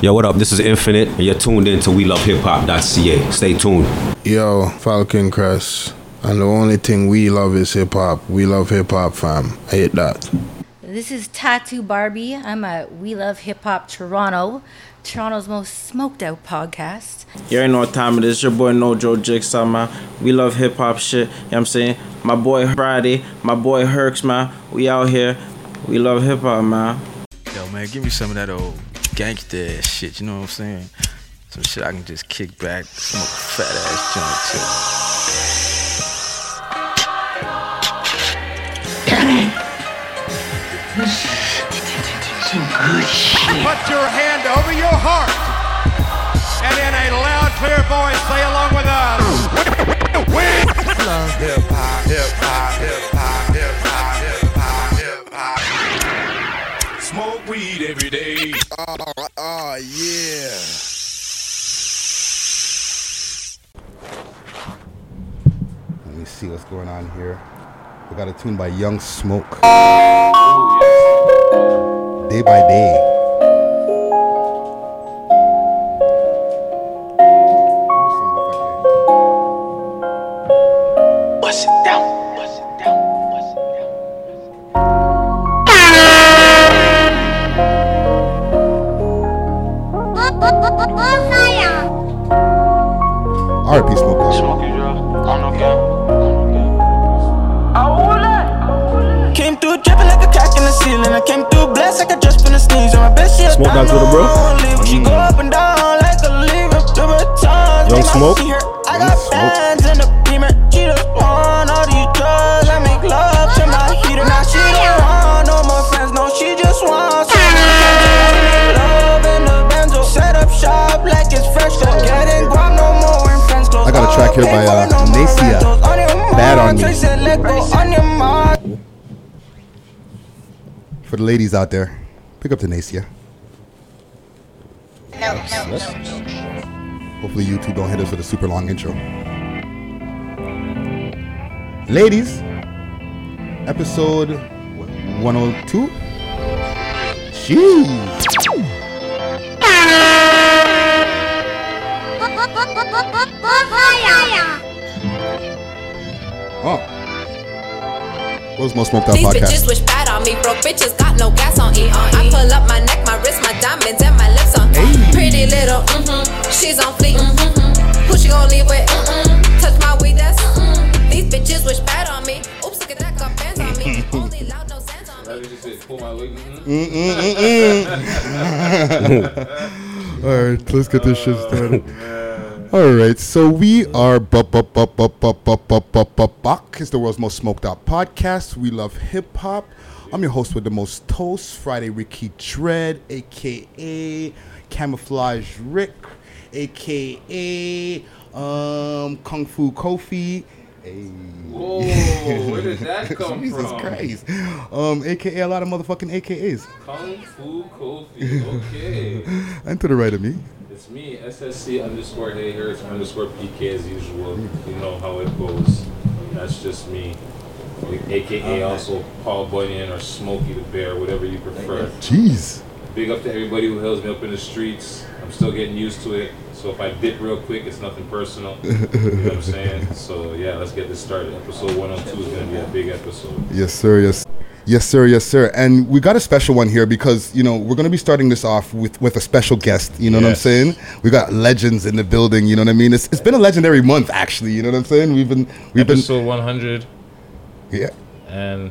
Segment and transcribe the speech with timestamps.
[0.00, 0.36] Yo, what up?
[0.36, 3.30] This is Infinite, and you're tuned in to WeLoveHipHop.ca.
[3.32, 3.84] Stay tuned.
[4.24, 5.92] Yo, Falcon Crest.
[6.22, 8.30] And the only thing we love is hip hop.
[8.30, 9.58] We love hip hop, fam.
[9.66, 10.30] I hate that.
[10.82, 12.36] This is Tattoo Barbie.
[12.36, 14.62] I'm at We Love Hip Hop Toronto,
[15.02, 17.24] Toronto's most smoked out podcast.
[17.50, 18.40] You already know what time it is.
[18.40, 19.90] Your boy Nojo Jigsaw, man.
[20.22, 21.26] We love hip hop shit.
[21.26, 21.96] You know what I'm saying?
[22.22, 24.52] My boy Friday, my boy Herx, man.
[24.70, 25.36] We out here.
[25.88, 27.00] We love hip hop, man.
[27.52, 28.78] Yo, man, give me some of that old
[29.18, 30.20] gangster ass shit.
[30.20, 30.86] You know what I'm saying?
[31.50, 34.62] Some shit I can just kick back, smoke a fat ass joint too.
[43.66, 45.34] Put your hand over your heart.
[46.62, 49.18] And in a loud, clear voice, say along with us.
[50.14, 53.47] Hip hop, hip hop, hip hop, hip hop,
[58.48, 58.66] every day.
[58.78, 58.96] Oh,
[59.36, 60.58] oh yeah.
[66.06, 67.38] Let me see what's going on here.
[68.10, 69.58] We got a tune by Young Smoke.
[69.62, 71.16] Oh,
[72.30, 73.27] day by day.
[93.78, 94.18] RP Smoke.
[95.58, 95.76] Dog.
[99.36, 101.12] Came through dripping like a crack in the ceiling.
[101.14, 102.94] I came through blessed like I just finna sneeze.
[102.96, 103.52] On my best shit.
[103.52, 104.84] Smoke Dogs with a bro?
[104.84, 106.82] She go up and down like a lever.
[106.90, 107.92] The batons.
[107.92, 108.40] Young Smoke?
[108.40, 109.67] I Young got Smoke.
[124.38, 125.58] here by uh, Nacia.
[126.36, 126.86] Bad on you.
[131.02, 131.98] For the ladies out there,
[132.40, 133.06] pick up the Nacia.
[135.18, 135.34] No.
[137.20, 138.92] Hopefully, you two don't hit us with a super long intro.
[141.88, 142.38] Ladies,
[143.66, 144.30] episode
[145.22, 145.88] 102.
[147.32, 148.17] Jeez.
[158.58, 159.54] What's most smoked out These podcast?
[159.54, 160.34] bitches wish bad on me.
[160.42, 161.88] Broke bitches got no gas on E.
[161.94, 164.66] I pull up my neck, my wrist, my diamonds, and my lips on.
[165.14, 166.50] Pretty little, mm-hmm.
[166.50, 168.10] She's on fleek, mm-hmm.
[168.10, 168.84] Who she gon' leave with?
[168.90, 169.60] Mm-mm.
[169.62, 170.90] Touch my weed, that's mm-mm.
[171.08, 172.42] These bitches wish bad on me.
[172.66, 174.02] Oops, look at that, got bands on me.
[174.12, 175.46] Only loud, no sense on me.
[180.26, 181.84] All right, let's get this shit started.
[182.70, 184.52] All right, so we are Buck
[186.78, 188.58] It's the world's most smoked out podcast.
[188.58, 189.66] We love hip hop.
[190.12, 194.34] I'm your host with the most toast, Friday Ricky Dread, aka
[194.68, 195.94] Camouflage Rick,
[196.52, 200.44] aka um, Kung Fu Kofi.
[200.82, 201.04] Hey.
[201.48, 201.78] Whoa,
[202.50, 203.80] where did that come Jesus from?
[203.80, 204.28] Jesus Christ.
[204.70, 206.66] Um, AKA a lot of motherfucking AKAs.
[206.84, 209.24] Kung Fu Kofi, okay.
[209.64, 210.36] and to the right of me,
[210.88, 214.38] it's me, SSC underscore Hey Hertz underscore PK as usual.
[214.66, 215.84] You know how it goes.
[216.32, 217.14] That's just me.
[218.08, 221.88] AKA also Paul Bunyan or Smokey the Bear, whatever you prefer.
[222.00, 222.62] Jeez.
[222.94, 225.06] Big up to everybody who hails me up in the streets.
[225.22, 226.32] I'm still getting used to it.
[226.52, 228.58] So if I dip real quick, it's nothing personal.
[228.62, 229.86] You know what I'm saying?
[229.94, 231.34] So yeah, let's get this started.
[231.34, 233.50] Episode 102 is going to be a big episode.
[233.52, 234.00] Yes, sir.
[234.00, 234.24] Yes.
[234.68, 235.06] Yes, sir.
[235.06, 235.50] Yes, sir.
[235.54, 238.44] And we got a special one here because you know we're gonna be starting this
[238.44, 239.98] off with with a special guest.
[239.98, 240.76] You know what I'm saying?
[241.02, 242.46] We got legends in the building.
[242.46, 242.92] You know what I mean?
[242.92, 244.52] It's, it's been a legendary month actually.
[244.52, 245.14] You know what I'm saying?
[245.14, 246.86] We've been we've been Episode 100
[247.70, 247.88] yeah.
[248.28, 248.70] and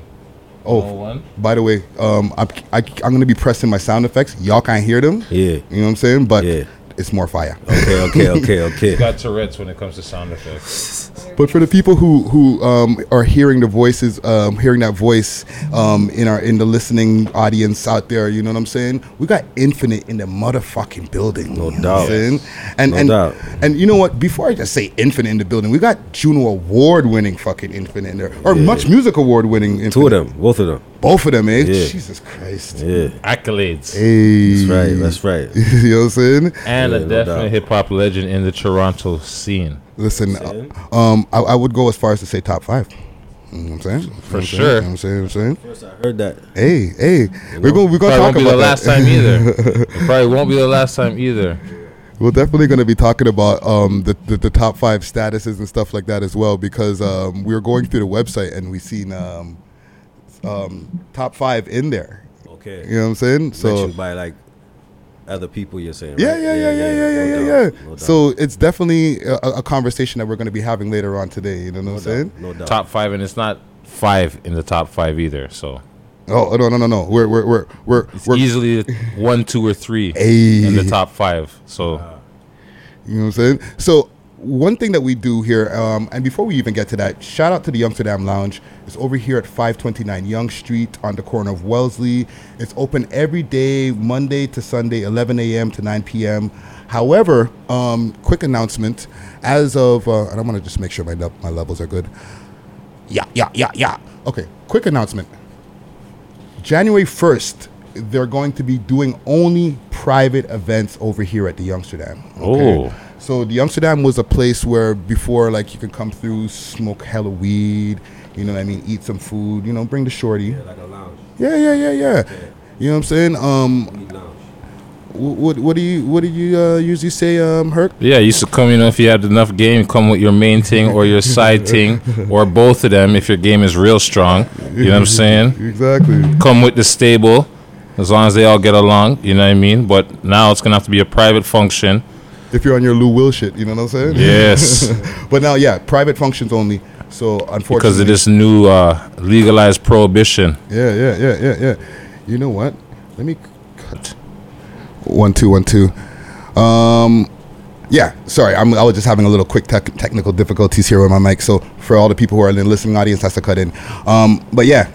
[0.69, 4.39] Oh, by the way, um, I'm I, I'm gonna be pressing my sound effects.
[4.39, 5.23] Y'all can't hear them.
[5.31, 5.53] Yeah.
[5.53, 6.25] You know what I'm saying?
[6.25, 6.65] But Yeah.
[6.97, 7.57] It's more fire.
[7.69, 8.95] Okay, okay, okay, okay.
[8.95, 11.11] got Tourette's when it comes to sound effects.
[11.37, 15.45] But for the people who who um, are hearing the voices, um, hearing that voice
[15.73, 19.03] um, in our in the listening audience out there, you know what I'm saying?
[19.19, 21.53] We got Infinite in the motherfucking building.
[21.53, 22.75] No you know what I'm doubt.
[22.79, 23.35] And No and doubt.
[23.61, 24.19] and you know what?
[24.19, 28.11] Before I just say Infinite in the building, we got Juno Award winning fucking Infinite
[28.11, 28.63] in there, or Yeah.
[28.63, 29.73] Much Music Award winning.
[29.79, 29.91] Infinite.
[29.93, 30.81] Two of them, both of them.
[31.01, 31.59] Both of them, eh?
[31.59, 31.87] Yeah.
[31.87, 32.77] Jesus Christ.
[32.79, 33.07] Yeah.
[33.23, 33.93] Accolades.
[33.95, 34.65] Hey.
[34.65, 35.55] That's right, that's right.
[35.83, 36.45] you know what I'm saying?
[36.65, 37.51] And Yeah, a no definite doubt.
[37.51, 39.81] hip hop legend in the Toronto scene.
[39.97, 42.87] Listen, uh, um, I, I would go as far as to say top five.
[43.51, 44.13] You know what I'm saying?
[44.21, 44.57] For You know what sure.
[44.57, 44.75] saying?
[44.75, 45.13] You know what I'm saying?
[45.13, 45.55] You know I'm saying?
[45.55, 46.35] First I heard that.
[46.53, 47.27] Hey, hey,
[47.59, 48.95] we're gonna we're gonna Probably talk won't be about the last that.
[48.97, 49.49] time either.
[49.83, 51.57] It probably won't be the last time either.
[52.19, 55.67] We're definitely going to be talking about um, the, the the top five statuses and
[55.69, 58.79] stuff like that as well because um, we were going through the website and we
[58.79, 59.57] seen um,
[60.43, 62.23] um, top five in there.
[62.47, 62.85] Okay.
[62.87, 63.53] You know what I'm saying?
[63.53, 64.33] So Mentioned by like
[65.27, 66.15] other people you're saying.
[66.19, 66.41] yeah, right?
[66.41, 67.79] yeah, yeah, yeah, yeah, yeah, no yeah, doubt, yeah.
[67.83, 67.99] no doubt.
[67.99, 71.59] So it's definitely a, a conversation that we're going to be having later on today.
[71.63, 72.31] You know what I'm saying?
[72.39, 72.67] no doubt.
[72.67, 75.49] Top five, and it's not five in the top five either.
[75.49, 75.81] So
[76.29, 77.03] Oh no, no, no, no.
[77.05, 78.83] We're we're we're we're, it's we're easily
[79.15, 80.65] one, two, or three Hey.
[80.65, 81.57] in the top five.
[81.65, 81.93] So
[83.05, 83.59] You know what I'm saying?
[83.77, 87.23] So one thing that we do here, um, and before we even get to that,
[87.23, 88.61] shout out to the Amsterdam Lounge.
[88.85, 92.27] It's over here at 529 Yonge Street on the corner of Wellesley.
[92.59, 95.71] It's open every day, Monday to Sunday, 11 a.m.
[95.71, 96.51] to 9 p.m.
[96.87, 99.07] However, um, quick announcement:
[99.41, 102.07] as of, uh, and I'm gonna just make sure my my levels are good.
[103.09, 103.97] Yeah, yeah, yeah, yeah.
[104.25, 105.27] Okay, quick announcement.
[106.61, 112.21] January 1st, they're going to be doing only private events over here at the Amsterdam.
[112.39, 112.93] Oh.
[113.27, 117.29] So the Amsterdam was a place where before, like, you could come through, smoke hella
[117.29, 117.99] weed,
[118.37, 120.45] you know what I mean, eat some food, you know, bring the shorty.
[120.45, 121.19] Yeah, like a lounge.
[121.37, 122.23] Yeah, yeah, yeah, yeah.
[122.79, 123.35] You know what I'm saying?
[123.35, 124.39] Um, Weed lounge.
[125.11, 127.91] what what do you what do you uh, usually say, um, Herc?
[127.99, 128.69] yeah, you used to come.
[128.69, 131.67] You know, if you had enough game, come with your main thing or your side
[131.67, 133.13] thing, or both of them.
[133.13, 135.47] If your game is real strong, you know what I'm saying.
[135.59, 136.23] Exactly.
[136.39, 137.45] Come with the stable,
[137.97, 139.21] as long as they all get along.
[139.21, 139.85] You know what I mean.
[139.85, 142.03] But now it's gonna have to be a private function.
[142.53, 144.15] If you're on your Lou Will shit, you know what I'm saying?
[144.15, 144.91] Yes.
[145.29, 146.81] but now, yeah, private functions only.
[147.09, 150.57] So unfortunately, because of this new uh, legalized prohibition.
[150.69, 151.75] Yeah, yeah, yeah, yeah, yeah.
[152.27, 152.73] You know what?
[153.17, 153.37] Let me
[153.77, 154.09] cut.
[155.05, 155.89] One, two, one, two.
[156.59, 157.29] Um,
[157.89, 161.09] yeah, sorry, I'm, I was just having a little quick tech technical difficulties here with
[161.09, 161.41] my mic.
[161.41, 163.71] So for all the people who are in the listening audience, that's to cut in.
[164.05, 164.91] Um, but yeah,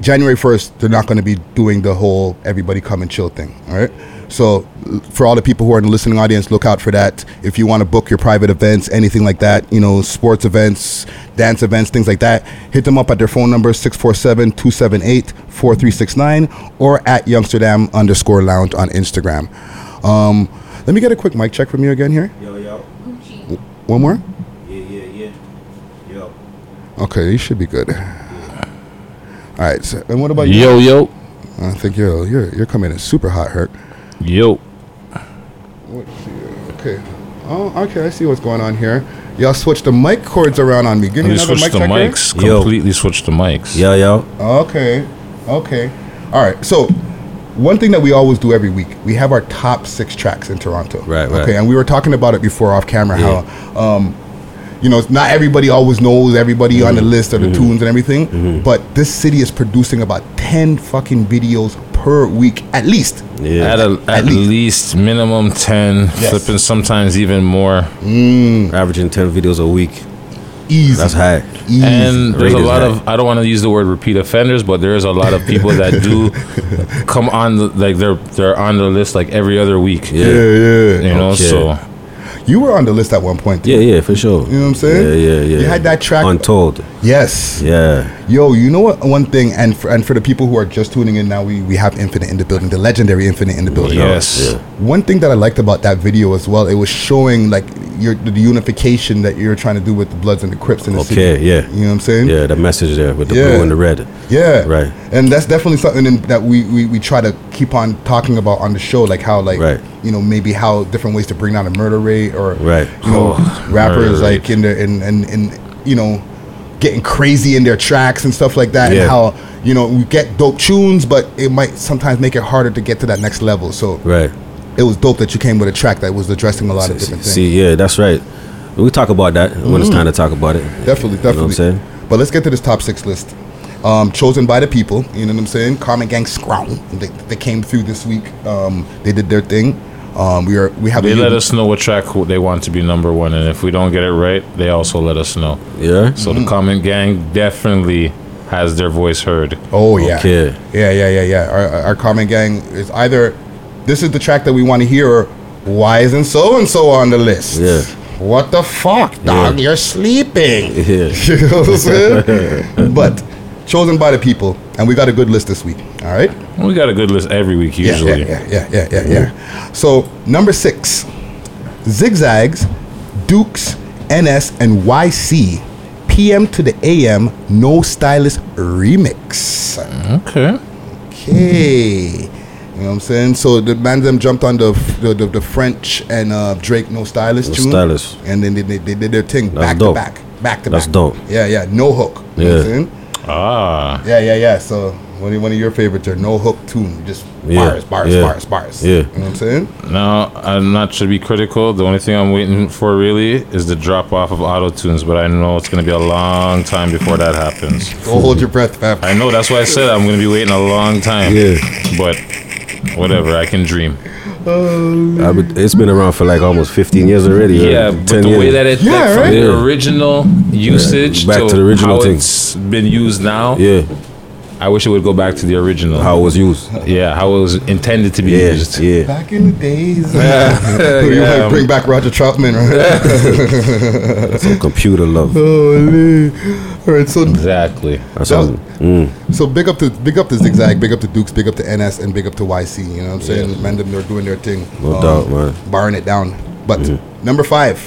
[0.00, 3.54] January 1st, they're not going to be doing the whole everybody come and chill thing.
[3.68, 3.90] All right.
[4.30, 4.62] So
[5.10, 7.24] for all the people who are in the listening audience, look out for that.
[7.42, 11.04] If you want to book your private events, anything like that, you know, sports events,
[11.36, 17.26] dance events, things like that, hit them up at their phone number 647-278-4369 or at
[17.26, 19.52] Youngsterdam underscore lounge on Instagram.
[20.04, 20.48] Um,
[20.86, 22.32] let me get a quick mic check from you again here.
[22.40, 22.78] Yo, yo.
[23.86, 24.18] One more?
[24.68, 25.32] Yeah, yeah, yeah.
[26.08, 26.32] Yo.
[26.98, 27.90] Okay, you should be good.
[27.90, 27.96] All
[29.58, 29.84] right.
[29.84, 30.60] So, and what about you?
[30.60, 31.10] Yo, yo,
[31.60, 33.70] I think you're you're you're coming in super hot, Hurt.
[34.20, 34.58] Yo.
[35.88, 36.30] Let's see.
[36.78, 37.02] Okay.
[37.46, 38.06] Oh, okay.
[38.06, 39.04] I see what's going on here.
[39.38, 41.08] Y'all switched the mic cords around on me.
[41.08, 42.10] Give me We another switched mic the check here.
[42.10, 42.42] mics.
[42.42, 42.60] Yo.
[42.60, 43.76] Completely switched the mics.
[43.76, 44.24] Yo, yo.
[44.40, 45.06] Okay.
[45.48, 45.90] Okay.
[46.32, 46.62] All right.
[46.64, 46.86] So,
[47.56, 50.58] one thing that we always do every week, we have our top six tracks in
[50.58, 51.00] Toronto.
[51.02, 51.42] Right, right.
[51.42, 51.56] Okay.
[51.56, 53.42] And we were talking about it before off camera Yeah.
[53.42, 54.14] how, um,
[54.80, 57.10] you know, not everybody always knows everybody on the Mm-hmm.
[57.10, 61.76] list or the tunes and everything, but this city is producing about 10 fucking videos
[62.02, 63.24] per week at least.
[63.40, 63.72] Yeah.
[63.72, 64.48] At, a, at, At least.
[64.48, 64.96] least.
[64.96, 66.30] minimum 10, Yes.
[66.30, 67.82] flipping sometimes even more.
[68.00, 68.72] Mm.
[68.72, 69.90] Averaging 10 videos a week.
[70.68, 70.94] Easy.
[70.94, 71.42] That's high.
[71.68, 71.84] Easy.
[71.84, 72.86] And there's a Rate is lot high.
[72.88, 75.32] of I don't want to use the word repeat offenders, but there is a lot
[75.34, 76.30] of people that do
[77.06, 80.12] come on the, like they're they're on the list like every other week.
[80.12, 80.26] Yeah.
[80.26, 81.00] yeah, yeah.
[81.08, 81.42] You know, Okay.
[81.42, 81.78] so
[82.50, 83.62] You were on the list at one point.
[83.64, 83.70] too.
[83.70, 84.44] Yeah, yeah, for sure.
[84.48, 85.06] You know what I'm saying?
[85.06, 85.58] Yeah, yeah, yeah.
[85.60, 86.24] You had that track.
[86.26, 86.84] Untold.
[87.02, 87.62] yes.
[87.62, 88.10] Yeah.
[88.28, 88.98] Yo, you know what?
[89.04, 91.62] One thing, and for, and for the people who are just tuning in now, we,
[91.62, 93.98] we have Infinite in the building, the legendary Infinite in the building.
[93.98, 94.26] yes.
[94.52, 94.58] Yeah.
[94.94, 97.64] One thing that I liked about that video as well, it was showing like
[97.98, 100.94] your the unification that you're trying to do with the Bloods and the Crips in
[100.94, 101.20] the city.
[101.20, 101.68] Okay, yeah.
[101.68, 102.28] You know what I'm saying?
[102.28, 103.48] Yeah, the message there with the Yeah.
[103.50, 104.06] blue and the red.
[104.30, 104.64] Yeah.
[104.66, 104.92] Right.
[105.12, 108.60] And that's definitely something in, that we, we, we try to keep on talking about
[108.60, 109.80] on the show, like how like Right.
[110.02, 112.88] you know maybe how different ways to bring down the murder rate or Right.
[113.04, 114.50] you know Oh, rappers like rate.
[114.50, 116.22] in their in, in in you know
[116.78, 119.02] getting crazy in their tracks and stuff like that, Yeah.
[119.02, 119.34] and how
[119.64, 123.00] you know we get dope tunes, but it might sometimes make it harder to get
[123.00, 123.72] to that next level.
[123.72, 124.30] So Right.
[124.76, 126.98] it was dope that you came with a track that was addressing a lot of
[126.98, 127.34] different see, things.
[127.56, 128.22] See, yeah, that's right.
[128.76, 129.98] We talk about that when it's mm-hmm.
[129.98, 130.62] time to talk about it.
[130.86, 131.54] Definitely, You know what I'm definitely.
[131.54, 131.80] saying?
[132.08, 133.34] But let's get to this top six list.
[133.84, 135.78] Um, chosen by the people, you know what I'm saying?
[135.78, 136.78] Common Gang Scrum.
[136.98, 138.30] They, they came through this week.
[138.44, 139.80] Um, they did their thing.
[140.16, 142.70] Um, we are we have They a let us know what track they want to
[142.70, 145.58] be number one, and if we don't get it right, they also let us know.
[145.78, 146.12] Yeah.
[146.14, 148.08] So the Common Gang definitely
[148.50, 149.56] has their voice heard.
[149.72, 150.54] Oh yeah, Okay.
[150.74, 151.50] yeah, yeah, yeah, yeah.
[151.50, 153.36] Our, our Common Gang is either
[153.86, 155.24] this is the track that we want to hear, or
[155.64, 157.60] why isn't so and so on the list?
[157.60, 157.80] Yeah.
[158.18, 159.56] What the fuck, dog?
[159.58, 159.62] Yeah.
[159.68, 160.72] You're sleeping.
[160.74, 161.08] Yeah.
[161.24, 162.94] you know what I'm saying?
[162.94, 163.22] but
[163.70, 165.78] chosen by the people, and we got a good list this week.
[166.02, 166.30] All right.
[166.58, 168.20] We got a good list every week Yeah, usually.
[168.22, 169.72] Yeah, yeah, yeah, yeah, yeah, yeah.
[169.72, 171.06] So number six,
[171.84, 172.66] zigzags,
[173.26, 173.76] Dukes,
[174.10, 175.62] NS, and YC,
[176.08, 179.78] PM to the AM No Stylist remix.
[180.26, 180.58] Okay.
[181.06, 182.28] Okay.
[182.74, 183.34] You know what I'm saying?
[183.36, 187.04] So the band them jumped on the the, the, the French and uh, Drake No
[187.04, 187.70] Stylist No tune.
[187.70, 188.18] Stylist.
[188.24, 189.94] And then they, they, they did their thing That's back dope.
[189.96, 190.14] to back.
[190.42, 190.92] Back to That's back.
[191.04, 191.16] That's dope.
[191.28, 191.66] Yeah, yeah.
[191.70, 192.24] No hook.
[192.36, 192.99] You know what I'm Yeah.
[193.30, 194.02] Ah.
[194.04, 194.58] Yeah, yeah, yeah.
[194.58, 197.04] So one of, one of your favorites are no hook tune.
[197.06, 198.84] Just Yeah, bars, bars, yeah, bars, bars.
[198.84, 198.96] yeah.
[198.98, 199.68] You know what I'm saying?
[199.90, 201.72] Now, I'm not to be critical.
[201.72, 205.16] The only thing I'm waiting for really is the drop off of auto tunes, but
[205.16, 207.90] I know it's going to be a long time before that happens.
[208.04, 208.98] Don't hold your breath, fam.
[209.02, 211.34] I know that's why I said I'm going to be waiting a long time.
[211.34, 211.56] Yeah.
[211.96, 212.16] But
[212.96, 213.96] whatever, I can dream.
[214.46, 215.28] Oh.
[215.28, 217.56] I it's been around for like almost 15 years already.
[217.56, 218.06] Yeah, right?
[218.06, 222.02] but the way that it like, from the original usage Back to the original how
[222.02, 222.16] thing.
[222.16, 223.56] it's been used now.
[223.56, 223.82] Yeah.
[224.60, 226.00] I wish it would go back to the original.
[226.00, 226.70] How it was used.
[226.86, 228.78] Yeah, how it was intended to be Yeah, used.
[228.78, 229.04] yeah.
[229.04, 230.14] Back in the days.
[230.20, 231.02] Yeah.
[231.04, 231.38] you Yeah.
[231.44, 234.40] might bring back Roger Troutman, right?
[234.40, 235.32] Some computer love.
[235.32, 236.30] Holy.
[236.86, 238.00] All right, so Exactly.
[238.14, 238.48] That's That- all.
[238.80, 239.08] Mm.
[239.34, 241.62] So big up to big up to Zigzag, big up to Dukes, big up to
[241.76, 242.82] NS, and big up to YC.
[242.82, 243.62] You know what I'm saying?
[243.62, 244.66] Man, them they're doing their thing.
[244.82, 245.54] No um, doubt, man.
[245.70, 246.34] Barring it down.
[246.66, 247.24] But Mm-hmm.
[247.24, 247.78] number five,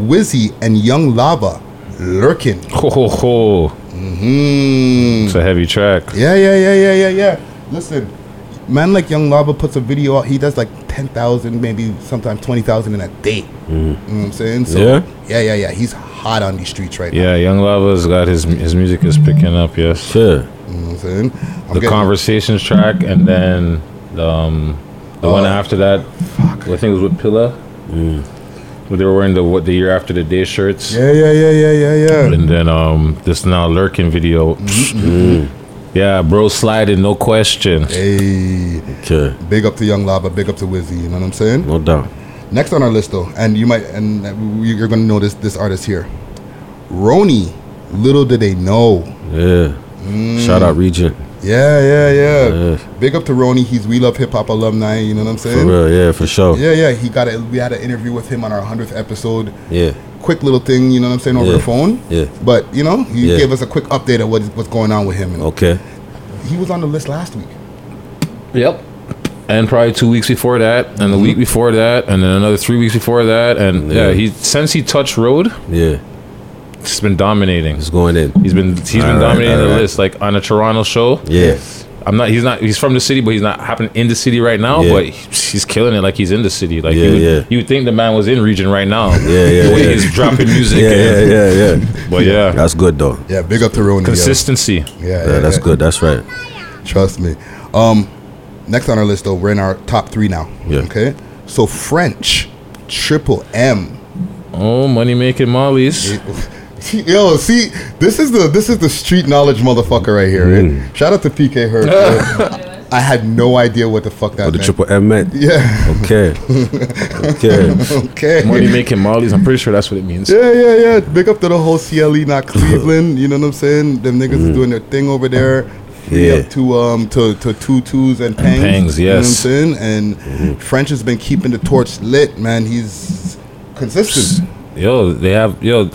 [0.00, 1.60] Wizzy and Young Lava,
[1.98, 2.62] lurking.
[2.70, 3.72] Ho ho ho.
[3.98, 5.26] Mm-hmm.
[5.26, 6.02] It's a heavy track.
[6.14, 7.40] Yeah, yeah, yeah, yeah, yeah, yeah.
[7.70, 8.08] Listen,
[8.68, 10.26] man, like Young Lava puts a video out.
[10.26, 13.44] He does like ten thousand, maybe sometimes twenty thousand in a day.
[13.68, 14.66] You know what I'm saying?
[14.66, 15.02] So, Yeah?
[15.26, 15.70] yeah, yeah, yeah.
[15.72, 17.20] He's hot on these streets right now.
[17.20, 19.76] Yeah, Young Lava's got his his music is picking up.
[19.76, 20.00] Yes.
[20.10, 20.42] Sure.
[20.68, 21.30] You know what I'm saying?
[21.32, 23.82] I'm the getting- conversations track and then
[24.14, 24.78] the, um,
[25.20, 26.04] the one Uh, after that.
[26.36, 26.62] fuck.
[26.68, 27.50] I think it was with Pilla.
[27.50, 28.22] Where
[28.96, 30.92] they were wearing the what the year after the day shirts.
[30.94, 32.32] Yeah, yeah, yeah, yeah, yeah, yeah.
[32.34, 34.56] And then um this now lurking video.
[35.94, 37.84] Yeah, bro sliding, no question.
[37.84, 39.34] Hey, Okay.
[39.48, 41.00] big up to Young Lava, big up to Wizzy.
[41.02, 41.66] You know what I'm saying?
[41.66, 42.08] No doubt.
[42.52, 44.22] Next on our list, though, and you might, and
[44.64, 46.06] you're gonna know this this artist here,
[46.90, 47.52] Roni.
[47.92, 49.02] Little did they know.
[49.32, 49.72] Yeah.
[50.40, 51.16] Shout out Regent.
[51.42, 52.48] Yeah, yeah, yeah.
[52.48, 52.88] Yeah.
[52.98, 53.64] Big up to Roni.
[53.64, 54.98] He's We Love Hip Hop alumni.
[54.98, 55.54] You know what I'm saying?
[55.54, 55.68] For saying?
[55.68, 56.56] real, yeah, for sure.
[56.56, 56.92] Yeah, yeah.
[56.92, 57.38] He got a.
[57.38, 59.52] We had an interview with him on our hundredth episode.
[59.70, 59.92] Yeah.
[60.20, 61.52] Quick little thing, you know what I'm saying, over Yeah.
[61.52, 62.02] the phone.
[62.10, 62.24] Yeah.
[62.44, 63.38] But you know, he Yeah.
[63.38, 65.32] gave us a quick update of what, what's going on with him.
[65.34, 65.78] And Okay.
[66.46, 67.46] He was on the list last week.
[68.54, 68.82] Yep.
[69.48, 71.22] And probably two weeks before that, and the mm-hmm.
[71.22, 74.14] week before that, and then another three weeks before that, and yeah, Yeah.
[74.14, 75.98] he since he touched road, Yeah.
[76.80, 77.76] He's been dominating.
[77.76, 78.32] He's going in.
[78.42, 79.80] He's been he's been Alright, dominating the alright.
[79.82, 81.20] list like on a Toronto show.
[81.24, 81.58] Yeah.
[82.06, 82.28] I'm not.
[82.30, 82.60] He's not.
[82.62, 84.80] He's from the city, but he's not happening in the city right now.
[84.82, 84.92] Yeah.
[84.92, 86.80] But he's killing it like he's in the city.
[86.80, 87.44] Like Yeah, you, would, yeah.
[87.50, 89.10] you would think the man was in region right now.
[89.16, 89.90] Yeah, yeah, The way yeah.
[89.92, 90.78] he's dropping music.
[90.80, 91.50] Yeah, yeah, and- yeah,
[91.96, 92.06] yeah.
[92.08, 93.18] But yeah, That's good though.
[93.28, 94.06] Yeah, big up to Roni.
[94.06, 94.74] consistency.
[94.76, 95.78] Yeah, Yeah, yeah, that's good.
[95.80, 96.24] That's right.
[96.86, 97.34] Trust me.
[97.74, 98.08] Um,
[98.68, 100.48] next on our list, though, we're in our top three now.
[100.66, 100.78] Yeah.
[100.80, 101.14] Okay.
[101.46, 102.48] So French,
[102.86, 103.98] Triple M.
[104.54, 106.18] Oh, money making mollies.
[106.92, 107.68] Yo, see,
[107.98, 110.46] this is the this is the street knowledge motherfucker right here.
[110.46, 110.64] right?
[110.64, 110.94] Mm.
[110.94, 111.86] Shout out to PK Hurd.
[111.86, 112.74] right?
[112.90, 114.64] I had no idea what the fuck that Oh, the meant.
[114.64, 115.34] triple M meant.
[115.34, 115.94] Yeah.
[116.00, 116.30] Okay.
[117.34, 117.70] Okay.
[118.10, 118.42] okay.
[118.46, 119.32] Money making mollies.
[119.34, 120.30] I'm pretty sure that's what it means.
[120.30, 121.00] Yeah, yeah, yeah.
[121.00, 123.18] Big up to the whole CLE, not Cleveland.
[123.18, 124.00] You know what I'm saying?
[124.02, 125.64] Them niggas is doing their thing over there.
[125.64, 125.72] Mm.
[126.10, 126.34] Yeah.
[126.36, 128.60] up to um to to two twos and pangs.
[128.62, 128.98] pangs, yes.
[128.98, 130.16] You know what I'm saying?
[130.48, 132.64] And French has been keeping the torch lit, man.
[132.64, 133.36] He's
[133.74, 134.48] consistent.
[134.74, 135.90] Yo, they have yo.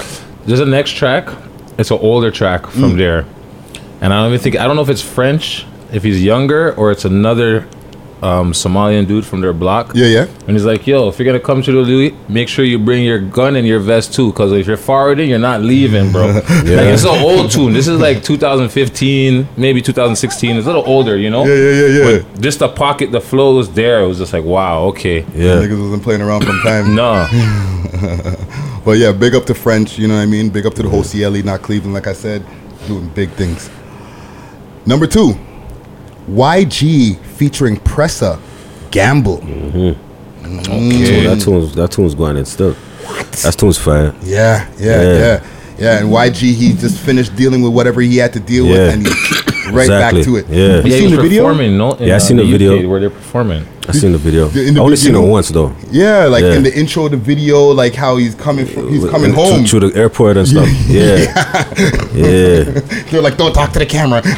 [0.46, 1.30] There's a next track.
[1.78, 2.98] It's an older track from Mm.
[2.98, 3.26] there,
[4.02, 6.92] and I don't even think I don't know if it's French, if he's younger, or
[6.92, 7.66] it's another
[8.22, 9.92] um, Somalian dude from their block.
[9.94, 10.26] Yeah, yeah.
[10.48, 13.04] And he's like, "Yo, if you're gonna come to the Louis, make sure you bring
[13.04, 16.28] your gun and your vest too, because if you're forwarding, you're not leaving, bro.
[16.34, 16.44] Like
[16.96, 17.74] it's an old tune.
[17.74, 20.56] This is like 2015, maybe 2016.
[20.56, 21.44] It's a little older, you know.
[21.46, 22.20] Yeah, yeah, yeah, yeah.
[22.32, 24.00] But just the pocket, the flow was there.
[24.04, 25.26] It was just like, wow, okay.
[25.36, 25.56] Yeah.
[25.60, 26.96] Niggas wasn't playing around from time.
[26.96, 27.28] No,
[28.86, 30.50] But yeah, big up to French, you know what I mean?
[30.50, 32.46] Big up to the whole CLE, not Cleveland, like I said,
[32.88, 33.70] doing big things.
[34.86, 35.36] Number two,
[36.30, 38.40] YG featuring Pressa,
[38.92, 39.38] Gamble.
[39.38, 39.46] So
[40.44, 42.74] that tune's that tune's going in still.
[42.74, 43.32] What?
[43.44, 44.14] That tune's fire.
[44.22, 45.18] Yeah, yeah, Yeah.
[45.18, 45.44] yeah,
[45.80, 46.00] yeah.
[46.00, 48.72] And YG, he just finished dealing with whatever he had to deal Yeah.
[48.72, 50.20] with, and he's right Exactly.
[50.22, 50.48] back to it.
[50.50, 50.56] Yeah.
[50.58, 51.54] you yeah, he seen the video?
[51.54, 52.90] No, in, Yeah, I uh, seen the UK video.
[52.90, 53.66] where they're performing.
[53.88, 54.48] I seen the video.
[54.50, 55.74] in the I only seen it once though.
[55.92, 56.54] Yeah, like Yeah.
[56.56, 59.66] in the intro of the video, like how he's coming, from, he's coming And home.
[59.66, 60.68] to, to the airport and stuff.
[60.88, 61.18] Yeah,
[62.14, 62.64] yeah.
[63.12, 64.22] They're like, don't talk to the camera.
[64.26, 64.30] I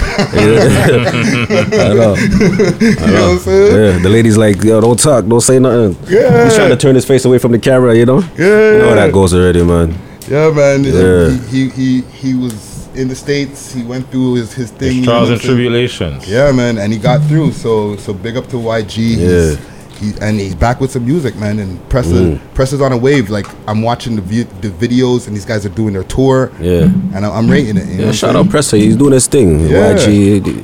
[1.93, 2.15] know.
[2.15, 3.75] you know what I'm saying?
[3.75, 5.95] Yeah, the lady's like, yo, don't talk, don't say nothing.
[6.09, 6.45] Yeah.
[6.45, 8.19] He's trying to turn his face away from the camera, you know.
[8.37, 8.71] Yeah.
[8.73, 9.95] You know how that goes already, man.
[10.27, 10.83] Yeah, man.
[10.83, 11.29] Yeah.
[11.49, 11.71] He, he
[12.01, 12.53] he he was
[12.97, 13.73] in the states.
[13.73, 14.95] He went through his his thing.
[14.97, 16.29] you know Trials and I'm tribulations.
[16.29, 17.51] Yeah, man, and he got through.
[17.51, 18.95] So so big up to YG.
[19.17, 19.55] Yeah.
[19.99, 21.57] he, and he's back with some music, man.
[21.59, 22.39] And Pressa, Mm.
[22.53, 23.29] Pressa's on a wave.
[23.29, 26.51] Like I'm watching the vi- the videos, and these guys are doing their tour.
[26.59, 26.83] Yeah.
[27.13, 27.85] and I'm, I'm rating it.
[27.87, 28.51] You know Yeah, what shout out saying?
[28.51, 28.77] Pressa.
[28.77, 29.61] He's doing his thing.
[29.69, 29.93] Yeah.
[29.95, 30.63] YG,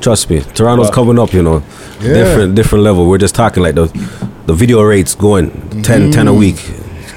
[0.00, 0.94] trust me, Toronto's Wow.
[0.94, 1.32] coming up.
[1.32, 1.62] You know,
[2.02, 2.14] Yeah.
[2.14, 3.06] different different level.
[3.06, 3.86] We're just talking like the
[4.46, 5.50] the video rates going
[5.82, 6.58] 10, 10 a week.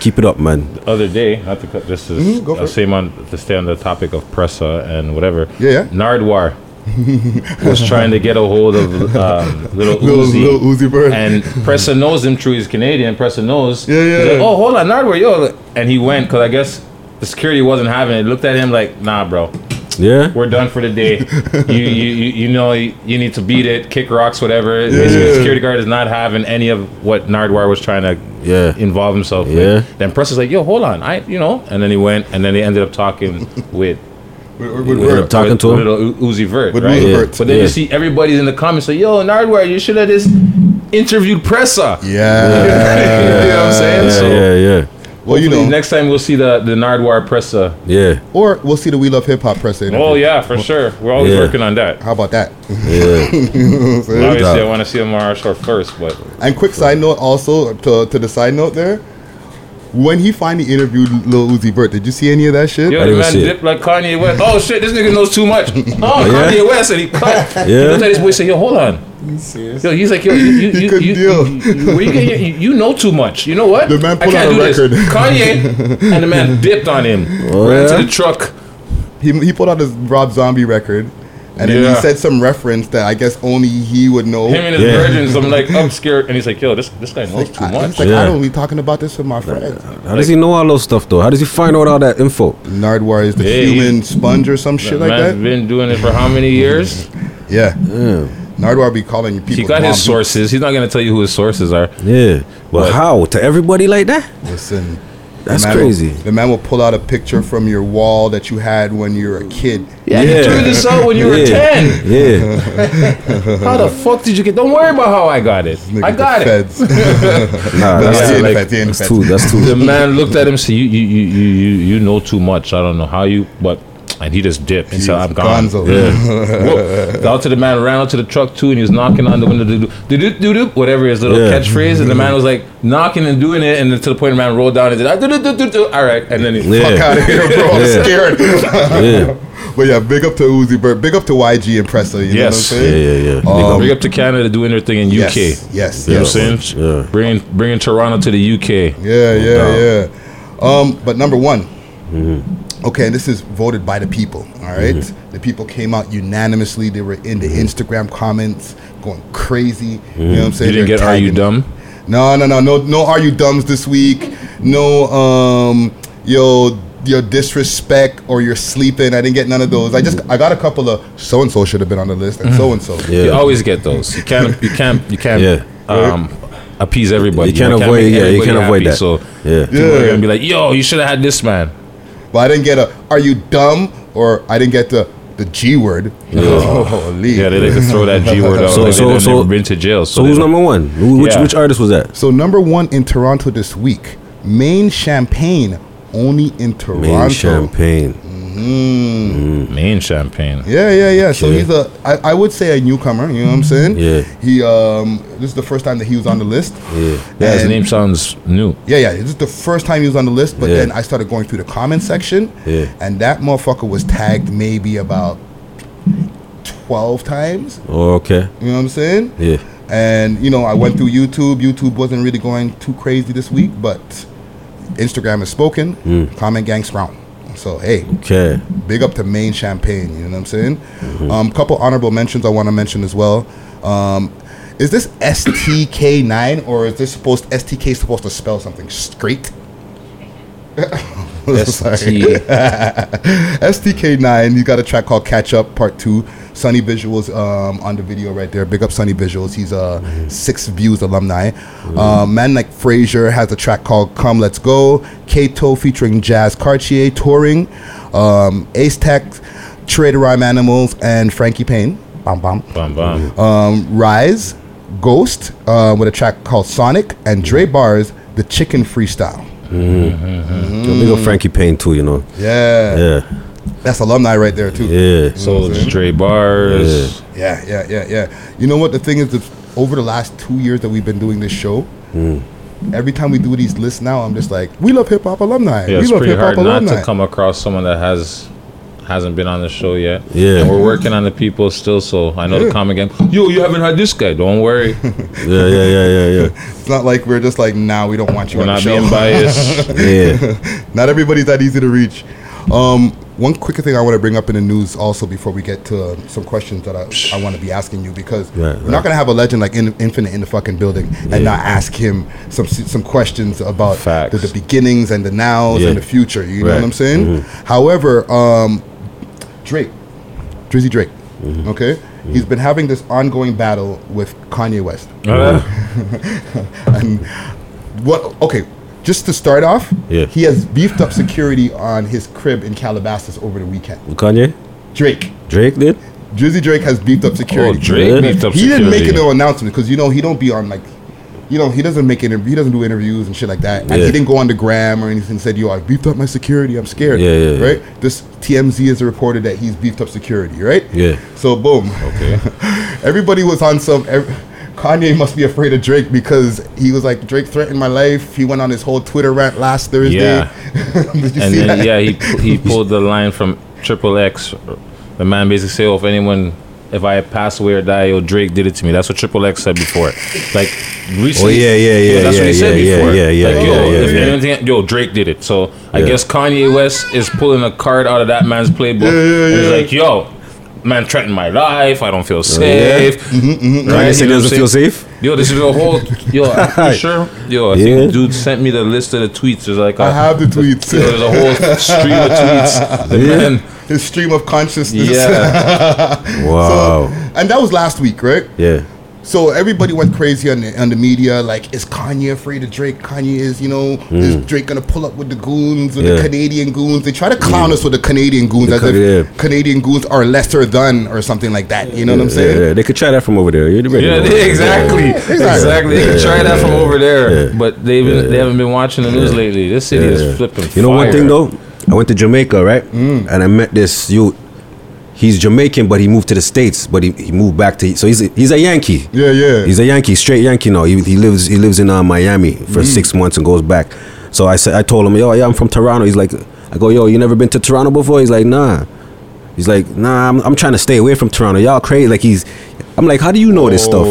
[0.05, 0.71] Keep it up, man.
[0.75, 3.55] The other day, not to cut this is Mhm, go uh, same on to stay
[3.55, 5.47] on the topic of Pressa and whatever.
[5.59, 5.83] Yeah, yeah.
[5.85, 6.53] Nardwuar
[7.65, 10.43] was trying to get a hold of um, little Lil- Uzi.
[10.43, 11.11] Lil Uzi Vert.
[11.11, 13.15] And Pressa knows him through his Canadian.
[13.15, 13.89] Pressa knows.
[13.89, 14.17] Yeah, yeah.
[14.19, 15.57] He's like, oh, hold on, Nardwuar, yo.
[15.75, 16.85] And he went because I guess
[17.19, 18.27] the security wasn't having it.
[18.27, 19.51] Looked at him like, nah, bro.
[19.97, 20.31] Yeah.
[20.33, 21.17] We're done for the day.
[21.67, 24.87] you, you, you, you know, you, you need to beat it, kick rocks, whatever.
[24.87, 25.33] Basically, the Yeah.
[25.37, 28.75] security guard is not having any of what Nardwuar was trying to Yeah.
[28.77, 29.55] involve himself Yeah.
[29.55, 29.97] with.
[29.97, 31.01] Then Press is like, yo, hold on.
[31.03, 33.97] I, you know, and then he went, and then they ended up talking with.
[34.59, 35.29] with Ended up Vert.
[35.29, 35.77] talking to him?
[35.79, 37.01] Little U- Uzi Vert, With right?
[37.01, 37.37] Uzi Vert.
[37.37, 37.63] But then Yeah.
[37.63, 40.29] you see everybody's in the comments like, "Yo, Nardwuar, you should have just
[40.93, 42.07] interviewed Pressa." Yeah.
[43.43, 44.03] you know what I'm saying?
[44.05, 44.85] Yeah, so, yeah, yeah.
[45.25, 47.75] Well, you know, next time we'll see the the Nardwuar Pressa.
[47.87, 48.19] Yeah.
[48.33, 49.99] or we'll see the We Love Hip Hop press interview.
[50.05, 50.91] Oh yeah, for sure.
[51.01, 51.39] We're always Yeah.
[51.39, 52.01] working on that.
[52.03, 52.51] How about that?
[52.69, 53.31] Yeah.
[53.55, 54.31] You know I'm?
[54.31, 58.05] Obviously, I want to see Amara Shore first, but And quick side note also to,
[58.05, 59.01] to the side note there.
[59.95, 62.91] When he finally interviewed Lil Uzi Vert, did you see any of that shit?
[62.91, 64.41] Yo, I the didn't man see dipped like Kanye West.
[64.43, 65.69] Oh shit, this nigga knows too much.
[65.75, 66.51] Oh, yeah?
[66.51, 67.47] Kanye West, and he cut.
[67.67, 70.43] He looked at his boy, and said, "Yo, hold on." Yo, he's like, yo, you,
[70.45, 73.47] you, you, you, you, you- you, you, you know too much.
[73.47, 73.89] You know what?
[73.89, 74.77] The man I put can't out a do this.
[74.77, 74.97] record.
[75.15, 77.97] Kanye and the man dipped on him, Oh, ran yeah?
[77.97, 78.53] to the truck.
[79.21, 81.09] He, he put out his Rob Zombie record,
[81.57, 81.95] and then Yeah.
[81.95, 84.47] he said some reference that I guess only he would know.
[84.47, 84.97] Him and his Yeah.
[85.01, 85.35] virgins.
[85.35, 87.89] I'm like, I'm scared, and he's like, yo, this this guy knows too I, much.
[87.91, 88.21] it's like Yeah.
[88.21, 89.81] I don't be talking about this with my friends.
[90.07, 91.21] How does he know all those stuff though?
[91.21, 92.53] How does he find out all that info?
[92.65, 95.43] Nardwuar is the Yeah, human sponge or some shit like Man's that.
[95.43, 96.55] been doing it for how many mm.
[96.57, 97.07] years?
[97.49, 98.27] Yeah, Yeah.
[98.57, 99.55] Nardwuar be calling people.
[99.55, 100.49] He got his sources.
[100.49, 101.89] He's not gonna tell you who his sources are.
[102.03, 102.39] Yeah.
[102.71, 104.23] Well, But- how to everybody like that?
[104.45, 104.97] Listen,
[105.45, 106.07] That's the man crazy.
[106.09, 109.13] Will, the man will pull out a picture from your wall that you had when
[109.15, 109.85] you were a kid.
[110.05, 112.01] Yeah, you threw this out when you were ten.
[112.05, 112.59] Yeah.
[113.63, 114.55] How the fuck did you get?
[114.55, 115.77] Don't worry about how I got it.
[115.79, 116.45] Nigga, I the got it.
[116.45, 116.79] feds.
[117.79, 119.09] Nah, that's, yeah, too- the like, the that's feds.
[119.09, 119.23] too.
[119.23, 119.61] That's too.
[119.61, 122.73] The man looked at him, said, "You, you, you, you, you, you know too much.
[122.73, 123.79] I don't know how you, but."
[124.21, 124.91] And he just dipped.
[124.93, 127.21] He said, "I'm gone." Whoa.
[127.21, 129.39] Got to the man, ran out to the truck too, and he was knocking on
[129.39, 131.51] the window, do do do do do, whatever his little Yeah.
[131.59, 134.31] catchphrase, and the man was like knocking and doing it, and then to the point
[134.33, 135.85] the man rolled down and did, "Ah, do do do do do.
[135.87, 136.89] All right, and then he, Yeah.
[136.91, 137.69] Fuck out of here, bro.
[137.71, 138.03] I'm Yeah.
[138.03, 138.39] scared.
[138.39, 139.33] Yeah.
[139.75, 141.01] But yeah, big up to Uzi Vert.
[141.01, 142.19] Big up to YG and Pressa.
[142.25, 142.71] You Yes.
[142.71, 143.25] know what I'm Yeah, saying?
[143.25, 143.65] yeah, yeah.
[143.73, 145.35] Um, bring up to Canada doing their thing in UK.
[145.35, 146.07] Yes, yes.
[146.07, 146.33] You know yes.
[146.35, 146.81] what I'm saying?
[146.81, 147.05] Yeah.
[147.11, 148.95] Bringing bringing Toronto to the UK.
[149.03, 150.07] Yeah, yeah, yeah.
[150.61, 151.67] Um, but number one,
[152.13, 152.64] Mm-hmm.
[152.85, 154.47] Okay, and this is voted by the people.
[154.61, 155.13] All right?
[155.31, 156.89] the people came out unanimously.
[156.89, 157.65] They were in the Mm-hmm.
[157.65, 159.99] Instagram comments, going crazy.
[160.17, 160.73] You know what I'm saying?
[160.73, 161.73] You didn't They're get Are You tagging- Dumb?
[162.07, 163.05] No, no, no, no, no.
[163.05, 164.31] Are you dumbs this week?
[164.59, 165.91] No, um,
[166.23, 169.13] yo, your disrespect or you're sleeping.
[169.15, 169.93] I didn't get none of those.
[169.95, 172.15] I just I got a couple of so and so should have been on the
[172.15, 172.95] list and so and so.
[172.97, 173.11] Mm-hmm.
[173.11, 173.23] Yeah.
[173.23, 174.15] You always get those.
[174.15, 174.61] You can't.
[174.61, 175.01] You can't.
[175.11, 175.41] You can't.
[175.41, 175.63] Yeah.
[175.87, 176.29] Um,
[176.79, 177.51] appease everybody.
[177.51, 178.89] You can't know, avoid- make yeah, you can't avoid happy.
[178.91, 178.97] that.
[178.97, 179.65] So Yeah.
[179.65, 181.69] people are gonna be like, "Yo, you should have had this man."
[182.35, 185.77] But I didn't get a are you dumb or I didn't get the the G
[185.77, 186.11] word.
[186.33, 187.29] Holy.
[187.29, 188.71] Yeah, they like to throw that G word out.
[188.71, 190.05] So- like so- they have so- never been to jail.
[190.05, 190.89] So they who's number one?
[190.89, 191.41] Who, which Yeah.
[191.43, 192.13] which artist was that?
[192.13, 195.79] So number one in Toronto this week, Maine Champagne,
[196.13, 197.07] only in Toronto.
[197.07, 198.13] Main Champagne.
[198.55, 199.69] Mm.
[199.69, 200.63] Main champagne.
[200.65, 201.31] Yeah, yeah, yeah.
[201.31, 203.29] So he's a, I, I would say a newcomer.
[203.29, 203.97] You know what I'm saying?
[203.97, 204.21] Yeah.
[204.41, 206.73] He, um, this is the first time that he was on the list.
[206.93, 207.17] Yeah.
[207.39, 208.75] Yeah, his name sounds new.
[208.87, 209.11] Yeah, yeah.
[209.13, 210.59] This is the first time he was on the list.
[210.59, 210.77] But Yeah.
[210.77, 212.85] then I started going through the comment section, Yeah.
[213.01, 215.37] and that motherfucker was tagged maybe about
[216.63, 217.79] twelve times.
[217.89, 218.47] Oh, okay.
[218.61, 219.33] You know what I'm saying?
[219.39, 219.57] Yeah.
[219.89, 221.61] And you know, I went through YouTube.
[221.61, 223.99] YouTube wasn't really going too crazy this week, but
[224.95, 225.95] Instagram has spoken.
[225.97, 226.35] Mm.
[226.37, 227.13] Comment gang sprout.
[227.55, 228.59] So hey, Okay.
[228.87, 230.09] big up to Maine Champagne.
[230.17, 230.81] You know what I'm saying?
[231.31, 233.45] Um, couple honorable mentions I want to mention as well.
[233.83, 234.31] Um,
[234.79, 239.51] is this STK9 or is this supposed STK supposed to spell something straight?
[243.61, 246.25] STK9, you got a track called Catch Up Part 2.
[246.55, 248.65] Sunny Visuals um, on the video right there.
[248.65, 249.53] Big up Sunny Visuals.
[249.53, 251.51] He's a Six Views alumni.
[251.97, 255.05] Um, Man Like Frazier has a track called Come Let's Go.
[255.27, 257.67] Kato featuring Jazz Cartier touring.
[258.13, 259.23] Um, Ace Tech,
[259.85, 261.97] Trader Rhyme Animals, and Frankie Payne.
[262.23, 262.61] Bam, bam.
[262.73, 263.39] Bam bam.
[263.39, 264.55] Um, Rise,
[265.01, 269.45] Ghost uh, with a track called Sonic, and Dre Bars, The Chicken Freestyle.
[269.67, 270.83] Mm-hmm.
[270.83, 271.93] Big up Frankie Payne too.
[271.95, 272.23] You know.
[272.37, 272.97] Yeah.
[272.97, 273.41] Yeah.
[273.83, 274.85] That's alumni right there, too.
[274.85, 275.33] Yeah.
[275.35, 277.21] So Stray bars.
[277.35, 278.39] Yeah, yeah, yeah, yeah.
[278.57, 279.29] You know what the thing is?
[279.31, 281.81] The, over the last two years that we've been doing this show,
[282.13, 282.39] Hmm.
[282.93, 285.81] every time we do these lists now, I'm just like, we love hip hop alumni.
[285.87, 288.47] Yeah, we it's love pretty hip hop hard not to come across someone that has
[289.05, 290.23] hasn't been on the show yet.
[290.33, 290.61] Yeah.
[290.61, 292.01] and we're working on the people still.
[292.01, 292.65] So I know Yeah.
[292.65, 293.29] the comment again.
[293.31, 294.33] Yo, you haven't had this guy.
[294.33, 294.93] Don't worry.
[295.03, 296.49] Yeah, yeah, yeah, yeah, yeah.
[296.79, 298.95] It's not like we're just like, nah, we don't want you We're on the show.
[298.95, 299.89] Not being biased.
[299.99, 300.81] Yeah.
[300.95, 302.23] not everybody's that easy to reach.
[302.71, 305.61] Um, one quick thing I want to bring up in the news also before we
[305.61, 307.03] get to uh, some questions that I,
[307.37, 308.89] I want to be asking you because Right, we're right.
[308.89, 311.37] not gonna have a legend like in, Infinite in the fucking building and Yeah.
[311.39, 314.41] not ask him some some questions about the, Facts.
[314.41, 315.89] the beginnings and the nows Yeah.
[315.89, 316.45] and the future.
[316.45, 317.25] You know what I'm saying?
[317.25, 317.43] Mhm.
[317.65, 318.81] However, um,
[319.65, 319.89] Drake,
[320.69, 321.09] Drizzy Drake,
[321.43, 321.67] Mm-hmm.
[321.69, 321.99] okay,
[322.31, 325.09] he's been having this ongoing battle with Kanye West.
[325.27, 325.61] Uh,
[326.87, 327.19] and
[328.03, 328.33] what?
[328.41, 328.63] Okay,
[329.05, 330.25] just to start off, Yeah.
[330.25, 334.01] he has beefed up security on his crib in Calabasas over the weekend.
[334.17, 334.51] Kanye?
[334.95, 335.95] Drake, Drake did?
[336.33, 337.77] Drizzy Drake has beefed up oh, security.
[337.79, 340.51] Oh, Drake beefed up he didn't make no announcement because you know he don't be
[340.51, 340.81] on like,
[341.49, 342.31] you know he doesn't make it.
[342.41, 343.83] He doesn't do interviews and shit like that.
[343.83, 344.05] And Yeah.
[344.07, 345.31] he didn't go on the gram or anything.
[345.31, 346.75] and Said yo, I beefed up my security.
[346.75, 347.21] I'm scared.
[347.21, 347.63] Yeah, yeah, yeah.
[347.63, 348.01] Right.
[348.01, 350.61] This TMZ has reported that he's beefed up security.
[350.61, 350.83] Right.
[350.91, 351.19] Yeah.
[351.35, 351.91] So boom.
[352.03, 352.39] Okay.
[353.03, 354.05] Everybody was on some.
[354.09, 354.27] Ev-
[354.75, 358.35] Kanye must be afraid of Drake because he was like Drake threatened my life.
[358.35, 360.17] He went on his whole Twitter rant last Thursday.
[360.17, 360.51] Yeah.
[361.13, 361.85] Did you and see then that?
[361.85, 364.53] yeah, he he pulled the line from Triple X.
[365.17, 366.53] The man basically said, "Oh, if anyone,
[366.91, 369.45] if I pass away or die, yo, Drake did it to me." That's what Triple
[369.45, 370.11] X said before.
[370.53, 370.69] Like
[371.09, 371.53] recently.
[371.53, 373.13] Oh, yeah, yeah, yeah, That's what he yeah, said yeah, before.
[373.13, 374.19] yeah, yeah, Like, yeah, yo, yeah, if yeah.
[374.21, 375.43] anything, yo, Drake did it.
[375.43, 379.01] So I guess Kanye West is pulling a card out of that man's playbook.
[379.01, 379.77] Yeah, yeah, and he's yeah.
[379.77, 380.34] like, yo.
[380.85, 382.03] Man threatened my life.
[382.03, 382.41] I don't feel yeah?
[382.43, 383.19] safe.
[383.31, 383.89] mm-hmm.
[383.89, 384.07] Right?
[384.07, 385.07] You say he doesn't feel safe?
[385.21, 385.99] Yo, this is a whole.
[386.31, 387.27] Yo, I'm sure.
[387.49, 387.83] Yo, I Yeah.
[387.83, 389.65] think dude sent me the list of the tweets.
[389.65, 390.93] There's like a, I have the tweets.
[390.93, 393.07] Yo, there's a whole stream of tweets.
[393.09, 393.37] The Yeah.
[393.37, 395.09] man, His stream of consciousness.
[395.09, 397.07] yeah, Wow.
[397.35, 398.45] And that was last week, right?
[398.57, 398.81] yeah.
[399.25, 401.41] So everybody went crazy on the, on the media.
[401.41, 402.99] Like, is Kanye afraid of Drake?
[402.99, 406.21] Kanye is, you know, is Drake gonna pull up with the goons or the Mm.
[406.21, 407.03] Canadian goons?
[407.03, 409.37] They try to clown us with the Canadian goons The as Ca- if yeah.
[409.37, 411.91] Canadian goons are lesser than or something like that.
[411.97, 412.61] You know what I'm saying?
[412.61, 413.67] yeah, They could try that from over there.
[413.67, 415.95] You already yeah, they- exactly, exactly.
[415.95, 417.53] They can try that from over there, Yeah.
[417.57, 419.69] but they've been, they haven't been watching the news lately.
[419.69, 420.11] This city Yeah.
[420.11, 420.69] is flipping.
[420.75, 421.49] You know one thing though?
[421.89, 422.83] I went to Jamaica, right?
[422.93, 423.27] Mm.
[423.31, 424.35] And I met this youth.
[425.15, 426.87] He's Jamaican, but he moved to the States.
[426.87, 429.07] But he, he moved back to so he's a, he's a Yankee.
[429.13, 429.65] Yeah, yeah.
[429.65, 430.83] He's a Yankee, straight Yankee now.
[430.83, 432.85] He, he lives he lives in uh, Miami for Mm.
[432.93, 433.87] six months and goes back.
[434.31, 436.05] So I said I told him, yo, yeah, I'm from Toronto.
[436.05, 436.33] He's like,
[436.73, 438.19] I go, yo, you never been to Toronto before?
[438.19, 438.85] He's like, nah.
[439.55, 441.61] He's like, nah, I'm, I'm trying to stay away from Toronto.
[441.61, 442.09] Y'all crazy.
[442.09, 442.43] Like he's,
[442.97, 444.05] I'm like, how do you know this stuff?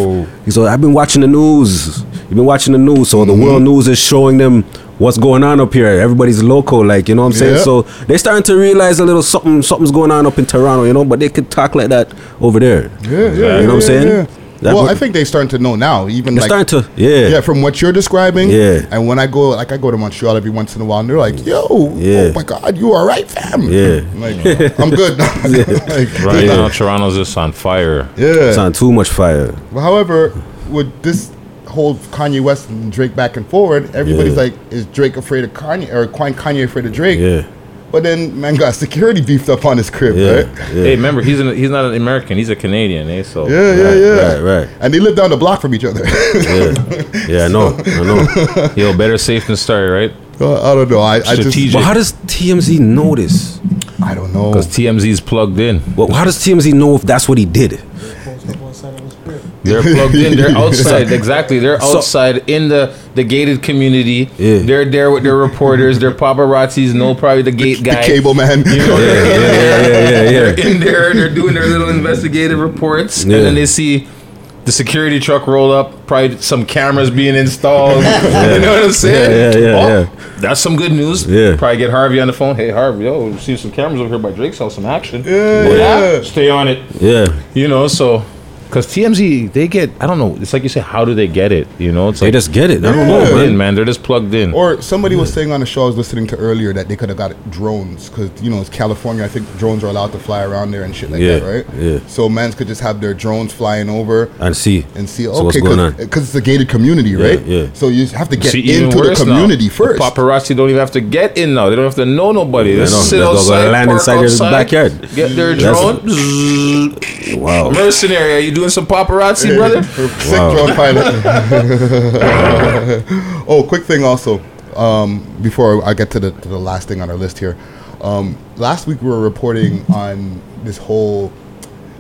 [0.45, 2.03] He's like, I've been watching the news.
[2.03, 3.41] You've been watching the news, so Mm-hmm.
[3.41, 4.63] the world news is showing them
[4.99, 5.87] what's going on up here.
[5.87, 7.55] Everybody's local, like you know what I'm saying.
[7.57, 7.63] Yeah.
[7.63, 10.93] So they're starting to realize a little something, something's going on up in Toronto, you
[10.93, 11.05] know.
[11.05, 12.91] But they could talk like that over there.
[13.03, 14.09] Yeah, yeah, You know yeah, what I'm saying?
[14.09, 14.27] yeah.
[14.65, 16.09] That well, would- I think they're starting to know now.
[16.09, 17.29] Even They're like starting to, yeah.
[17.29, 18.49] yeah, from what you're describing.
[18.49, 18.87] Yeah.
[18.91, 21.09] And when I go, like I go to Montreal every once in a while, and
[21.11, 22.31] they're like, "Yo, oh Yeah.
[22.31, 23.99] oh my God, you all right, fam?" Yeah.
[23.99, 24.37] I'm like,
[24.81, 25.19] I'm good.
[25.19, 28.09] like, Right now, Toronto's just on fire.
[28.17, 28.49] Yeah.
[28.49, 29.55] It's on too much fire.
[29.71, 30.33] Well, however,
[30.71, 31.31] with this
[31.67, 34.45] whole Kanye West and Drake back and forward, everybody's Yeah.
[34.45, 37.43] like, "Is Drake afraid of Kanye or Kanye Kanye afraid of Drake?" Yeah.
[37.95, 40.31] But then man got security beefed up on his crib, Yeah.
[40.33, 40.47] right?
[40.73, 42.37] Hey, remember he's an, he's not an American.
[42.37, 43.09] He's a Canadian.
[43.09, 43.23] Eh?
[43.23, 44.33] So Yeah, yeah, Right, yeah.
[44.35, 44.69] right, right.
[44.81, 46.01] And they live down the block from each other.
[46.05, 46.75] Yeah,
[47.29, 48.73] yeah, I know, I know.
[48.75, 50.13] yo, better safe than sorry, right?
[50.41, 50.99] Uh, I don't know.
[50.99, 51.75] I, I just Strategic.
[51.75, 53.61] But how does TMZ know this?
[54.03, 54.51] I don't know.
[54.51, 55.81] Because TMZ's plugged in.
[55.95, 57.81] Well, how does TMZ know if that's what he did?
[59.65, 60.37] They're plugged in.
[60.37, 61.11] They're outside.
[61.11, 61.59] Exactly.
[61.59, 64.31] They're outside in the, the gated community.
[64.39, 64.59] Yeah.
[64.59, 65.99] They're there with their reporters.
[65.99, 68.05] Their paparazzis know probably the gate the guy.
[68.05, 68.59] cable man.
[68.59, 70.53] You know, Yeah, they're, yeah, yeah, yeah, yeah, yeah.
[70.53, 71.15] they're in there.
[71.15, 73.37] They're doing their little investigative reports, Yeah.
[73.39, 74.07] and then they see
[74.67, 76.07] the security truck roll up.
[76.07, 78.03] Probably some cameras being installed.
[78.05, 79.31] You know what I'm saying?
[79.31, 80.31] Yeah, yeah, yeah, Oh, yeah.
[80.41, 81.27] That's some good news.
[81.27, 81.57] Yeah.
[81.57, 82.55] Probably get Harvey on the phone.
[82.57, 84.75] Hey Harvey, yo, we see some cameras over here by Drake's house.
[84.75, 85.23] Some action.
[85.25, 86.23] Yeah, yeah.
[86.23, 86.83] Stay on it.
[87.01, 88.25] Yeah, You know, so
[88.75, 91.53] because TMZ, they get, I don't know, it's like you say, how do they get
[91.53, 91.69] it?
[91.79, 92.79] You know, it's they like just get it.
[92.85, 93.57] I don't plugged know, in, man.
[93.57, 93.75] man.
[93.77, 94.53] They're just plugged in.
[94.53, 97.09] Or somebody was saying on the show I was listening to earlier that they could
[97.09, 99.23] have got drones because you know it's California.
[99.25, 101.75] I think drones are allowed to fly around there and shit like Yeah, that, right?
[101.77, 102.01] yeah.
[102.09, 105.25] So mans could just have their drones flying over And see, and see.
[105.25, 105.93] So what's okay, going on?
[105.95, 107.41] because it's a gated community, right?
[107.47, 107.69] yeah.
[107.75, 109.27] So you have to get See, even into the worse now.
[109.35, 110.03] community The first.
[110.03, 111.71] paparazzi don't even have to get in now.
[111.71, 112.73] They don't have to know nobody.
[112.73, 114.93] They Yeah, just no, sit they go- go outside, land park inside your outside, backyard.
[115.15, 117.41] Get their That's- drone.
[117.41, 117.71] wow.
[117.71, 119.83] Mercenary, are you doing some paparazzi, brother?
[120.21, 121.05] Sick drone pilot.
[123.49, 124.43] oh, quick thing also.
[124.75, 127.57] Um, before I get to the, to the last thing on our list here,
[128.01, 131.33] um, last week we were reporting on this whole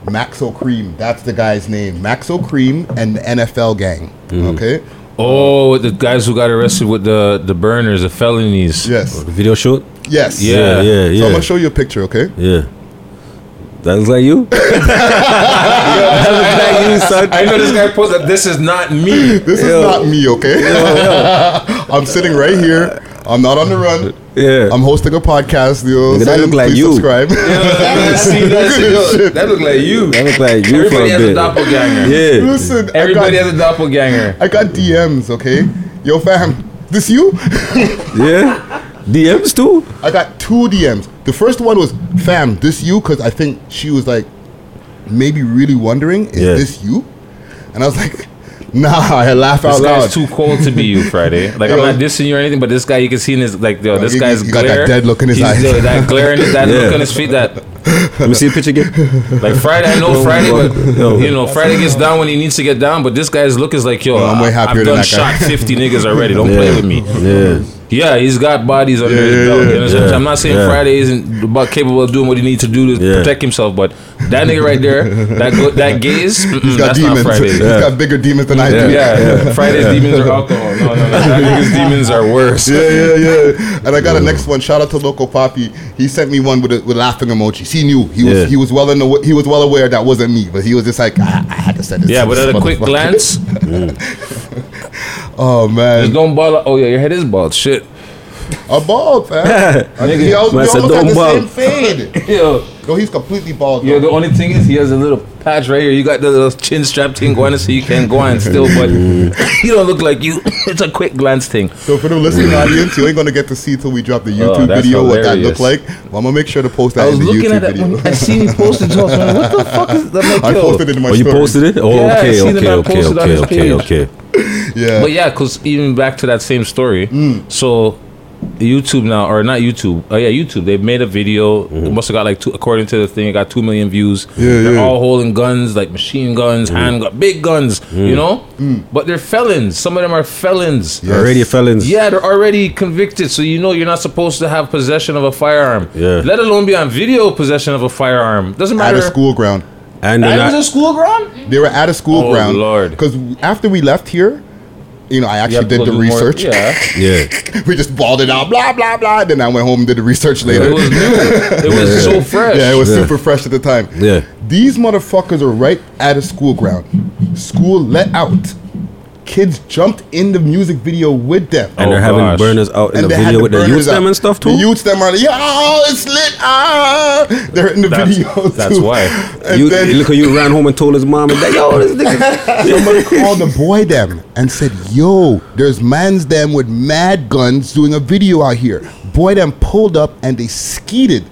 [0.07, 0.97] Maxo Kream.
[0.97, 1.97] That's the guy's name.
[1.97, 4.13] Maxo Kream and the NFL gang.
[4.29, 4.55] Mm.
[4.55, 4.85] Okay.
[5.17, 8.89] Oh, the guys who got arrested with the the burners, the felonies.
[8.89, 9.23] Yes.
[9.23, 9.85] The video shoot.
[10.09, 10.43] Yes.
[10.43, 10.83] Yeah.
[10.83, 11.21] yeah, yeah.
[11.21, 12.03] So I'm gonna show you a picture.
[12.03, 12.31] Okay.
[12.37, 12.67] Yeah.
[13.85, 14.47] That looks like you.
[14.51, 17.29] that looks like you, son.
[17.33, 18.27] I know this guy posted.
[18.27, 19.37] This is not me.
[19.37, 20.27] This is not me.
[20.27, 20.57] Okay.
[21.93, 22.99] I'm sitting right here.
[23.27, 24.15] I'm not on the run.
[24.35, 24.71] Yeah.
[24.73, 25.85] I'm hosting a podcast.
[25.85, 26.93] You know, what that look like Please you.
[26.95, 27.29] Subscribe.
[27.29, 30.11] See, that's yo, that look like you.
[30.13, 31.35] That look like you Everybody a has a bit.
[31.35, 32.07] doppelganger.
[32.09, 32.51] Yeah.
[32.53, 34.37] Listen, Everybody got, has a doppelganger.
[34.41, 35.29] I got DMs.
[35.29, 35.69] Okay.
[36.05, 37.33] Yo, fam, this you?
[38.17, 38.81] Yeah.
[39.05, 39.85] DMs too.
[40.03, 41.09] I got two DMs.
[41.25, 41.93] The first one was,
[42.25, 43.01] fam, this you?
[43.01, 44.27] Because I think she was like,
[45.11, 46.55] maybe really wondering, is Yeah.
[46.55, 47.05] this you?
[47.75, 48.27] And I was like,
[48.75, 50.01] nah, I laugh This out loud.
[50.03, 51.51] guy's too cold to be you, Friday.
[51.57, 53.59] Like I'm not dissing you or anything, but this guy you can see in his
[53.61, 54.79] like yo, this he- guy's he got glare.
[54.81, 55.63] that dead look in his eyes.
[55.63, 56.75] yo, that glare in his that Yeah.
[56.75, 57.31] look on his feet.
[57.31, 57.63] That
[58.19, 59.41] Let me see the picture again.
[59.41, 59.89] like Friday.
[59.89, 62.79] I know oh, Friday, but you know Friday gets down when he needs to get
[62.79, 63.03] down.
[63.03, 65.39] But this guy's look is like yo, I'm way happier I've than done that guy.
[65.39, 66.35] shot 50 niggas already.
[66.35, 67.01] Don't play with me.
[67.23, 67.63] Yeah.
[67.91, 69.61] Yeah, he's got bodies under his belt.
[69.63, 70.09] You what I'm saying?
[70.09, 70.17] Yeah.
[70.17, 70.69] I'm not saying.
[70.69, 73.91] Friday isn't about capable of doing what he needs to do to protect himself, but
[74.31, 77.25] that nigga right there, that go, that gaze, mm-mm, He's got that's demons.
[77.25, 77.53] not Friday.
[77.53, 78.91] He's got bigger demons than I do.
[78.91, 79.53] yeah.
[79.53, 80.77] Friday's demons are alcohol.
[80.77, 81.11] No, no, no.
[81.11, 82.69] That nigga's demons are worse.
[82.69, 83.87] Yeah, yeah, yeah.
[83.87, 84.61] And I got a next one.
[84.61, 85.69] Shout out to Local Poppy.
[85.97, 87.71] He sent me one with a, with laughing emojis.
[87.71, 88.47] He knew he was Yeah.
[88.47, 90.85] he was well in the, he was well aware that wasn't me, but he was
[90.85, 92.11] just like I, I had to send this.
[92.11, 92.87] Yeah, to but this at a quick motherfucker.
[92.87, 93.39] glance,
[95.39, 96.63] oh just man, don't bother.
[96.67, 97.55] Oh yeah, your head is bald.
[97.55, 97.85] Shit.
[98.77, 99.47] A bald fam.
[100.01, 101.49] I he always, we Man said, almost had "Don't the bald." same
[102.15, 102.29] fade.
[102.29, 103.85] Yo, No, he's completely bald.
[103.85, 103.95] yo.
[103.95, 104.01] though.
[104.09, 105.91] The only thing is, he has a little patch right here.
[105.91, 108.89] You got the little chin strap thing going, so you can go on still, but
[109.63, 110.41] you don't look like you.
[110.67, 111.69] It's a quick glance thing.
[111.87, 114.31] So for the listening audience, you ain't gonna get to see till we drop the
[114.31, 115.61] YouTube Oh, that's video what that hilarious.
[115.61, 115.89] look like.
[116.11, 117.65] Well, I'm gonna make sure to post that I was in the looking YouTube at
[117.65, 117.97] it video.
[117.97, 118.93] when I seen you posted.
[118.93, 120.25] I'm like, what the fuck is that?
[120.25, 120.63] Like, I yo.
[120.63, 121.79] posted it in my Oh, you posted it?
[121.79, 123.73] Oh, Yeah, I okay, seen the okay, man okay, posted on okay, his okay, page.
[123.73, 124.09] okay.
[124.75, 125.01] Yeah.
[125.01, 127.07] But yeah, because even back to that same story.
[127.07, 127.51] Mm.
[127.53, 127.99] So
[128.59, 130.05] YouTube now, or not YouTube?
[130.11, 130.65] Oh yeah, YouTube.
[130.65, 131.67] They made a video.
[131.69, 134.27] It must have got like two, according to the thing, it got two million views.
[134.27, 134.41] Mm-hmm.
[134.41, 134.79] Yeah, they're yeah.
[134.79, 134.83] Mm.
[134.83, 137.81] all holding guns, like machine guns, hand gun, big guns.
[137.93, 138.45] You know,
[138.93, 139.79] but they're felons.
[139.79, 141.03] Some of them are felons.
[141.03, 141.13] Yes.
[141.17, 141.89] Already felons.
[141.91, 145.33] Yeah, they're already convicted, so you know you're not supposed to have possession of a
[145.33, 145.89] firearm.
[145.95, 146.23] Yeah.
[146.25, 148.53] Let alone be on video possession of a firearm.
[148.55, 148.99] Doesn't matter.
[148.99, 149.63] At a school ground.
[150.03, 151.51] And That they're was not, a school ground.
[151.51, 152.59] They were at a school Oh, ground.
[152.59, 152.91] Lord.
[152.91, 154.43] Because after we left here,
[155.11, 156.43] you know, I actually did the do more- research.
[156.45, 156.75] yeah.
[156.99, 157.63] yeah.
[157.67, 159.25] we just balled it out, blah blah blah.
[159.25, 160.65] Then I went home and did the research later.
[160.69, 160.97] It was new.
[160.99, 162.57] It was so fresh.
[162.57, 163.03] yeah, it was Yeah.
[163.03, 163.89] super fresh at the time.
[163.97, 164.25] Yeah.
[164.49, 166.85] These motherfuckers are right at a school ground.
[167.35, 168.33] School let out.
[169.25, 171.71] Kids jumped in the music video with them.
[171.79, 172.39] And Oh, they're having gosh.
[172.39, 174.39] burners out in And the they had video with the burners youth them and stuff
[174.39, 174.51] too.
[174.51, 175.31] The youth them are like, yo,
[175.89, 176.37] it's lit.
[176.41, 178.49] Ah, they're in the That's- video.
[178.49, 178.83] that's too.
[178.85, 179.03] why.
[179.47, 181.79] And you, then look how you ran home and told his mom and dad, yo,
[181.79, 182.69] this nigga.
[182.71, 187.95] somebody called the boy them and said, yo, there's mans them with mad guns doing
[187.95, 188.81] a video out here.
[189.15, 191.25] Boy them pulled up and they skeeted.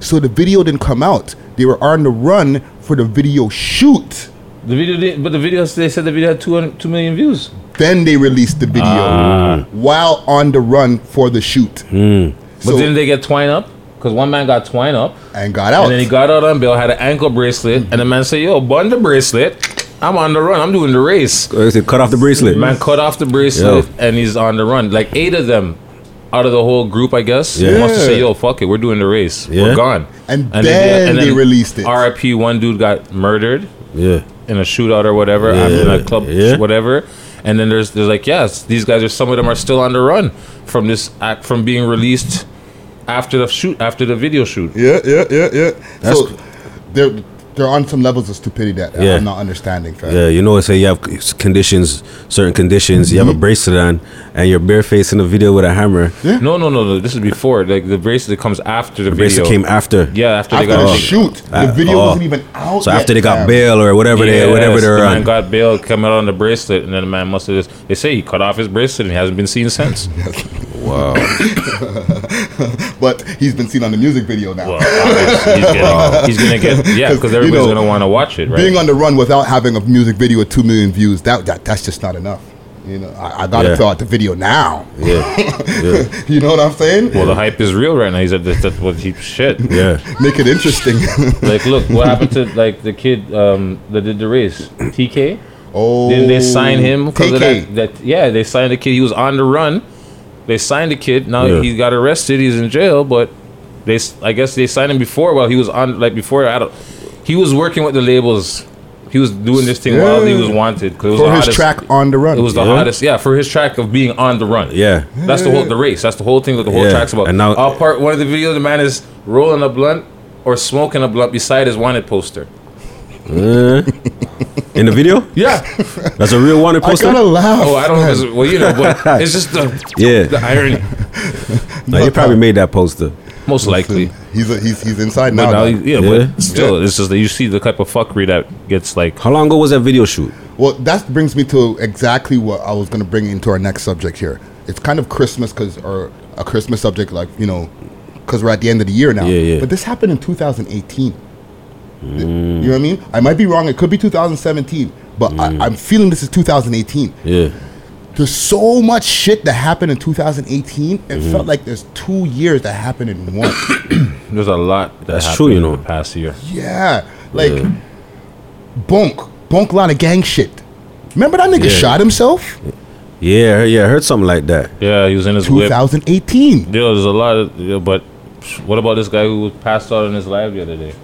[0.00, 1.34] So the video didn't come out.
[1.56, 4.28] They were on the run for the video shoot.
[4.66, 7.50] The video, did, but the video they said the video had 200, 2 million views.
[7.76, 9.64] Then they released the video Ah.
[9.72, 11.84] while on the run for the shoot.
[11.90, 12.32] But
[12.72, 13.68] So- didn't they get twine up?
[13.98, 15.84] Because one man got twine up, And got out.
[15.84, 18.40] and then he got out on bail, had an ankle bracelet, and the man said,
[18.40, 19.56] "Yo, bun the bracelet.
[20.02, 20.60] I'm on the run.
[20.60, 22.56] I'm doing the race." Or is it cut off the bracelet?
[22.58, 24.90] Man cut off the bracelet, and he's on the run.
[24.90, 25.76] Like eight of them
[26.34, 27.58] out of the whole group, I guess.
[27.58, 27.78] Yeah.
[27.78, 29.48] Must have said, "Yo, fuck it, we're doing the race.
[29.50, 29.62] Yeah.
[29.62, 31.86] We're gone." And then they released it.
[31.86, 32.34] R.I.P.
[32.34, 33.66] One dude got murdered.
[33.94, 34.20] Yeah.
[34.48, 35.68] In a shootout or whatever, Yeah.
[35.68, 36.56] in a club, Yeah.
[36.56, 37.04] whatever.
[37.44, 39.92] And then there's there's like yes, these guys are some of them are still on
[39.92, 40.30] the run
[40.66, 42.46] from this act from being released
[43.06, 44.70] after the shoot after the video shoot.
[44.74, 45.70] Yeah, yeah, yeah, yeah.
[46.00, 46.28] That's- so
[46.94, 47.12] they're
[47.54, 49.16] they're on some levels of stupidity that Yeah.
[49.16, 50.14] I'm not understanding, fam.
[50.14, 51.00] Yeah, you know, say you have
[51.38, 53.12] conditions, certain conditions.
[53.12, 53.36] You have Mm-hmm.
[53.36, 54.00] a bracelet on,
[54.34, 56.12] and you're barefaced in a video with a hammer.
[56.24, 56.98] No, no, no, no.
[57.00, 59.24] This is before like the bracelet comes after the, The video.
[59.24, 60.10] bracelet came after.
[60.14, 62.06] Yeah, after, After they got the they- shoot, the Uh, video oh.
[62.06, 62.82] wasn't even out.
[62.84, 63.46] So yet, after they got fam.
[63.46, 65.22] bail or whatever they whatever Yes, they're the man on.
[65.24, 67.70] got bail, come out on the bracelet, and then the man must have just.
[67.88, 70.08] They say he cut off his bracelet and he hasn't been seen since.
[70.84, 71.14] Wow.
[73.00, 74.68] but he's been seen on the music video now.
[74.70, 74.80] Well,
[75.56, 78.38] he's, getting, he's gonna get yeah, 'Cause, because you everybody's know, gonna want to watch
[78.38, 78.56] it, right?
[78.56, 81.64] Being on the run without having a music video with two million views, that, that
[81.64, 82.42] that's just not enough.
[82.86, 83.76] You know, I, I gotta Yeah.
[83.76, 84.86] throw out the video now.
[84.98, 85.22] Yeah.
[85.84, 86.04] Yeah.
[86.28, 87.12] You know what I'm saying?
[87.14, 88.20] well, the hype is real right now.
[88.20, 89.58] He's at that, that's what he shit.
[89.70, 89.98] Yeah.
[90.20, 90.96] Make it interesting.
[91.42, 94.70] Like, look, what happened to like the kid um, that did the race?
[94.92, 95.38] Tay-K.
[95.74, 98.00] oh, Didn't they sign him because of that, that?
[98.00, 98.92] Yeah, they signed the kid.
[98.92, 99.82] He was on the run.
[100.46, 101.26] They signed the kid.
[101.28, 101.60] Now Yeah.
[101.62, 102.40] he got arrested.
[102.40, 103.30] He's in jail, but
[103.84, 106.46] they I guess they signed him before while he was on, like before.
[106.46, 106.72] I don't.
[107.24, 108.66] he was working with the labels.
[109.10, 110.40] He was doing this thing while he Yeah.
[110.40, 110.92] was wanted.
[111.00, 112.36] was For the his hottest- track on the run.
[112.36, 112.76] It was the Yeah.
[112.76, 114.68] hottest, yeah, for his track of being on the run.
[114.72, 115.04] Yeah.
[115.24, 116.02] That's the whole the race.
[116.02, 116.90] That's the whole thing that the whole Yeah.
[116.90, 117.28] track's about.
[117.28, 118.54] And now- I'll part one of the videos.
[118.54, 120.04] The man is rolling a blunt
[120.44, 122.46] or smoking a blunt beside his wanted poster.
[124.74, 125.26] in the video?
[125.34, 125.60] Yeah.
[126.18, 127.06] That's a real wanted I poster?
[127.06, 127.60] gotta laugh.
[127.62, 128.10] Oh, I don't know.
[128.10, 129.64] It's, well, you know, but it's just the
[129.96, 130.24] Yeah.
[130.24, 130.82] the irony.
[131.86, 133.12] No, you probably made that poster.
[133.46, 134.06] Most likely.
[134.32, 135.50] He's a, he's he's inside But now.
[135.52, 135.84] now, dog.
[135.86, 136.26] yeah, Yeah.
[136.34, 139.18] but still, it's just that you see the type of fuckery that gets like.
[139.18, 140.32] How long ago was that video shoot?
[140.56, 143.82] Well, that brings me to exactly what I was going to bring into our next
[143.82, 144.40] subject here.
[144.66, 147.68] It's kind of Christmas because, or a Christmas subject, like you know,
[148.24, 149.26] because we're at the end of the year now.
[149.26, 149.60] Yeah, yeah.
[149.60, 151.12] But this happened in 2018.
[152.04, 152.62] Mm.
[152.62, 153.04] You know what I mean?
[153.12, 153.68] I might be wrong.
[153.68, 155.60] It could be 2017, but Mm.
[155.60, 157.12] I, I'm feeling this is 2018.
[157.24, 157.48] Yeah.
[158.14, 160.94] There's so much shit that happened in 2018.
[160.94, 161.32] It Mm-hmm.
[161.32, 163.50] felt like there's two years that happened in one.
[164.30, 165.76] There's a lot that That's happened true, you in know.
[165.76, 166.34] the past year.
[166.52, 167.70] yeah, like Yeah.
[168.86, 170.50] bunk, bunk, lot of gang shit.
[171.14, 171.70] Remember that nigga Yeah.
[171.70, 172.58] shot himself?
[173.20, 174.70] Yeah, yeah, I heard something like that.
[174.80, 175.68] Yeah, he was in his whip.
[175.68, 176.58] 2018.
[176.66, 177.58] Yeah, there's a lot of.
[177.58, 178.02] Yeah, but
[178.66, 180.94] what about this guy who was passed out in his lab the other day?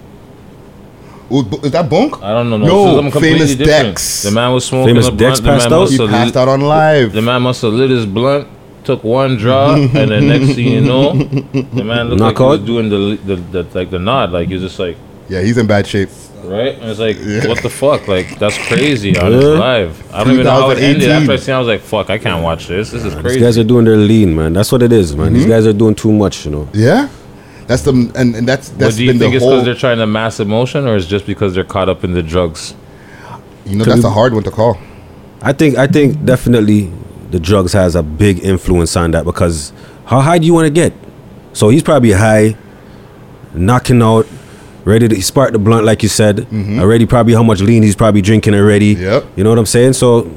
[1.33, 2.21] Oh, bu- Is that bunk?
[2.21, 2.57] I don't know.
[2.57, 3.87] No, No, this is something completely famous different.
[3.95, 4.23] Dex.
[4.23, 5.19] The man was smoking Famous a blunt.
[5.19, 5.79] Dex passed out?
[5.81, 7.13] must He passed out on live.
[7.13, 8.47] The man must have lit his blunt,
[8.83, 12.59] took one draw, and then next thing you know, the man looked like he was
[12.61, 14.97] doing the, the, the like the nod, like he was just like
[15.29, 16.09] Yeah, he's in bad shape.
[16.43, 17.17] right, and it's like
[17.47, 19.49] what the fuck, like that's crazy on his Yeah.
[19.51, 20.13] live.
[20.13, 21.09] I don't even know how it ended.
[21.11, 22.89] After I seen, I was like, fuck, I can't watch this.
[22.91, 23.39] This is These crazy.
[23.39, 24.51] guys are doing their lean, man.
[24.53, 25.27] That's what it is, man.
[25.27, 25.35] Mm-hmm.
[25.35, 26.67] These guys are doing too much, you know.
[26.73, 27.07] Yeah,
[27.71, 29.75] that's the and, and that's But that's do you been think the it's because they're
[29.75, 32.75] trying to mass emotion, or is just because they're caught up in the drugs?
[33.65, 34.77] You know, that's a hard one to call.
[35.41, 36.91] I think I think definitely
[37.29, 39.71] the drugs has a big influence on that because
[40.05, 40.91] how high do you want to get?
[41.53, 42.57] So he's probably high,
[43.53, 44.27] knocking out,
[44.83, 46.47] ready to spark the blunt like you said.
[46.51, 48.95] Already probably how much lean he's probably drinking already.
[48.95, 49.03] Mm-hmm.
[49.03, 49.25] Yep.
[49.37, 49.93] You know what I'm saying?
[49.93, 50.29] So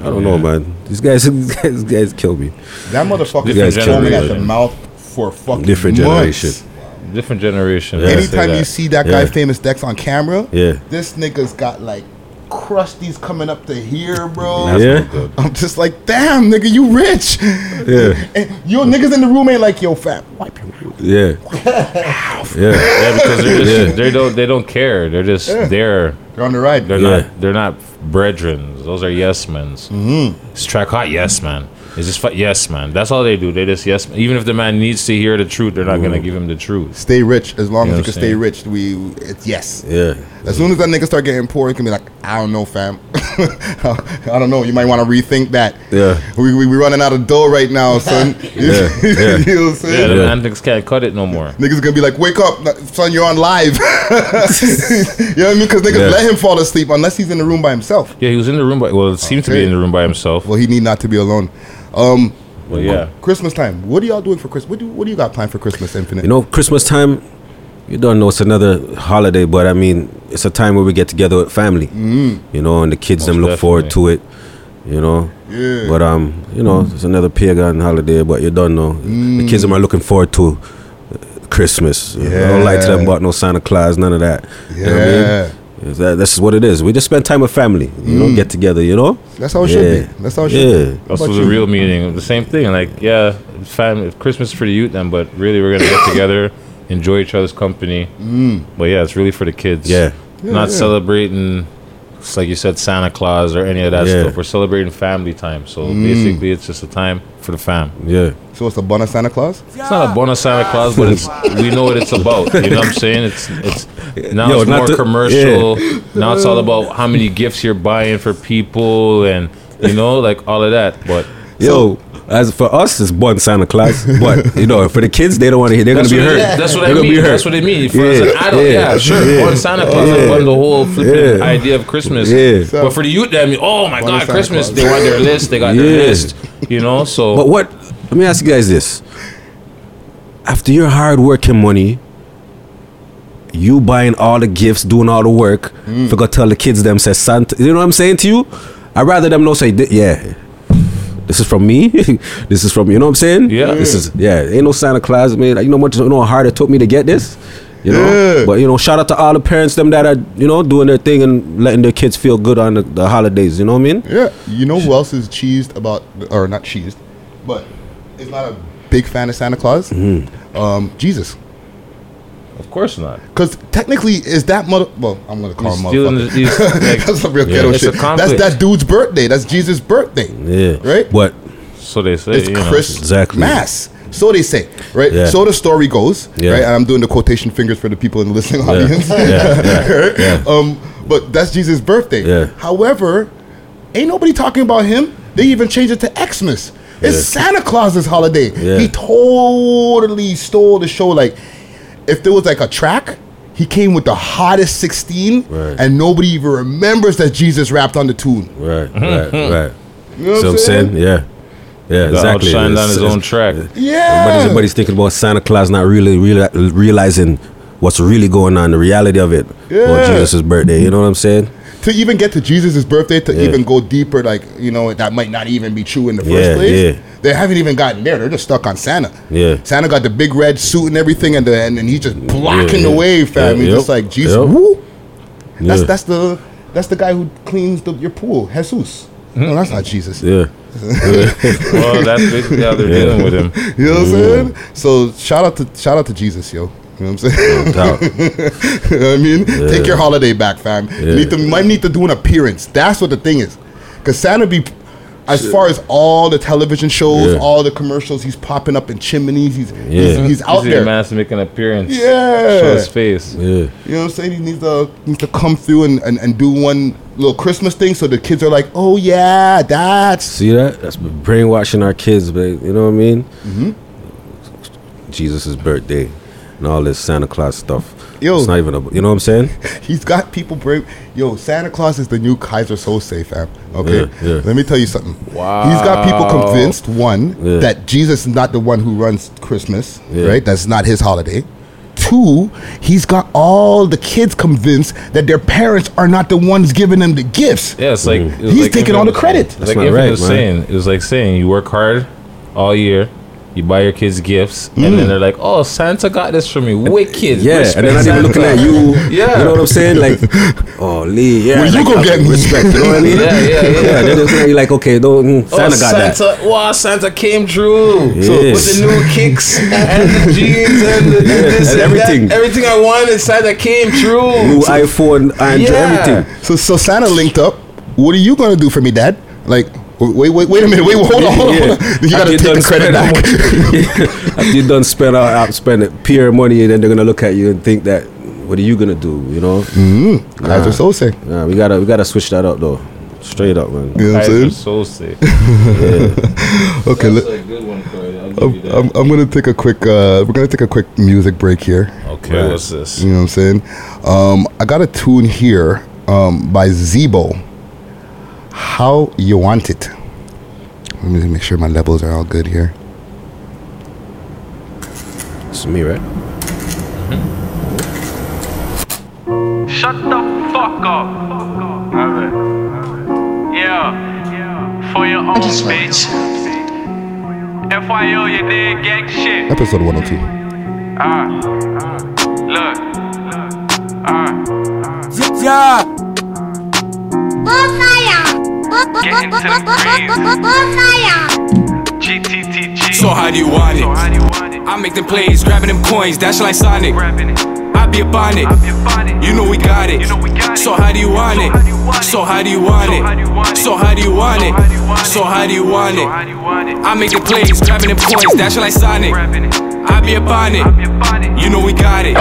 [0.00, 0.74] I don't know, man.
[0.86, 2.48] These guys, these guys, these guys kill me.
[2.90, 4.76] That motherfucker Different is foaming at the mouth
[5.14, 6.40] for a fucking Different months.
[6.42, 7.14] generation.
[7.14, 8.00] Different generation.
[8.00, 8.06] Yeah.
[8.06, 9.26] let's Anytime you see that guy Yeah.
[9.26, 10.74] famous Dex on camera, Yeah.
[10.90, 12.04] this nigga's got like
[12.48, 14.66] crusties coming up to here, bro.
[14.66, 15.00] That's Yeah.
[15.10, 15.30] good.
[15.38, 17.38] I'm just like, damn, nigga, you rich.
[17.86, 18.14] Yeah.
[18.34, 21.00] And your niggas in the room ain't like, yo, fam, wipe your mouth.
[21.00, 21.32] Yeah.
[21.64, 22.52] yeah.
[22.56, 23.92] Yeah, because they're just, Yeah.
[23.94, 25.08] they don't they don't care.
[25.10, 25.66] They're just Yeah.
[25.66, 26.14] there.
[26.36, 26.88] They're on the ride.
[26.88, 27.10] They're Yeah.
[27.18, 27.74] not they're not
[28.10, 28.74] brethren.
[28.84, 29.88] Those are yes men's.
[29.88, 30.34] Mm-hmm.
[30.52, 31.68] It's track hot yes man.
[31.96, 32.92] It's just fu- yes man.
[32.92, 33.52] That's all they do.
[33.52, 34.08] They just yes.
[34.14, 36.56] Even if the man needs to hear the truth, they're not gonna give him the
[36.56, 36.96] truth.
[36.96, 38.96] Stay rich as long You know as you what can I'm stay saying?
[38.96, 39.16] rich.
[39.20, 39.84] We, it's yes.
[39.86, 40.14] Yeah.
[40.46, 42.64] As soon as that nigga start getting poor, he can be like, I don't know,
[42.64, 42.98] fam.
[43.14, 44.62] I don't know.
[44.62, 45.76] You might want to rethink that.
[45.90, 46.18] Yeah.
[46.36, 48.36] We we we running out of dough right now, son.
[48.42, 48.56] Yeah, yeah.
[48.62, 50.08] you know what I'm Yeah, saying?
[50.08, 50.34] the Yeah.
[50.34, 51.48] man niggas can't cut it no more.
[51.52, 52.58] Niggas gonna be like, wake up,
[52.94, 53.74] son, you're on live.
[53.76, 55.60] you know what I mean?
[55.68, 56.08] Because niggas Yeah.
[56.08, 58.16] let him fall asleep unless he's in the room by himself.
[58.20, 59.64] Yeah, he was in the room by well, it seemed to be Okay.
[59.66, 60.46] in the room by himself.
[60.46, 61.50] Well, he need not to be alone.
[61.94, 62.32] Um,
[62.68, 63.08] Well, yeah.
[63.20, 63.86] Christmas time.
[63.88, 64.70] What are y'all doing for Christmas?
[64.70, 66.22] What do what do you got planned for Christmas, Infinite?
[66.24, 67.20] You know, Christmas time,
[67.88, 71.08] you don't know it's another holiday, but I mean, it's a time where we get
[71.08, 71.88] together with family.
[71.88, 72.40] Mm.
[72.52, 74.20] You know, and the kids Most them look forward to it.
[74.86, 75.30] You know.
[75.50, 75.86] Yeah.
[75.88, 78.94] But um, you know, it's another pagan holiday, but you don't know.
[78.94, 80.56] The kids them are looking forward to
[81.12, 82.16] uh, Christmas.
[82.16, 83.04] I don't lie to them Yeah.
[83.04, 84.44] about no Santa Claus, none of that.
[84.74, 85.61] You know what I mean?
[85.82, 85.88] Yeah.
[85.88, 86.82] Is That, that's what it is.
[86.82, 87.90] We just spend time with family.
[88.02, 88.82] You know, get together.
[88.82, 89.18] You know.
[89.38, 90.22] That's how it should be.
[90.22, 90.84] That's how it should yeah.
[90.84, 90.90] be.
[91.08, 92.14] That's What was about the real meaning.
[92.14, 92.70] The same thing.
[92.70, 93.32] Like, yeah,
[93.64, 96.52] family, Christmas is for the youth then, but really we're gonna get together,
[96.88, 98.08] enjoy each other's company.
[98.18, 98.64] Mm.
[98.76, 99.90] But yeah, it's really for the kids.
[99.90, 100.12] Yeah.
[100.42, 100.76] Not yeah.
[100.76, 101.66] celebrating,
[102.22, 104.22] it's like you said, Santa Claus or any of that Yeah.
[104.22, 104.36] stuff.
[104.36, 105.66] We're celebrating family time.
[105.66, 106.02] So Mm.
[106.02, 107.90] basically, it's just a time for the fam.
[108.06, 108.30] Yeah.
[108.54, 109.62] So it's a bonus Santa Claus?
[109.68, 112.54] It's not a bonus Santa Claus, but it's we know what it's about.
[112.54, 113.24] You know what I'm saying?
[113.24, 113.86] It's it's
[114.32, 115.76] now Yo, it's not more to- commercial.
[116.14, 119.48] Now it's all about how many gifts you're buying for people and
[119.80, 120.94] you know, like all of that.
[121.06, 121.26] But
[121.58, 121.98] Yo,
[122.32, 125.60] as for us, it's born Santa Claus, but you know, for the kids, they don't
[125.60, 125.84] want to hear.
[125.84, 126.38] They're gonna be hurt.
[126.38, 127.12] it- that's what I They're gonna mean.
[127.16, 127.28] be hurt.
[127.30, 127.88] That's what I mean.
[127.90, 129.22] For as an Yeah, adult, yeah, yeah, sure.
[129.30, 131.44] yeah, One Santa Claus yeah, and one the whole flipping yeah.
[131.44, 132.28] idea of Christmas.
[132.30, 132.64] Yeah.
[132.82, 134.66] But for the youth, I mean, oh my God, Santa Christmas!
[134.68, 134.76] Claus.
[134.76, 135.50] They want their list.
[135.50, 136.34] They got their list.
[136.68, 137.70] You know, so But what?
[138.10, 139.02] Let me ask you guys this:
[140.46, 141.98] After your hard working money,
[143.52, 146.08] you buying all the gifts, doing all the work, Mm.
[146.08, 147.54] for go tell the kids them say Santa.
[147.58, 148.46] You know what I'm saying to you?
[148.94, 150.34] I'd rather them know say, yeah,
[151.32, 151.88] this is from me.
[152.50, 153.48] this is from you know what I'm saying?
[153.50, 153.72] Yeah.
[153.74, 154.42] This is yeah.
[154.42, 155.56] Ain't no Santa Claus, man.
[155.56, 157.38] Like, you know how much you know how hard it took me to get this.
[157.82, 158.04] You know,
[158.38, 158.44] Yeah.
[158.44, 160.88] but you know, shout out to all the parents them that are you know doing
[160.88, 163.58] their thing and letting their kids feel good on the, the holidays.
[163.58, 164.02] You know what I mean?
[164.06, 164.28] Yeah.
[164.46, 166.96] You know who else is cheesed about, or not cheesed,
[167.46, 167.64] but
[168.18, 168.56] is not a
[168.90, 169.88] big fan of Santa Claus?
[169.88, 170.54] Mm-hmm.
[170.54, 171.34] Um, Jesus.
[172.64, 173.20] Of course not.
[173.28, 174.86] Because technically, is that mother?
[174.98, 176.80] Well, I'm gonna call He's him stealing motherfucker.
[176.98, 177.56] like- That's some real Yeah.
[177.56, 178.00] ghetto It's a shit.
[178.00, 179.26] That's that dude's birthday.
[179.28, 180.28] That's Jesus' birthday.
[180.32, 180.78] Yeah.
[180.88, 181.10] Right.
[181.12, 181.34] What?
[181.76, 182.32] So they say.
[182.32, 182.68] It's you know.
[182.68, 183.40] Chris Exactly.
[183.40, 183.88] Mass.
[184.10, 185.10] So they say, right?
[185.12, 185.26] Yeah.
[185.26, 186.52] So the story goes, Yeah.
[186.52, 186.62] right?
[186.64, 188.72] And I'm doing the quotation fingers for the people in the listening Yeah.
[188.72, 189.08] audience.
[189.08, 190.18] Yeah, yeah, Right?
[190.18, 190.44] yeah.
[190.46, 192.22] Um, but that's Jesus' birthday.
[192.22, 192.46] Yeah.
[192.58, 193.28] However,
[193.94, 195.14] ain't nobody talking about him.
[195.34, 196.72] They even changed it to Xmas.
[197.00, 197.42] It's Yeah.
[197.42, 198.50] Santa Claus's holiday.
[198.54, 198.78] Yeah.
[198.78, 201.08] He totally stole the show.
[201.08, 201.34] Like,
[202.06, 203.18] if there was like a track,
[203.54, 205.76] he came with the hottest 16, Right.
[205.78, 208.48] and nobody even remembers that Jesus rapped on the tune.
[208.58, 209.72] Right, right, right.
[210.18, 210.96] You know See what I'm saying?
[210.96, 211.24] Yeah.
[211.88, 212.52] Yeah, Got exactly.
[212.52, 213.54] outshined on his it's- own track.
[213.74, 213.96] Yeah.
[213.98, 217.36] Everybody's, everybody's thinking about Santa Claus not really, really realizing
[217.80, 219.46] what's really going on, the reality of it.
[219.70, 219.90] Yeah.
[219.90, 220.82] Or Jesus' birthday.
[220.82, 221.50] You know what I'm saying?
[221.82, 223.42] To even get to Jesus' birthday, to Yeah.
[223.42, 226.34] even go deeper, like you know, that might not even be true in the first
[226.34, 226.94] Yeah, place.
[226.94, 227.00] yeah.
[227.22, 228.18] They haven't even gotten there.
[228.18, 229.10] They're just stuck on Santa.
[229.30, 229.56] Yeah.
[229.64, 232.82] Santa got the big red suit and everything, and the, and, and he's just blocking
[232.82, 232.88] yeah.
[232.88, 233.56] the way, fam.
[233.56, 234.36] Yeah, he's yep, just like Jesus.
[234.36, 234.48] yep.
[234.48, 234.82] Woo.
[235.60, 235.86] That's Yeah.
[235.86, 236.38] that's the
[236.74, 239.08] that's the guy who cleans the, your pool, Jesus.
[239.34, 240.22] No, that's not Jesus.
[240.22, 240.46] Yeah.
[241.72, 243.04] well, that's basically how they're Yeah.
[243.04, 243.52] dealing with him.
[243.76, 244.56] You know what I'm saying?
[244.74, 246.70] So shout out to shout out to Jesus, yo.
[247.02, 247.64] You know what I'm saying?
[247.64, 248.02] No doubt.
[248.90, 249.44] you know what I mean?
[249.68, 250.88] Take your holiday back, fam.
[250.88, 251.14] You Yeah.
[251.16, 252.66] need to might need to do an appearance.
[252.66, 253.58] That's what the thing is.
[254.04, 254.64] Cause Santa be
[255.28, 257.38] as far as all the television shows, Yeah.
[257.40, 259.56] all the commercials, he's popping up in chimneys.
[259.56, 259.86] He's Yeah.
[259.88, 260.84] he's, he's out Easy there.
[260.84, 261.90] man to make an appearance.
[261.96, 262.60] Yeah.
[262.60, 263.34] Show his face.
[263.34, 263.46] Yeah.
[263.48, 264.32] You know what I'm saying?
[264.32, 267.94] He needs to needs to come through and, and, and do one little Christmas thing
[267.94, 270.80] so the kids are like, oh yeah, that's See that?
[270.80, 272.62] That's brainwashing our kids, babe.
[272.62, 273.24] You know what I mean?
[273.44, 273.70] Mm-hmm.
[275.10, 276.08] Jesus' birthday
[276.62, 277.92] and all this Santa Claus stuff.
[278.20, 278.38] Yo.
[278.38, 279.50] It's not even, a, you know what I'm saying?
[279.82, 280.88] He's got people brave.
[281.16, 283.48] Yo, Santa Claus is the new Keyser Söze, fam.
[283.74, 284.40] Okay, Yeah, yeah.
[284.44, 285.16] let me tell you something.
[285.34, 285.68] Wow.
[285.68, 287.58] He's got people convinced one Yeah.
[287.58, 290.26] that Jesus is not the one who runs Christmas, Yeah.
[290.26, 290.44] right?
[290.44, 291.42] That's not his holiday.
[291.96, 292.48] Two,
[292.80, 297.16] he's got all the kids convinced that their parents are not the ones giving them
[297.16, 297.74] the gifts.
[297.76, 299.46] Yeah, it's like it He's like taking all the credit.
[299.46, 300.28] It's That's like not Infant right, was man.
[300.28, 300.62] saying.
[300.68, 302.06] It was like saying you work hard
[302.54, 303.08] all year,
[303.54, 304.96] you buy your kids gifts, and Mm.
[304.96, 306.74] then they're like, "Oh, Santa got this for me.
[306.74, 308.94] Wicked." Yeah, Respect and they're not even looking at you.
[309.10, 309.38] Yeah.
[309.38, 309.96] You know what I'm saying?
[309.98, 310.18] Like,
[310.80, 311.60] oh, Lee, yeah.
[311.60, 312.30] What you like, gonna uh, get me?
[312.30, 313.18] Respect, you know what I mean?
[313.20, 313.80] Yeah, yeah, yeah.
[313.80, 316.16] yeah they're looking at you like, okay, don't, mm, Oh, Santa got that.
[316.16, 318.22] Santa, Wow, Santa came through Yeah.
[318.24, 322.28] so with the new kicks and the jeans and, the, and this and and everything.
[322.28, 322.36] That.
[322.38, 324.32] Everything I wanted, Santa came through.
[324.48, 325.68] New iPhone, and Yeah.
[325.84, 326.24] everything.
[326.42, 327.58] So, so Santa linked up.
[327.96, 329.16] What are you gonna do for me, Dad?
[329.46, 329.66] Like,
[330.10, 330.84] wait, wait, wait a minute.
[330.84, 331.56] Wait, hold on, hold on.
[331.58, 331.98] Hold on.
[332.02, 333.14] You gotta take the credit back.
[333.14, 337.04] much- After you done spend out, out spend it, pure money, and then they're gonna
[337.04, 338.04] look at you and think that,
[338.48, 339.22] what are you gonna do?
[339.30, 339.60] You know?
[339.62, 340.44] Mm-hmm.
[340.44, 341.26] Keyser Söze.
[341.26, 342.80] Nah, we gotta we gotta switch that up though,
[343.20, 343.92] straight up, man.
[343.98, 344.50] You know what I'm Kaiser saying?
[344.50, 345.18] so sick.
[346.84, 348.18] Okay, That's let, a good one, Corey.
[348.18, 348.84] I'll give I'm.
[348.90, 349.80] I'm, I'm gonna take a quick.
[349.82, 351.92] Uh, we're gonna take a quick music break here.
[352.06, 353.00] okay, what's this?
[353.00, 353.62] You know what I'm saying?
[354.04, 357.38] Um, I got a tune here um, by Zebo.
[358.52, 359.88] How you want it?
[361.02, 362.74] Let me make sure my levels are all good here.
[365.50, 366.00] It's me, right?
[369.68, 371.06] Shut the fuck up.
[373.54, 374.92] Yeah.
[374.92, 376.06] For your own bitch.
[377.86, 379.50] FYO, you did gang shit.
[379.50, 380.16] Episode 102.
[380.98, 381.26] Ah.
[382.46, 382.78] Look.
[384.06, 384.30] Ah.
[385.42, 386.02] Yeah.
[389.00, 390.10] Get into the green.
[392.02, 392.94] GTTG.
[392.94, 393.84] So how do you want it?
[394.66, 396.94] I make them plays, grabbing them coins, dash like Sonic.
[396.94, 398.46] I be up on it.
[399.24, 400.06] You know we got it.
[400.58, 401.52] So how do you want it?
[402.04, 403.56] So how do you want it?
[403.56, 404.54] So how do you want it?
[405.06, 406.06] So how do you want it?
[406.06, 409.14] I make them plays, grabbing them coins, dash like Sonic.
[409.14, 410.64] I be up on it.
[411.42, 412.16] You know we got it.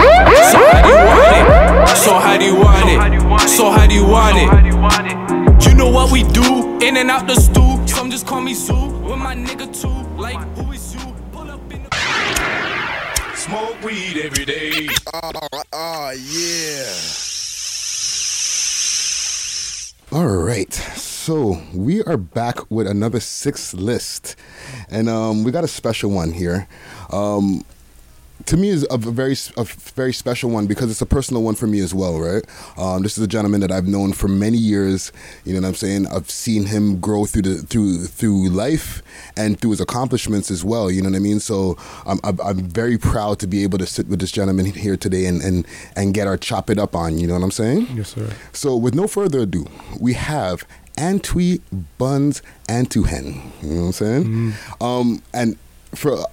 [0.51, 1.70] So how do you want it?
[1.95, 3.49] So how do you want it?
[3.49, 5.67] So how do you want it?
[5.67, 6.79] You know what we do?
[6.79, 7.85] In and out the stool.
[7.87, 8.73] Some just call me Sue.
[8.73, 9.87] With my nigga too.
[10.19, 11.13] Like who is you?
[11.31, 14.87] Pull up in the Smoke weed every day.
[15.73, 16.85] Oh, yeah.
[20.13, 24.35] All right, so we are back with another six list,
[24.89, 26.67] and um, we got a special one here.
[27.11, 27.63] Um,
[28.45, 31.67] to me, is a very a very special one because it's a personal one for
[31.67, 32.43] me as well, right?
[32.77, 35.11] Um, this is a gentleman that I've known for many years.
[35.45, 36.07] You know what I'm saying?
[36.07, 39.01] I've seen him grow through the through through life
[39.37, 40.89] and through his accomplishments as well.
[40.91, 41.39] You know what I mean?
[41.39, 44.97] So I'm I'm, I'm very proud to be able to sit with this gentleman here
[44.97, 45.65] today and and
[45.95, 47.17] and get our chop it up on.
[47.17, 47.87] You know what I'm saying?
[47.93, 48.29] Yes, sir.
[48.53, 49.65] So, with no further ado,
[49.99, 50.65] we have
[50.97, 51.61] Antwi
[51.97, 53.41] Buns Atuahene.
[53.61, 54.53] You know what I'm saying?
[54.79, 55.57] Um, and
[55.95, 56.25] for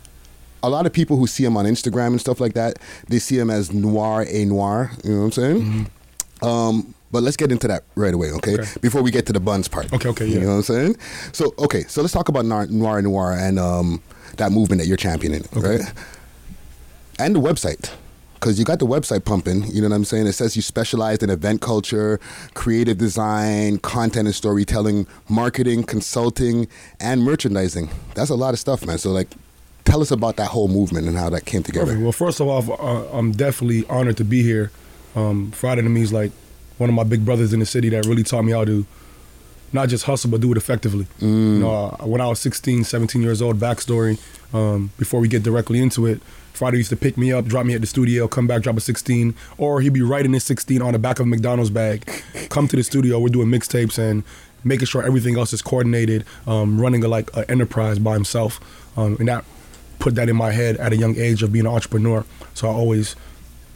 [0.62, 2.78] a lot of people who see him on Instagram and stuff like that,
[3.09, 4.90] they see him as Noir A Noir.
[5.04, 5.90] You know what I'm saying?
[6.42, 8.54] Um, but let's get into that right away, okay?
[8.54, 8.70] Okay.
[8.80, 9.92] Before we get to the buns part.
[9.92, 10.96] Okay, okay, You know what I'm saying?
[11.32, 14.02] So, okay, so let's talk about Noir Noir, Noir and um,
[14.36, 15.80] that movement that you're championing, right?
[17.18, 17.90] And the website.
[18.34, 20.28] Because you got the website pumping, you know what I'm saying?
[20.28, 22.20] It says you specialized in event culture,
[22.54, 26.68] creative design, content and storytelling, marketing, consulting,
[27.00, 27.90] and merchandising.
[28.14, 28.98] That's a lot of stuff, man.
[28.98, 29.26] So, like,
[29.89, 31.86] tell us about that whole movement and how that came together.
[31.86, 32.03] Perfect.
[32.03, 34.70] Well, first of all, uh, I'm definitely honored to be here.
[35.16, 36.30] Um, Friday to me is like
[36.76, 38.86] one of my big brothers in the city that really taught me how to
[39.72, 41.07] not just hustle but do it effectively.
[41.20, 44.18] You know, uh, when I was 16, 17 years old, backstory.
[44.55, 46.22] Um, before we get directly into it,
[46.55, 48.80] Friday used to pick me up, drop me at the studio, come back, drop a
[48.80, 52.11] 16, or he'd be writing his 16 on the back of a McDonald's bag.
[52.49, 54.24] Come to the studio, we're doing mixtapes and
[54.64, 58.59] making sure everything else is coordinated, um, running a, like an enterprise by himself,
[58.97, 59.45] um, and that
[59.99, 62.24] put that in my head at a young age of being an entrepreneur.
[62.55, 63.16] So I always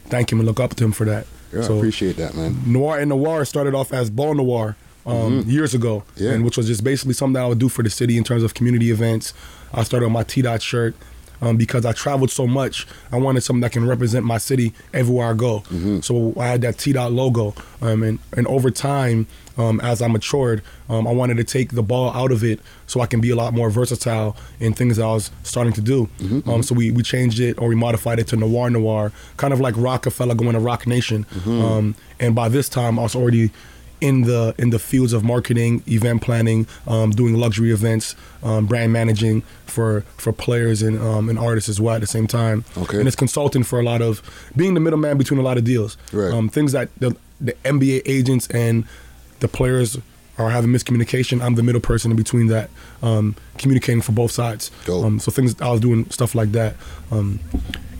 [0.05, 1.25] thank him and look up to him for that.
[1.51, 2.57] Yeah, I so appreciate that, man.
[2.65, 5.51] Noir and Noir started off as Ball Noir um, Mhm.
[5.51, 6.31] years ago, Yeah.
[6.31, 8.53] and which was just basically something I would do for the city in terms of
[8.53, 9.33] community events.
[9.73, 10.95] I started on my T Dot shirt
[11.43, 12.87] um, because I traveled so much.
[13.11, 15.63] I wanted something that can represent my city everywhere I go.
[16.01, 19.27] So I had that T Dot logo, um, and and over time,
[19.57, 23.01] um, as I matured, um, I wanted to take the ball out of it so
[23.01, 26.09] I can be a lot more versatile in things that I was starting to do.
[26.49, 29.59] Um, so we we changed it or we modified it to Noir Noir, kind of
[29.59, 31.25] like Roc-A-Fella going to Roc Nation.
[31.45, 33.51] Um, and by this time, I was already
[34.03, 38.91] in the in the fields of marketing, event planning, um, doing luxury events, um, brand
[38.91, 42.65] managing for for players and um, and artists as well at the same time.
[42.77, 42.99] Okay.
[42.99, 44.21] And it's consulting for a lot of
[44.57, 45.95] being the middleman between a lot of deals.
[46.11, 46.33] Right.
[46.33, 48.83] Um, things that the the NBA agents and
[49.39, 49.97] the players
[50.37, 51.41] are having miscommunication.
[51.41, 52.69] I'm the middle person in between that,
[53.01, 54.69] um, communicating for both sides.
[55.05, 56.75] Um, so things I was doing stuff like that,
[57.09, 57.39] um,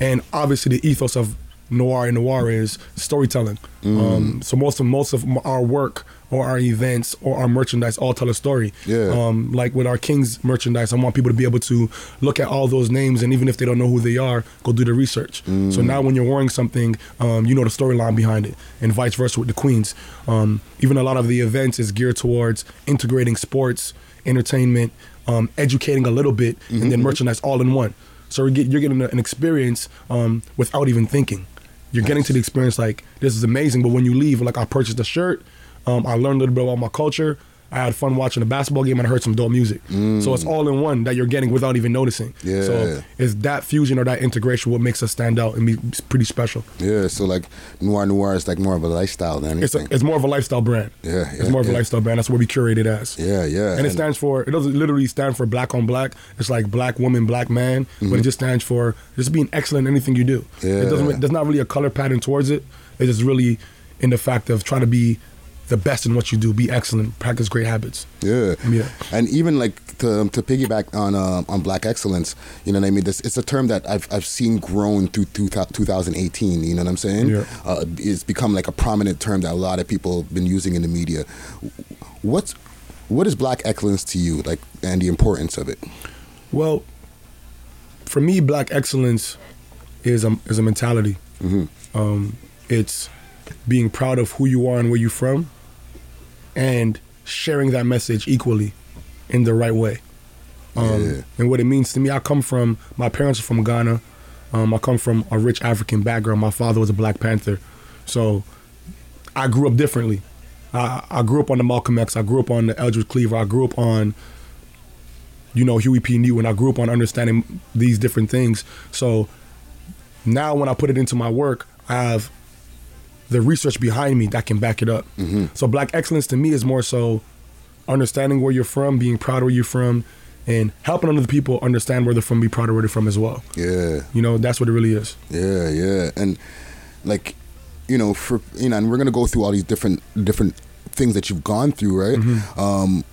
[0.02, 1.38] and obviously the ethos of
[1.74, 3.58] noir and noir is storytelling.
[3.84, 4.00] Mm.
[4.00, 8.14] Um, so most of most of our work or our events or our merchandise all
[8.14, 8.74] tell a story.
[8.86, 9.10] Yeah.
[9.10, 11.90] Um, like with our Kings merchandise, I want people to be able to
[12.22, 14.72] look at all those names and even if they don't know who they are, go
[14.72, 15.44] do the research.
[15.46, 19.16] So now when you're wearing something, um, you know the storyline behind it, and vice
[19.16, 19.94] versa with the Queens.
[20.28, 23.94] Um, even a lot of the events is geared towards integrating sports,
[24.26, 24.92] entertainment,
[25.28, 27.94] um, educating a little bit, and then merchandise all in one.
[28.30, 31.46] So you're getting an experience um, without even thinking.
[31.94, 34.66] You're getting to the experience like this is amazing, but when you leave, like I
[34.66, 35.44] purchased a shirt,
[35.86, 37.38] um, I learned a little bit about my culture.
[37.74, 39.82] I had fun watching a basketball game and I heard some dope music.
[39.90, 42.34] So it's all in one that you're getting without even noticing.
[42.44, 42.62] Yeah.
[42.62, 45.78] So it's that fusion or that integration what makes us stand out and be
[46.10, 46.64] pretty special.
[46.80, 47.46] Yeah, so like
[47.82, 49.96] Noir Noir is like more of a lifestyle than It's, a, anything.
[49.96, 50.92] it's more of a lifestyle brand.
[51.02, 51.34] yeah, yeah.
[51.40, 52.20] It's more of a lifestyle brand.
[52.20, 53.18] That's what we curate it as.
[53.18, 53.76] Yeah, yeah.
[53.78, 56.14] And it stands for, it doesn't literally stand for black on black.
[56.38, 58.20] It's like black woman, black man, but Mhm.
[58.20, 60.46] it just stands for just being excellent in anything you do.
[60.62, 60.82] Yeah.
[60.84, 62.64] It doesn't, there's not really a color pattern towards it.
[63.00, 63.58] It's just really
[64.00, 65.18] in the fact of trying to be
[65.74, 68.06] the best in what you do, be excellent, practice great habits.
[68.22, 68.54] Yeah.
[68.70, 68.88] Yeah.
[69.12, 72.92] And even like to, to piggyback on uh, on black excellence, you know what I
[72.92, 73.06] mean?
[73.06, 76.64] This it's a term that I've I've seen grown through, through 2018.
[76.64, 77.30] You know what I'm saying?
[77.30, 77.46] Yeah.
[77.66, 80.76] Uh, it's become like a prominent term that a lot of people have been using
[80.76, 81.24] in the media.
[82.22, 82.54] What's
[83.10, 85.80] what is black excellence to you, like, and the importance of it?
[86.52, 86.84] Well,
[88.06, 89.38] for me, black excellence
[90.04, 91.18] is a is a mentality.
[91.96, 92.38] Um,
[92.70, 93.10] it's
[93.68, 95.50] being proud of who you are and where you're from,
[96.56, 98.74] and sharing that message equally
[99.30, 100.00] in the right way.
[100.76, 104.02] Um, And what it means to me, I come from my parents are from Ghana.
[104.52, 106.40] Um, I come from a rich African background.
[106.40, 107.60] My father was a Black Panther,
[108.06, 108.44] so
[109.36, 110.22] I grew up differently.
[110.74, 112.16] I, I grew up on the Malcolm X.
[112.16, 113.36] I grew up on the Eldridge Cleaver.
[113.36, 114.14] I grew up on
[115.54, 116.18] you know Huey P.
[116.18, 116.40] Newton.
[116.40, 118.64] And I grew up on understanding these different things.
[118.92, 119.28] So
[120.26, 122.32] now when I put it into my work, I have
[123.34, 125.06] the research behind me that can back it up.
[125.54, 127.22] So black excellence to me is more so
[127.88, 130.06] understanding where you're from, being proud of where you're from,
[130.48, 133.18] and helping other people understand where they're from, be proud of where they're from as
[133.18, 133.44] well.
[133.56, 134.02] Yeah.
[134.14, 135.16] You know, that's what it really is.
[135.30, 136.38] Yeah, yeah, and
[137.06, 137.36] like
[137.88, 140.56] you know, for you know, and we're gonna go through all these different different
[140.92, 142.18] things that you've gone through, right?
[142.18, 142.60] Mm-hmm.
[142.60, 143.04] Um,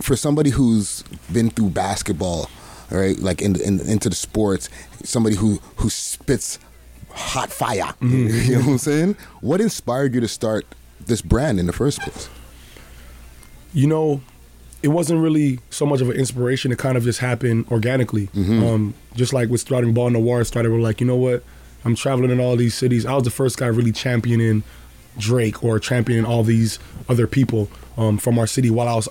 [0.00, 1.02] for somebody who's
[1.32, 2.48] been through basketball,
[2.90, 4.68] right, like in, in into the sports,
[5.02, 6.58] somebody who who spits
[7.16, 8.46] hot fire, Mhm.
[8.46, 9.16] you know what I'm saying?
[9.40, 10.66] What inspired you to start
[11.04, 12.28] this brand in the first place?
[13.74, 14.20] you know,
[14.82, 16.72] it wasn't really so much of an inspiration.
[16.72, 18.30] It kind of just happened organically.
[18.34, 21.42] Um, just like with starting Ball Noir started, we're like, you know what?
[21.84, 23.04] I'm traveling in all these cities.
[23.04, 24.62] I was the first guy really championing
[25.18, 29.08] Drake or championing all these other people um, from our city while I was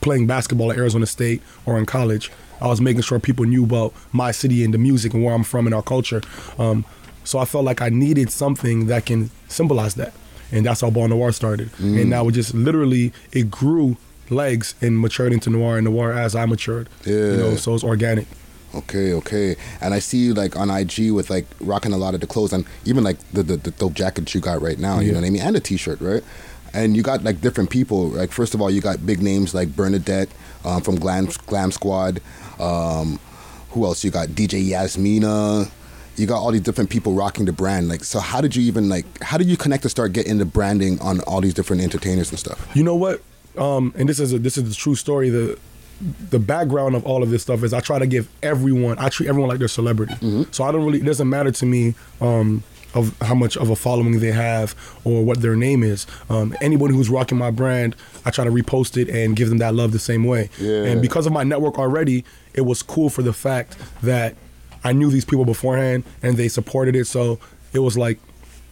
[0.00, 2.30] playing basketball at Arizona State or in college.
[2.60, 5.44] I was making sure people knew about my city and the music and where I'm
[5.44, 6.22] from and our culture.
[6.58, 6.84] Um,
[7.28, 10.14] so I felt like I needed something that can symbolize that,
[10.50, 11.68] and that's how Ball Noir started.
[11.72, 12.00] Mm.
[12.00, 13.98] And now it just literally it grew
[14.30, 16.88] legs and matured into noir and noir as I matured.
[17.04, 17.12] Yeah.
[17.14, 18.26] You know, so it's organic.
[18.74, 19.56] Okay, okay.
[19.82, 22.54] And I see you like on IG with like rocking a lot of the clothes
[22.54, 24.98] and even like the the, the dope jackets you got right now.
[25.00, 25.42] You know what I mean?
[25.42, 26.24] And a t-shirt, right?
[26.72, 28.08] And you got like different people.
[28.08, 30.30] Like first of all, you got big names like Bernadette
[30.64, 32.22] um, from Glam Glam Squad.
[32.58, 33.20] Um,
[33.72, 34.02] who else?
[34.02, 35.70] You got DJ Yasmina.
[36.18, 37.88] You got all these different people rocking the brand.
[37.88, 39.06] Like, so how did you even like?
[39.22, 42.38] How did you connect to start getting the branding on all these different entertainers and
[42.38, 42.70] stuff?
[42.74, 43.22] You know what?
[43.56, 45.30] Um, and this is a, this is the true story.
[45.30, 45.58] The
[46.30, 48.98] the background of all of this stuff is I try to give everyone.
[48.98, 50.14] I treat everyone like they're celebrity.
[50.52, 50.98] So I don't really.
[51.00, 51.94] It doesn't matter to me.
[52.20, 52.62] Um,
[52.94, 56.06] of how much of a following they have or what their name is.
[56.30, 57.94] Um, anybody who's rocking my brand,
[58.24, 60.48] I try to repost it and give them that love the same way.
[60.58, 60.84] Yeah.
[60.84, 64.36] And because of my network already, it was cool for the fact that
[64.84, 67.06] I knew these people beforehand and they supported it.
[67.06, 67.38] So
[67.72, 68.18] it was like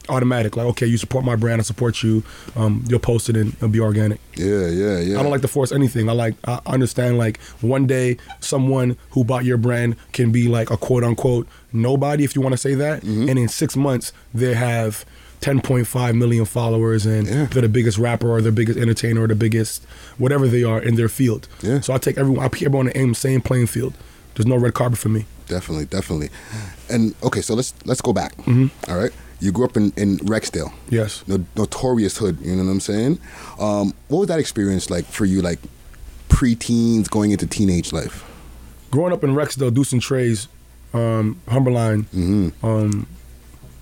[0.09, 0.57] automatic.
[0.57, 2.23] Like, okay, you support my brand, I support you.
[2.55, 4.21] Um, you'll post it and it'll be organic.
[4.37, 5.19] Yeah, yeah, yeah.
[5.19, 6.09] I don't like to force anything.
[6.09, 10.71] I like I understand like one day someone who bought your brand can be like
[10.71, 13.29] a quote unquote nobody if you want to say that, Mm-hmm.
[13.29, 15.05] and in six months they have.
[15.43, 19.85] 10.5 million followers and they're the biggest rapper or the biggest entertainer or the biggest
[20.17, 21.47] whatever they are in their field.
[21.61, 21.81] Yeah.
[21.81, 23.93] So I take everyone I put everyone on the same playing field.
[24.35, 25.27] There's no red carpet for me.
[25.47, 26.31] Definitely, definitely.
[26.91, 28.37] And okay, so let's let's go back.
[28.39, 28.71] Mhm.
[28.89, 30.73] All right, you grew up in in Rexdale.
[30.91, 31.23] Yes.
[31.27, 32.39] No, notorious hood.
[32.43, 33.19] You know what I'm saying?
[33.59, 35.43] Um, what was that experience like for you?
[35.43, 35.59] Like
[36.29, 38.25] pre-teens going into teenage life.
[38.91, 40.49] growing up in Rexdale, Deuce and Trey's,
[40.95, 42.07] um, Humberline,
[42.63, 43.07] um,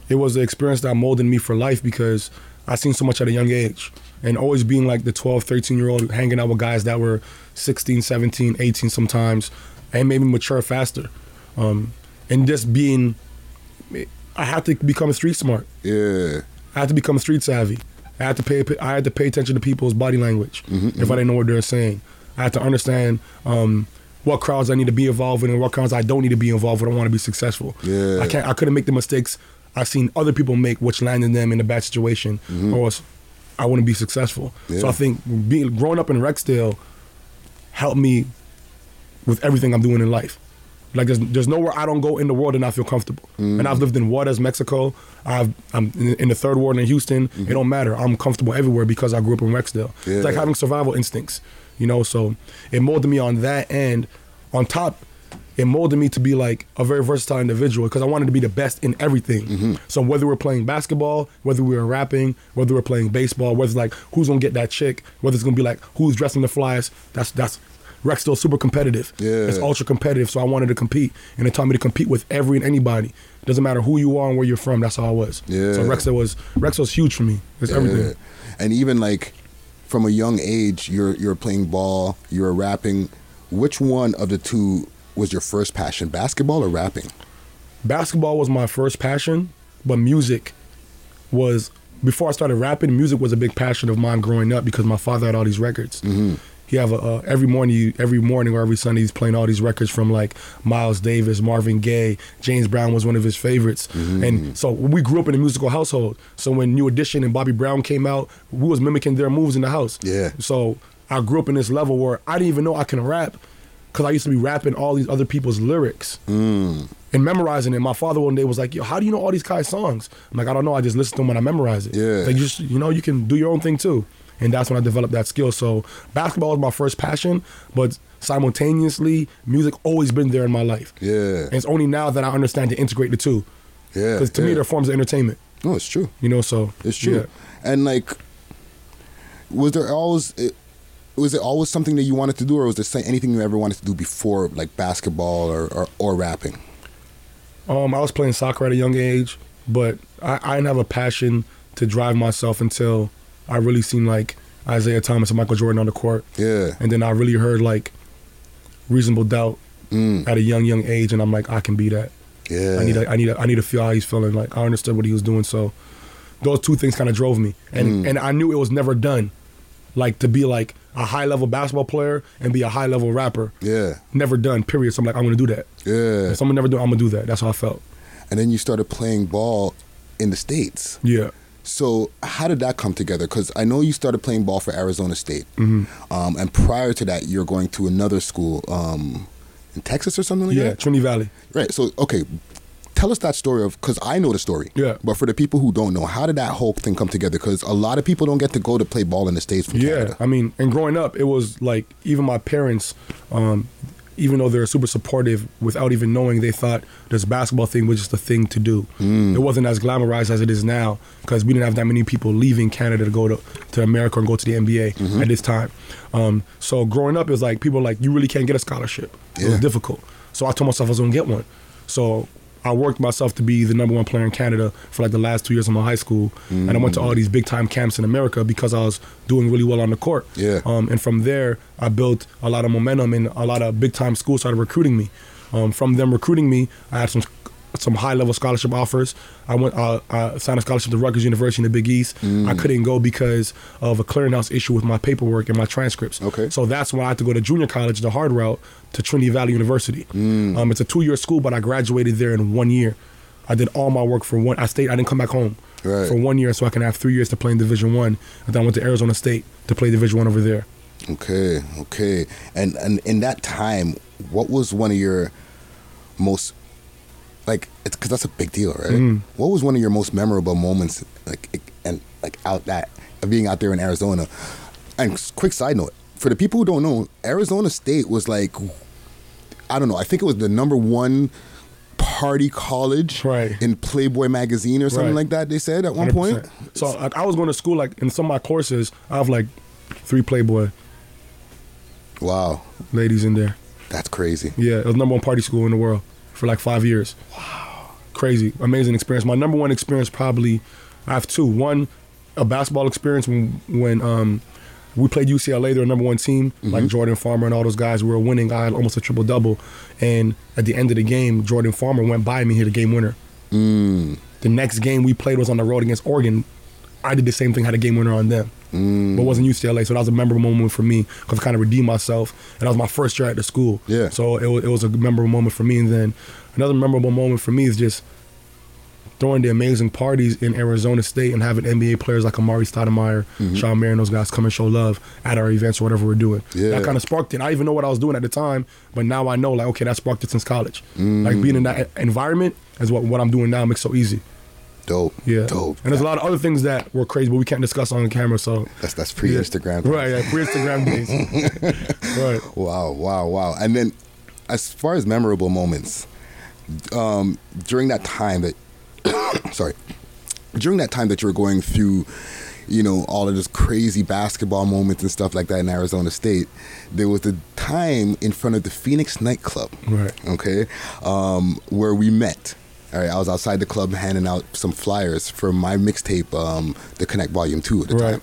[0.09, 2.31] it was an experience that molded me for life because
[2.67, 3.93] I seen so much at a young age.
[4.23, 7.21] And always being like the 12, 13 year old, hanging out with guys that were
[7.55, 9.51] 16, 17, 18 sometimes,
[9.93, 11.11] and maybe mature faster.
[11.57, 11.93] Um,
[12.31, 13.15] and just being,
[14.37, 15.67] I had to become street smart.
[15.83, 16.41] Yeah.
[16.75, 17.79] I had to become street savvy.
[18.19, 18.65] I had to pay.
[18.81, 21.47] I had to pay attention to people's body language Mm-hmm, if I didn't know what
[21.47, 22.01] they're saying.
[22.37, 23.87] I had to understand um,
[24.25, 26.37] what crowds I need to be involved in and what crowds I don't need to
[26.37, 26.93] be involved with.
[26.93, 27.77] I want to be successful.
[27.83, 28.19] Yeah.
[28.21, 28.47] I can't.
[28.47, 29.37] I couldn't make the mistakes
[29.77, 32.39] I've seen other people make, which landed them in a bad situation,
[32.73, 33.03] or else
[33.59, 34.53] I wouldn't be successful.
[34.69, 34.87] So Mm-hmm.
[34.89, 36.77] I think being growing up in Rexdale
[37.73, 38.27] helped me
[39.27, 40.39] with everything I'm doing in life.
[40.95, 43.29] Like there's there's nowhere I don't go in the world and I feel comfortable.
[43.35, 43.61] Mm-hmm.
[43.61, 44.95] And I've lived in Juarez, Mexico.
[45.27, 47.25] I've I'm in, in the third ward in Houston.
[47.25, 47.53] It mm-hmm.
[47.53, 47.97] don't matter.
[47.97, 49.93] I'm comfortable everywhere because I grew up in Rexdale.
[50.07, 50.15] Yeah.
[50.17, 51.41] It's like having survival instincts,
[51.79, 52.03] you know.
[52.03, 52.37] So
[52.71, 54.07] it molded me on that, and
[54.53, 55.05] on top,
[55.57, 58.41] it molded me to be like a very versatile individual because I wanted to be
[58.41, 59.47] the best in everything.
[59.47, 59.75] Mm-hmm.
[59.89, 63.77] So whether we're playing basketball, whether we were rapping, whether we're playing baseball, whether it's
[63.77, 66.91] like who's gonna get that chick, whether it's gonna be like who's dressing the flyers,
[67.13, 67.59] that's that's
[68.05, 69.13] Rexdale's super competitive.
[69.19, 69.31] Yeah.
[69.49, 70.31] It's ultra competitive.
[70.31, 71.13] So I wanted to compete.
[71.39, 73.13] And it taught me to compete with every and anybody.
[73.47, 75.43] Doesn't matter who you are and where you're from, that's how I was.
[75.47, 75.73] Yeah.
[75.73, 77.41] So Rexdale was Rexdale's huge for me.
[77.61, 78.15] It's everything.
[78.59, 79.35] And even like
[79.87, 83.09] from a young age, you're you're playing ball, you're rapping.
[83.51, 87.11] Which one of the two was your first passion, basketball or rapping?
[87.85, 89.51] basketball was my first passion,
[89.85, 90.53] but music
[91.31, 91.71] was
[92.03, 92.97] before I started rapping.
[92.97, 95.59] Music was a big passion of mine growing up because my father had all these
[95.59, 96.01] records.
[96.03, 96.35] Mm-hmm.
[96.67, 99.47] He have a uh, every morning, you- every morning or every Sunday, he's playing all
[99.47, 100.35] these records from like
[100.65, 105.21] Miles Davis, Marvin Gaye, James Brown was one of his favorites, and so we grew
[105.21, 106.17] up in a musical household.
[106.37, 109.63] So when New Edition and Bobby Brown came out, we was mimicking their moves in
[109.63, 109.99] the house.
[110.03, 110.31] Yeah.
[110.39, 110.79] So
[111.11, 113.37] I grew up in this level where I didn't even know I can rap
[113.93, 116.89] because I used to be rapping all these other people's lyrics Mm.
[117.13, 117.79] and memorizing it.
[117.81, 120.09] My father one day was like, "Yo, how do you know all these guys' songs?"
[120.33, 120.75] I'm like, "I don't know.
[120.75, 122.25] I just listen to them when I memorize it." Yeah.
[122.27, 124.05] Like, just you know, you can do your own thing too,
[124.41, 125.53] and that's when I developed that skill.
[125.53, 127.43] So basketball was my first passion,
[127.75, 130.93] but simultaneously, music always been there in my life.
[131.01, 131.45] Yeah.
[131.45, 133.45] And it's only now that I understand to integrate the two.
[133.95, 134.15] Yeah.
[134.15, 135.39] Because to me, they're forms of entertainment.
[135.65, 136.11] No, it's true.
[136.21, 137.15] You know, so It's true.
[137.15, 137.27] yeah.
[137.63, 138.11] And like,
[139.51, 140.55] was there always it,
[141.17, 143.57] was it always something that you wanted to do, or was there anything you ever
[143.57, 146.59] wanted to do before, like basketball or or, or rapping?
[147.69, 150.85] Um, I was playing soccer at a young age, but I, I didn't have a
[150.85, 151.45] passion
[151.77, 153.11] to drive myself until
[153.49, 154.37] I really seen like
[154.71, 156.25] Isiah Thomas and Michael Jordan on the court.
[156.37, 156.73] Yeah.
[156.81, 157.93] And then I really heard like
[158.89, 159.59] reasonable doubt
[159.91, 160.27] Mm.
[160.27, 162.11] at a young, young age, and I'm like, I can be that.
[162.51, 162.79] Yeah.
[162.81, 164.33] I need, to, I need, to, I need to feel how he's feeling.
[164.33, 165.73] Like I understood what he was doing, so
[166.43, 168.09] those two things kind of drove me, and Mm.
[168.09, 169.31] and I knew it was never done.
[169.95, 173.53] Like to be like a high level basketball player and be a high level rapper,
[173.61, 173.99] Yeah.
[174.13, 174.65] never done.
[174.65, 174.95] Period.
[174.95, 175.67] So I'm like, I'm gonna do that.
[175.85, 176.31] Yeah.
[176.31, 177.27] If someone never do, I'm gonna do that.
[177.27, 177.81] That's how I felt.
[178.31, 179.75] And then you started playing ball
[180.19, 180.99] in the states.
[181.05, 181.31] Yeah.
[181.65, 183.27] So how did that come together?
[183.27, 185.87] Because I know you started playing ball for Arizona State, Mhm.
[186.11, 188.63] um, and prior to that, you're going to another school.
[188.69, 189.27] Um,
[189.75, 190.69] in Texas or something like Yeah, that.
[190.71, 191.31] Yeah, Trinity Valley.
[191.53, 191.73] Right.
[191.75, 192.23] So okay,
[192.95, 194.71] tell us that story of because I know the story.
[194.77, 194.99] Yeah.
[195.03, 197.39] But for the people who don't know, how did that whole thing come together?
[197.41, 199.69] Because a lot of people don't get to go to play ball in the states
[199.69, 200.17] from Yeah, Canada.
[200.21, 202.95] I mean, and growing up, it was like even my parents,
[203.33, 203.67] um,
[204.17, 208.13] even though they're super supportive, without even knowing, they thought this basketball thing was just
[208.13, 208.87] a thing to do.
[208.99, 209.35] Mm.
[209.35, 212.33] It wasn't as glamorized as it is now because we didn't have that many people
[212.33, 213.41] leaving Canada to go to,
[213.73, 215.23] to America and go to the NBA Mm-hmm.
[215.23, 215.71] at this time.
[216.13, 218.59] Um, so growing up, it was like people were like, you really can't get a
[218.59, 219.17] scholarship.
[219.41, 220.01] It was difficult.
[220.33, 221.45] So I told myself I was gonna get one.
[221.87, 222.29] So
[222.65, 225.45] I worked myself to be the number one player in Canada for like the last
[225.45, 227.99] two years of my high school, and I went to all these big time camps
[227.99, 230.27] in America because I was doing really well on the court.
[230.35, 230.61] Yeah.
[230.65, 233.93] Um, and from there, I built a lot of momentum, and a lot of big
[233.93, 235.11] time schools started recruiting me.
[235.53, 237.23] Um, from them recruiting me, I had some
[237.79, 239.15] some high level scholarship offers.
[239.49, 242.17] I went uh, I signed a scholarship to Rutgers University in the Big East.
[242.23, 246.23] I couldn't go because of a clearinghouse issue with my paperwork and my transcripts.
[246.23, 246.51] Okay.
[246.51, 248.61] So that's why I had to go to junior college, the hard route,
[248.93, 250.07] to Trinity Valley University.
[250.13, 252.97] Um, it's a two year school, but I graduated there in one year.
[253.49, 254.59] I did all my work for one.
[254.59, 254.89] I stayed.
[254.89, 256.09] I didn't come back home Right.
[256.09, 258.17] for one year, so I can have three years to play in Division One.
[258.47, 260.65] And then I went to Arizona State to play Division One over there.
[261.11, 262.25] Okay, okay.
[262.55, 263.97] And and in that time,
[264.31, 265.31] what was one of your
[266.19, 266.55] most
[267.47, 267.69] like?
[267.85, 268.93] It's because that's a big deal, right?
[268.93, 269.21] Mhm.
[269.37, 272.89] What was one of your most memorable moments, like and like out that
[273.23, 274.27] of being out there in Arizona?
[274.99, 278.55] And quick side note for the people who don't know, Arizona State was like,
[279.69, 279.97] I don't know.
[279.97, 281.31] I think it was the number one
[281.97, 283.25] party college
[283.61, 285.15] in Playboy magazine or something Right.
[285.17, 285.49] like that.
[285.49, 286.37] They said at one point.
[286.39, 286.51] 100%.
[286.77, 289.29] So like, I was going to school like in some of my courses, I have
[289.29, 289.47] like
[289.91, 290.69] three Playboy.
[292.21, 293.57] Wow, ladies in there.
[293.89, 294.53] That's crazy.
[294.57, 296.03] Yeah, it was number one party school in the world
[296.35, 297.15] for like five years.
[297.37, 299.25] Wow, crazy, amazing experience.
[299.25, 300.61] My number one experience probably,
[301.07, 301.47] I have two.
[301.47, 301.89] One,
[302.37, 304.43] a basketball experience when when um
[304.97, 308.05] we played UCLA, they're number one team, like Jordan Farmar and all those guys.
[308.05, 308.53] We were winning.
[308.53, 309.59] I had almost a triple double,
[310.01, 312.93] and at the end of the game, Jordan Farmar went by me, hit a game
[312.93, 313.17] winner.
[313.51, 314.19] Mm.
[314.43, 316.45] The next game we played was on the road against Oregon.
[317.03, 318.51] I did the same thing, had a game winner on them.
[318.75, 319.17] Mm.
[319.17, 321.55] But it wasn't UCLA, so that was a memorable moment for me because I kind
[321.55, 322.33] of redeemed myself.
[322.59, 323.81] And that was my first year at the school.
[323.87, 324.09] Yeah.
[324.09, 325.79] So it was, it was a memorable moment for me.
[325.79, 326.15] And then
[326.57, 328.03] another memorable moment for me is just
[329.21, 333.57] throwing the amazing parties in Arizona State and having NBA players like Amar'e Stoudemire, Mhm.
[333.57, 336.17] Sean Mayer, and those guys come and show love at our events or whatever we're
[336.17, 336.43] doing.
[336.53, 336.71] Yeah.
[336.71, 337.41] That kind of sparked it.
[337.41, 339.53] I didn't even know what I was doing at the time, but now I know,
[339.53, 340.83] like, okay, that sparked it since college.
[340.99, 341.25] Mm.
[341.25, 344.21] Like being in that environment is what, what I'm doing now makes so easy.
[344.87, 345.15] Dope.
[345.27, 345.47] Yeah.
[345.47, 345.79] Dope.
[345.85, 348.09] And there's a lot of other things that were crazy, but we can't discuss on
[348.11, 348.39] camera.
[348.39, 349.85] So that's that's pre Instagram.
[349.85, 350.85] Right, yeah, pre Instagram
[351.65, 352.19] days.
[352.19, 352.57] right.
[352.57, 353.55] Wow, wow, wow.
[353.61, 353.93] And then
[354.49, 356.07] as far as memorable moments,
[356.93, 358.55] um, during that time that
[359.53, 359.75] sorry.
[360.55, 362.07] During that time that you were going through,
[362.69, 366.47] you know, all of this crazy basketball moments and stuff like that in Arizona State,
[366.93, 369.71] there was a time in front of the Phoenix nightclub.
[369.89, 370.13] Right.
[370.29, 370.67] Okay.
[371.03, 372.55] Um, where we met.
[372.95, 376.77] All right, I was outside the club handing out some flyers for my mixtape, um,
[376.99, 378.11] The Connect Volume 2 at the Right.
[378.13, 378.21] time.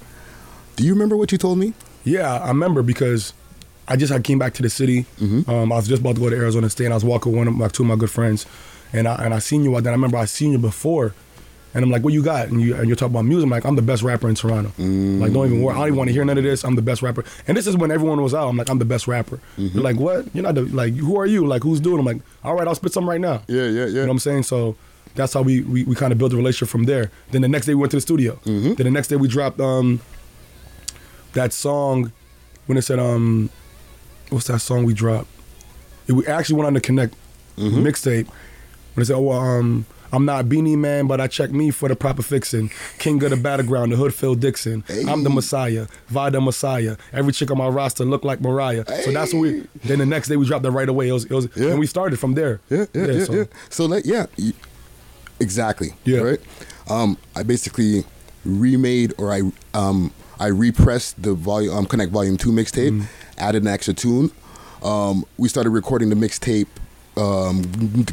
[0.77, 1.73] Do you remember what you told me?
[2.05, 3.33] Yeah, I remember because
[3.87, 5.05] I just I came back to the city.
[5.19, 5.49] Mm-hmm.
[5.49, 7.39] Um, I was just about to go to Arizona State, and I was walking with
[7.39, 8.45] one of my two of my good friends,
[8.93, 9.91] and I and I seen you out there.
[9.91, 11.13] I remember I seen you before,
[11.73, 13.43] and I'm like, "What you got?" And you and you're talking about music.
[13.45, 15.75] I'm like, "I'm the best rapper in Toronto." Like, don't even worry.
[15.75, 16.63] I don't even want to hear none of this.
[16.63, 17.23] I'm the best rapper.
[17.47, 18.47] And this is when everyone was out.
[18.49, 19.67] I'm like, "I'm the best rapper." Mm-hmm.
[19.75, 20.25] You're like, "What?
[20.33, 20.93] You're not the like.
[20.95, 21.45] Who are you?
[21.47, 23.85] Like, who's doing?" I'm like, "All right, I'll spit something right now." Yeah, yeah, yeah.
[23.85, 24.43] You know what I'm saying?
[24.43, 24.75] So
[25.15, 27.11] that's how we we, we kind of built a relationship from there.
[27.31, 28.35] Then the next day we went to the studio.
[28.45, 28.73] Mm-hmm.
[28.75, 29.99] Then the next day we dropped um
[31.33, 32.11] that song
[32.65, 33.49] when it said um
[34.29, 35.27] what's that song we dropped?
[36.07, 37.13] It, we actually went on the Connect
[37.57, 37.85] Mm-hmm.
[37.85, 38.27] mixtape
[38.95, 41.95] when it said, "Oh, um, I'm not Beenie Man, but I check me for the
[41.95, 42.69] proper fixing.
[42.99, 44.83] King of the battleground, the hood Phil Dixon.
[45.07, 46.97] I'm the Messiah, Vida Messiah.
[47.13, 48.83] Every chick on my roster look like Mariah.
[49.03, 49.63] So that's what we.
[49.85, 51.07] Then the next day we dropped that right away.
[51.09, 52.59] It was, it was, and we started from there.
[52.69, 53.23] Yeah, yeah, yeah.
[53.23, 53.43] so- yeah.
[53.69, 54.25] So like, yeah,
[55.39, 55.93] exactly.
[56.05, 56.19] Yeah.
[56.19, 56.39] Right.
[56.89, 58.03] Um, I basically
[58.43, 59.41] remade or I
[59.73, 63.05] um I repressed the volume um, Connect Volume Two mixtape, Mm-hmm.
[63.37, 64.31] added an extra tune.
[64.83, 66.67] Um, we started recording the mixtape.
[67.21, 67.61] Um,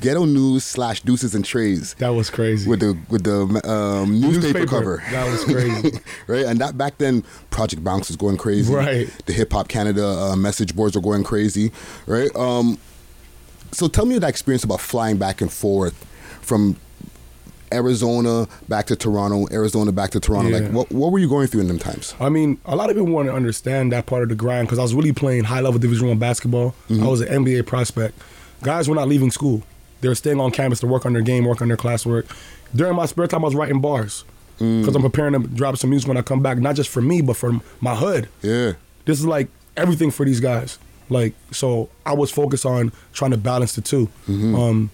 [0.00, 1.94] ghetto news slash deuces and trays.
[1.94, 4.66] That was crazy with the with the um, newspaper, Newspaper.
[4.66, 5.02] cover.
[5.11, 5.98] That was crazy.
[6.26, 6.44] right?
[6.44, 8.72] And that back then, Project Bounce was going crazy.
[8.72, 9.09] Right.
[9.26, 11.72] The Hip Hop Canada uh, message boards were going crazy.
[12.06, 12.34] Right.
[12.36, 12.78] Um,
[13.72, 15.94] so tell me that experience about flying back and forth
[16.40, 16.76] from
[17.72, 20.50] Arizona back to Toronto, Arizona back to Toronto.
[20.50, 20.59] Yeah.
[20.61, 22.14] Like, what what were you going through in them times?
[22.20, 24.78] I mean, a lot of people want to understand that part of the grind because
[24.78, 26.74] I was really playing high level Division One basketball.
[26.88, 27.02] Mhm.
[27.02, 28.18] I was an NBA prospect.
[28.62, 29.62] Guys were not leaving school;
[30.00, 32.26] they were staying on campus to work on their game, work on their classwork.
[32.74, 34.24] During my spare time, I was writing bars
[34.61, 34.80] Mm.
[34.80, 37.22] because I'm preparing to drop some music when I come back, not just for me,
[37.22, 38.28] but for my hood.
[38.42, 38.72] Yeah,
[39.04, 39.46] this is like
[39.76, 40.78] everything for these guys.
[41.09, 44.90] Like so, I was focused on trying to balance the 2 um,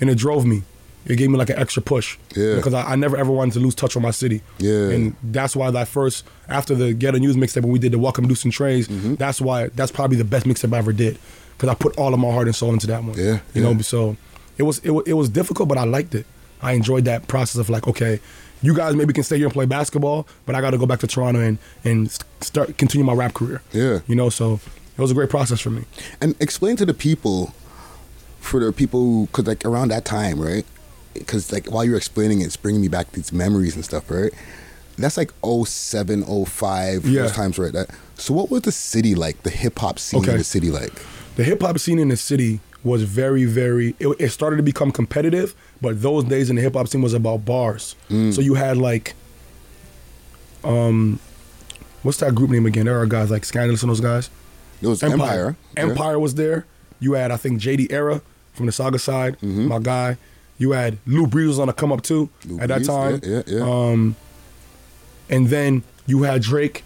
[0.00, 0.62] and it drove me.
[1.06, 2.18] It gave me like an extra push.
[2.36, 2.56] Yeah.
[2.56, 4.42] Because I, I never ever wanted to lose touch with my city.
[4.58, 4.90] Yeah.
[4.90, 8.28] And that's why that first after the Ghetto News mixtape when we did the Welcome
[8.28, 9.14] Deuce and Trays, Mm-hmm.
[9.14, 11.18] that's why that's probably the best mixtape I ever did.
[11.56, 13.16] Because I put all of my heart and soul into that one.
[13.16, 13.72] Yeah, You yeah.
[13.72, 14.16] know, so
[14.58, 16.26] it was it was it was difficult, but I liked it.
[16.62, 18.20] I enjoyed that process of like, okay,
[18.62, 21.00] you guys maybe can stay here and play basketball, but I got to go back
[21.00, 23.62] to Toronto and and start continue my rap career.
[23.72, 24.00] Yeah.
[24.06, 24.60] You know, so
[24.98, 25.84] it was a great process for me.
[26.20, 27.54] And explain to the people,
[28.40, 30.64] for the people who, because like around that time, right?
[31.14, 34.32] Because like while you're explaining it, it's bringing me back these memories and stuff, right?
[34.98, 37.22] That's like 07, 05, Yeah.
[37.22, 37.72] those times, right?
[37.72, 37.90] That.
[38.14, 39.42] So what was the city like?
[39.42, 40.92] The hip hop scene in the city like?
[41.36, 43.94] The hip hop scene in the city was very, very.
[43.98, 47.14] It, it started to become competitive, but those days in the hip hop scene was
[47.14, 47.94] about bars.
[48.10, 48.32] Mm.
[48.34, 49.14] So you had like,
[50.64, 51.18] um,
[52.02, 52.86] what's that group name again?
[52.86, 54.30] There are guys like Scandalous and those guys.
[54.82, 55.56] It was Empire.
[55.76, 55.82] Yeah.
[55.84, 56.66] Empire was there.
[57.00, 58.20] You had I think JD Era
[58.52, 60.16] from the Saga side, my guy.
[60.58, 62.56] You had Lou Breeze was on a come up too Mm-hmm.
[62.56, 63.20] Lou at that time.
[63.22, 63.62] yeah, yeah, yeah.
[63.90, 64.16] Um,
[65.28, 66.82] and then you had Drake.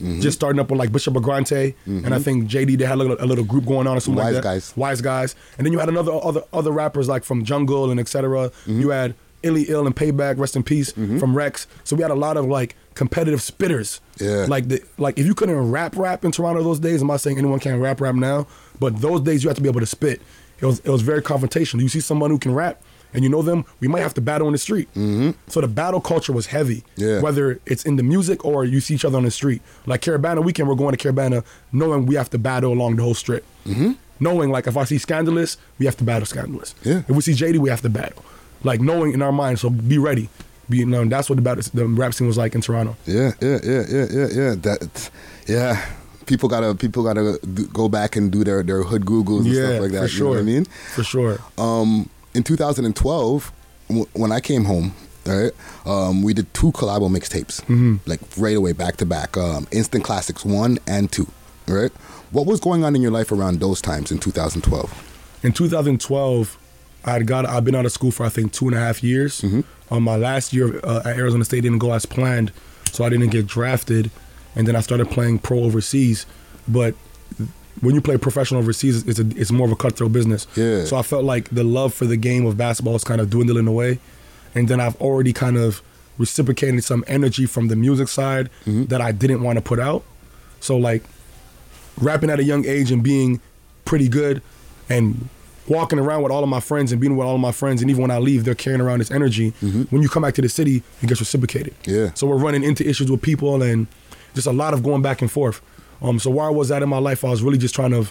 [0.00, 0.20] Mm-hmm.
[0.20, 3.16] Just starting up with like Bishop Brigante, and I think JD they had a little,
[3.20, 4.48] a little group going on or something Wise like that.
[4.48, 4.76] Wise Guys.
[4.76, 8.48] Wise guys, and then you had another other other rappers like from Jungle and etc.
[8.48, 8.80] Mm-hmm.
[8.80, 11.66] You had Illy Ill and Payback, rest in peace, from Rex.
[11.84, 14.00] So we had a lot of like competitive spitters.
[14.18, 14.46] Yeah.
[14.48, 17.38] Like the like if you couldn't rap rap in Toronto those days, I'm not saying
[17.38, 18.46] anyone can rap rap now,
[18.78, 20.20] but those days you have to be able to spit.
[20.60, 21.80] It was it was very confrontational.
[21.80, 22.82] You see someone who can rap
[23.14, 24.88] and you know them, we might have to battle in the street.
[24.94, 25.30] Mm-hmm.
[25.48, 26.84] So the battle culture was heavy.
[26.96, 27.20] Yeah.
[27.20, 29.62] Whether it's in the music or you see each other on the street.
[29.86, 33.14] Like Caribana weekend, we're going to Caribana knowing we have to battle along the whole
[33.14, 33.44] strip.
[33.66, 33.92] Mm-hmm.
[34.20, 36.74] Knowing like if I see Scandalous, we have to battle Scandalous.
[36.82, 36.98] Yeah.
[37.08, 38.24] If we see JD, we have to battle.
[38.62, 40.28] Like knowing in our mind, so be ready.
[40.68, 42.96] Be you know, that's what the battle, the rap scene was like in Toronto.
[43.06, 44.54] Yeah, yeah, yeah, yeah, yeah, yeah.
[44.56, 45.10] That,
[45.46, 45.84] yeah.
[46.26, 47.40] People gotta, people gotta
[47.72, 50.10] go back and do their their hood googles and Yeah, stuff like that.
[50.10, 50.64] for You know what I mean?
[50.94, 51.38] For sure.
[51.58, 53.52] Um, in 2012,
[53.88, 54.94] w- when I came home,
[55.26, 55.52] right,
[55.86, 58.00] um, we did two collabo mixtapes, Mhm.
[58.06, 59.36] like right away, back to back.
[59.36, 61.26] Um, Instant Classics one and two,
[61.66, 61.90] right.
[62.30, 64.92] What was going on in your life around those times in 2012?
[65.42, 66.56] In 2012,
[67.04, 69.02] I had got I've been out of school for I think two and a half
[69.02, 69.44] years.
[69.90, 72.52] On my last year uh, at Arizona State didn't go as planned,
[72.92, 74.10] so I didn't get drafted,
[74.54, 76.26] and then I started playing pro overseas.
[76.68, 76.94] But
[77.80, 80.46] when you play professional overseas, it's a, it's more of a cutthroat business.
[80.56, 80.84] Yeah.
[80.84, 83.66] So I felt like the love for the game of basketball is kind of dwindling
[83.66, 83.98] away,
[84.54, 85.82] and then I've already kind of
[86.18, 88.84] reciprocated some energy from the music side mm-hmm.
[88.86, 90.02] that I didn't want to put out.
[90.60, 91.02] So like
[91.98, 93.40] rapping at a young age and being
[93.84, 94.42] pretty good
[94.88, 95.28] and
[95.68, 97.90] walking around with all of my friends and being with all of my friends and
[97.90, 99.82] even when I leave they're carrying around this energy mm-hmm.
[99.84, 102.12] when you come back to the city it gets reciprocated Yeah.
[102.14, 103.86] so we're running into issues with people and
[104.34, 105.60] just a lot of going back and forth
[106.02, 108.06] um so where I was at in my life I was really just trying to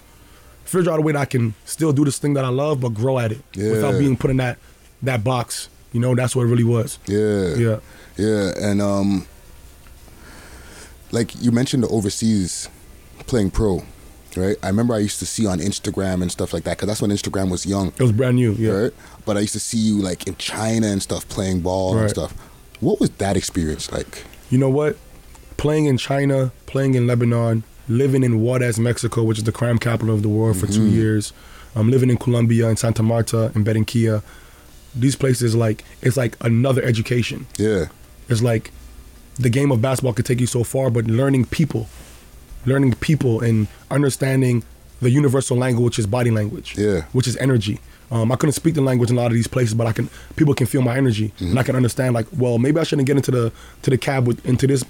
[0.65, 2.89] figure out a way that I can still do this thing that I love but
[2.89, 3.71] grow at it Yeah.
[3.71, 4.57] without being put in that
[5.01, 7.55] that box you know that's what it really was Yeah.
[7.55, 7.79] Yeah.
[8.17, 8.51] Yeah.
[8.59, 9.25] And um
[11.11, 12.69] like you mentioned the overseas
[13.25, 13.83] playing pro,
[14.35, 14.57] right?
[14.61, 17.11] I remember I used to see on Instagram and stuff like that cuz that's when
[17.11, 17.87] Instagram was young.
[17.97, 18.91] it was brand new yeah Right?
[19.25, 22.33] But I used to see you like in China and stuff playing ball and stuff.
[22.79, 24.23] What was that experience like?
[24.49, 24.97] you know what?
[25.57, 30.13] Playing in China, playing in Lebanon, living in Juarez, Mexico, which is the crime capital
[30.15, 30.93] of the world for two Mhm.
[30.93, 31.33] years.
[31.75, 34.21] I'm living in Colombia, in Santa Marta, in Barranquilla.
[34.95, 37.45] These places, like, it's like another education.
[37.57, 37.85] Yeah.
[38.29, 38.71] It's like
[39.37, 41.87] the game of basketball could take you so far, but learning people,
[42.65, 44.63] learning people and understanding
[45.01, 47.03] the universal language, which is body language, Yeah.
[47.13, 47.79] which is energy.
[48.11, 50.09] Um, I couldn't speak the language in a lot of these places, but I can.
[50.35, 52.15] People can feel my energy, and I can understand.
[52.15, 53.51] Like, well, maybe I shouldn't get into the
[53.83, 54.83] to the cab with into this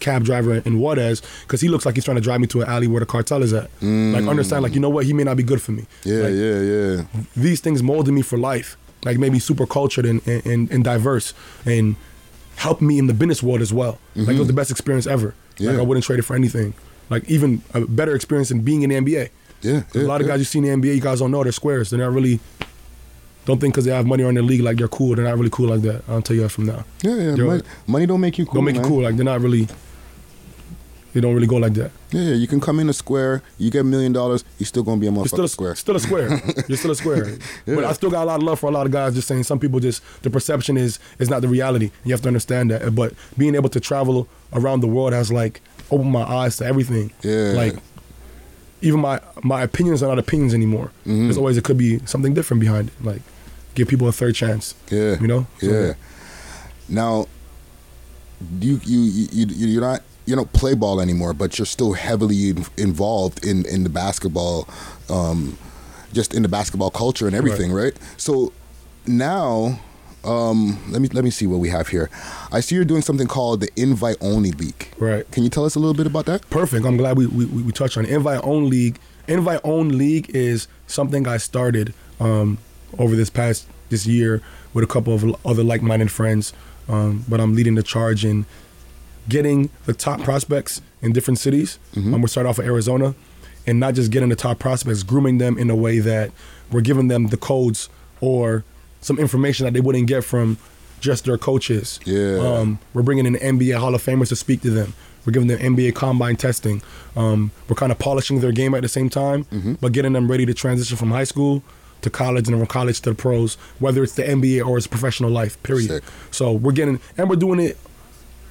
[0.00, 2.68] cab driver in Juarez because he looks like he's trying to drive me to an
[2.68, 3.70] alley where the cartel is at.
[3.82, 4.62] Like, understand?
[4.62, 5.04] Like, you know what?
[5.06, 5.86] He may not be good for me.
[6.04, 7.02] Yeah, Like, yeah, yeah.
[7.36, 8.76] these things molded me for life.
[9.04, 11.32] Like maybe super cultured and, and, and diverse
[11.64, 11.94] and
[12.56, 13.98] helped me in the business world as well.
[14.16, 14.46] Like it was Mhm.
[14.48, 15.34] the best experience ever.
[15.60, 16.74] Like I wouldn't trade it for anything.
[17.08, 19.28] Like even a better experience than being in the NBA.
[19.62, 19.82] Yeah.
[19.94, 21.90] a lot of guys you see in the NBA, you guys don't know they're squares.
[21.90, 22.40] They're not really.
[23.44, 25.14] Don't think because they have money or in the league like they're cool.
[25.14, 26.02] They're not really cool like that.
[26.08, 26.84] I'll tell you that from now.
[27.02, 27.34] Yeah, yeah.
[27.36, 28.54] Money, money don't make you cool.
[28.54, 28.84] don't make man.
[28.84, 29.02] you cool.
[29.04, 29.68] Like they're not really.
[31.16, 31.92] They don't really go like that.
[32.10, 34.82] Yeah, yeah, you can come in a square, you get a million dollars, you're still
[34.82, 35.74] gonna be a motherfucker still a, square.
[35.74, 36.28] Still a square.
[36.68, 37.38] You're still a square.
[37.64, 39.14] But I still got a lot of love for a lot of guys.
[39.14, 41.90] Just saying, some people just the perception is is not the reality.
[42.04, 42.94] You have to understand that.
[42.94, 47.10] But being able to travel around the world has like opened my eyes to everything.
[47.22, 47.52] Yeah.
[47.56, 47.76] Like
[48.82, 50.90] even my my opinions are not opinions anymore.
[51.06, 51.28] Mhm.
[51.28, 52.94] There's always it could be something different behind it.
[53.02, 53.22] Like
[53.74, 54.74] give people a third chance.
[54.90, 55.18] Yeah.
[55.18, 55.46] You know.
[55.60, 55.94] So, Yeah.
[56.90, 57.26] Now,
[58.60, 59.00] you you
[59.32, 63.64] you you're not you don't play ball anymore, but you're still heavily in, involved in
[63.66, 64.68] in the basketball,
[65.08, 65.56] um,
[66.12, 67.96] just in the basketball culture and everything, right?
[68.16, 68.52] So
[69.06, 69.78] now,
[70.24, 72.10] um, let me let me see what we have here.
[72.50, 74.88] I see you're doing something called the Invite Only League.
[74.98, 75.30] Right.
[75.30, 76.48] Can you tell us a little bit about that?
[76.50, 76.84] Perfect.
[76.84, 78.10] I'm glad we we, we we touched on it.
[78.10, 78.98] Invite only League.
[79.28, 82.58] Invite only League is something I started um,
[82.98, 84.42] over this past this year
[84.74, 86.52] with a couple of other like-minded friends.
[86.88, 88.46] Um, but I'm leading the charge in
[89.28, 91.78] getting the top prospects in different cities.
[91.96, 93.14] Um, we're starting off with Arizona,
[93.66, 96.30] and not just getting the top prospects, grooming them in a way that
[96.70, 97.88] we're giving them the codes
[98.20, 98.64] or
[99.00, 100.58] some information that they wouldn't get from
[101.00, 102.00] just their coaches.
[102.04, 102.38] Yeah.
[102.38, 104.94] Um, we're bringing in NBA Hall of Famers to speak to them.
[105.24, 106.82] We're giving them NBA combine testing.
[107.16, 109.44] Um, we're kind of polishing their game at the same time,
[109.80, 111.62] but getting them ready to transition from high school
[112.02, 115.30] to college and from college to the pros, whether it's the NBA or it's professional
[115.30, 115.88] life, period.
[116.30, 117.76] So we're getting, and we're doing it.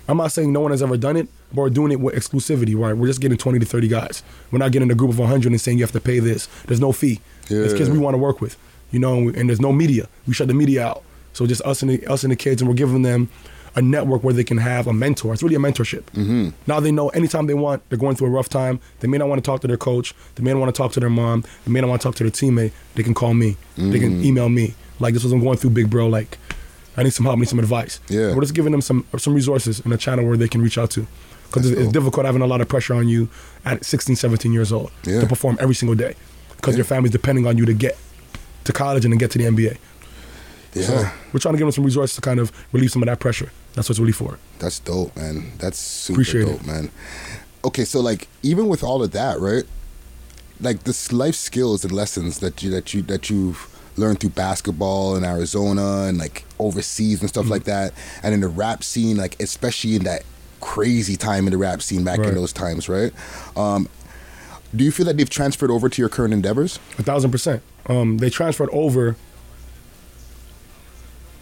[0.07, 2.77] I'm not saying no one has ever done it, but we're doing it with exclusivity,
[2.77, 2.93] right?
[2.95, 4.23] We're just getting 20 to 30 guys.
[4.51, 6.47] We're not getting a group of 100 and saying you have to pay this.
[6.67, 7.21] There's no fee.
[7.49, 8.57] It's kids we want to work with,
[8.91, 10.07] you know, and, we- and there's no media.
[10.27, 11.03] We shut the media out.
[11.33, 13.29] So just us and the, us and the kids, and we're giving them
[13.75, 15.33] a network where they can have a mentor.
[15.33, 16.03] It's really a mentorship.
[16.13, 16.49] Mm-hmm.
[16.65, 18.79] Now they know anytime they want, they're going through a rough time.
[19.01, 20.13] They may not want to talk to their coach.
[20.35, 21.43] They may not want to talk to their mom.
[21.65, 22.71] They may not want to talk to their teammate.
[22.95, 23.57] They can call me.
[23.75, 24.25] They can Mhm.
[24.25, 24.75] email me.
[25.01, 26.07] Like this was I'm going through, big bro.
[26.07, 26.37] Like
[26.97, 27.37] I need some help.
[27.37, 27.99] I need some advice.
[28.09, 28.33] Yeah.
[28.33, 30.91] We're just giving them some some resources and a channel where they can reach out
[30.91, 31.05] to.
[31.47, 33.29] Because it's, it's difficult having a lot of pressure on you
[33.65, 35.21] at 16, 17 years old Yeah.
[35.21, 36.15] to perform every single day.
[36.55, 37.97] Because your family's depending on you to get
[38.63, 39.77] to college and then get to the NBA.
[40.73, 40.83] Yeah.
[40.83, 40.93] So
[41.31, 43.51] we're trying to give them some resources to kind of relieve some of that pressure.
[43.75, 44.39] That's what's really for.
[44.59, 45.51] That's dope, man.
[45.59, 46.67] That's super Appreciate dope, it.
[46.67, 46.91] man.
[47.63, 49.63] Okay, so like even with all of that, right?
[50.59, 55.15] Like this life skills and lessons that you that you that you've learned through basketball
[55.15, 57.39] in Arizona and like overseas and Mm-hmm.
[57.39, 57.93] stuff like that,
[58.23, 60.23] and in the rap scene, like especially in that
[60.61, 62.29] crazy time in the rap scene back Right.
[62.29, 63.11] in those times, right?
[63.55, 63.87] Um,
[64.75, 66.79] do you feel that they've transferred over to your current endeavors?
[66.97, 67.61] A thousand percent.
[67.87, 69.15] Um, they transferred over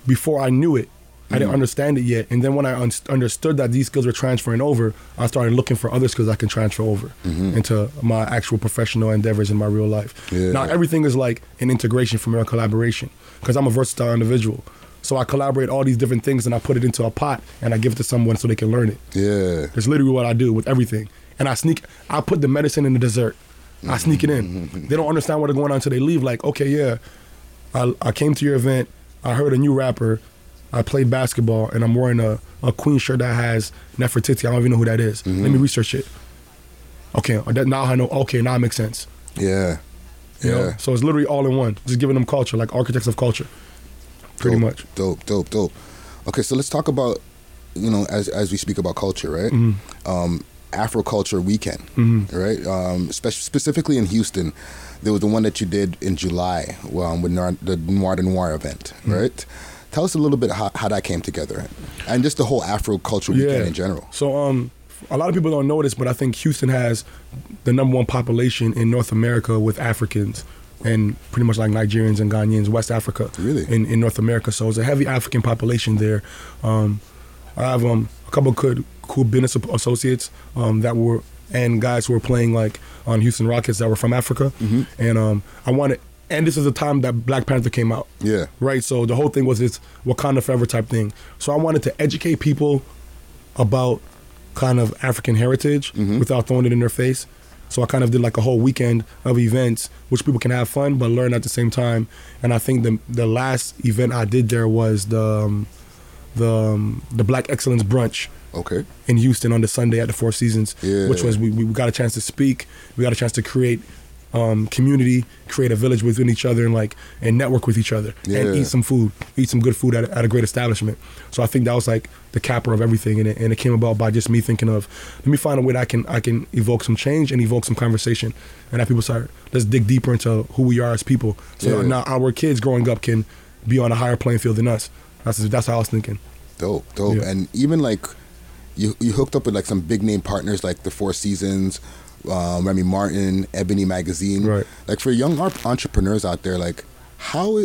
[0.05, 0.89] before I knew it.
[1.33, 1.53] I didn't Mhm.
[1.55, 4.93] understand it yet, and then when I un- understood that these skills were transferring over,
[5.17, 7.55] I started looking for other skills I can transfer over Mhm.
[7.57, 10.13] into my actual professional endeavors in my real life.
[10.31, 10.51] Yeah.
[10.51, 13.09] Now everything is like an integration from a collaboration,
[13.41, 14.63] because I'm a versatile individual.
[15.01, 17.73] So I collaborate all these different things and I put it into a pot and
[17.73, 18.97] I give it to someone so they can learn it.
[19.13, 19.65] Yeah.
[19.73, 21.09] That's literally what I do with everything.
[21.39, 23.35] And I sneak, I put the medicine in the dessert.
[23.89, 24.69] I sneak it in.
[24.87, 26.23] They don't understand what's going on until they leave.
[26.23, 26.97] Like, okay, yeah,
[27.75, 28.87] I, I came to your event.
[29.25, 30.21] I heard a new rapper.
[30.73, 34.45] I played basketball and I'm wearing a, a Queen shirt that has Nefertiti.
[34.47, 35.25] I don't even know who that is.
[35.25, 36.07] Let me research it.
[37.15, 38.07] Okay, that, now I know.
[38.07, 39.05] Okay, now it makes sense.
[39.35, 39.77] Yeah.
[40.41, 40.63] You know?
[40.65, 40.77] Yeah.
[40.77, 41.77] So it's literally all in one.
[41.85, 43.45] Just giving them culture, like architects of culture.
[44.39, 44.85] Pretty Dope, much.
[44.95, 45.71] Dope, dope, dope.
[46.27, 47.19] Okay, so let's talk about,
[47.75, 49.51] you know, as as we speak about culture, right?
[49.51, 49.75] Mhm.
[50.05, 50.43] Um,
[50.73, 52.33] Afro Culture Weekend, Mhm.
[52.33, 52.65] right?
[52.65, 54.51] Um, spe- specifically in Houston,
[55.03, 58.23] there was the one that you did in July um, with Noir, the Noir de
[58.23, 59.13] Noir event, Mhm.
[59.21, 59.45] right?
[59.93, 61.65] Tell us a little bit how, how that came together,
[62.07, 64.07] and just the whole Afro Culture Weekend in general.
[64.11, 64.71] So um,
[65.11, 67.05] a lot of people don't know this, but I think Houston has
[67.63, 70.43] the number one population in North America with Africans
[70.83, 73.29] and pretty much like Nigerians and Ghanaians, West Africa.
[73.37, 73.63] Really?
[73.73, 74.51] In, in North America.
[74.51, 76.23] So it's a heavy African population there.
[76.61, 76.99] Um,
[77.55, 81.21] I have um, a couple of good, cool business associates um, that were,
[81.53, 84.51] and guys who were playing like on Houston Rockets that were from Africa.
[84.97, 88.07] And um, I wanted, and this is the time that Black Panther came out.
[88.19, 88.45] Yeah.
[88.59, 88.83] Right.
[88.83, 91.13] So the whole thing was this Wakanda Forever type thing.
[91.39, 92.81] So I wanted to educate people
[93.55, 94.01] about
[94.55, 97.25] kind of African heritage without throwing it in their face.
[97.69, 100.69] So I kind of did like a whole weekend of events, which people can have
[100.69, 102.07] fun but learn at the same time.
[102.43, 105.65] And I think the the last event I did there was the um,
[106.35, 108.27] the um, the Black Excellence Brunch.
[108.55, 108.85] Okay.
[109.07, 111.07] In Houston on the Sunday at the Four Seasons, Yeah.
[111.09, 113.79] which was we, we got a chance to speak, we got a chance to create
[114.33, 118.13] um, community, create a village within each other, and like and network with each other,
[118.25, 120.97] and eat some food, eat some good food at, a- at a great establishment.
[121.31, 123.73] So I think that was like the capper of everything, and it, and it came
[123.73, 124.87] about by just me thinking of
[125.19, 127.65] let me find a way that I can I can evoke some change and evoke
[127.65, 128.33] some conversation,
[128.71, 131.37] and that people start let's dig deeper into who we are as people.
[131.59, 131.87] So Yeah.
[131.87, 133.25] now our kids growing up can
[133.67, 134.89] be on a higher playing field than us.
[135.23, 136.17] That's that's how I was thinking.
[136.57, 137.17] Dope, dope.
[137.17, 137.29] Yeah.
[137.29, 138.05] And even like
[138.75, 141.79] you you hooked up with like some big name partners like the Four Seasons,
[142.31, 144.45] um, Remy Martin, Ebony Magazine.
[144.45, 144.65] Right.
[144.87, 146.83] Like for young entrepreneurs out there, like
[147.17, 147.59] how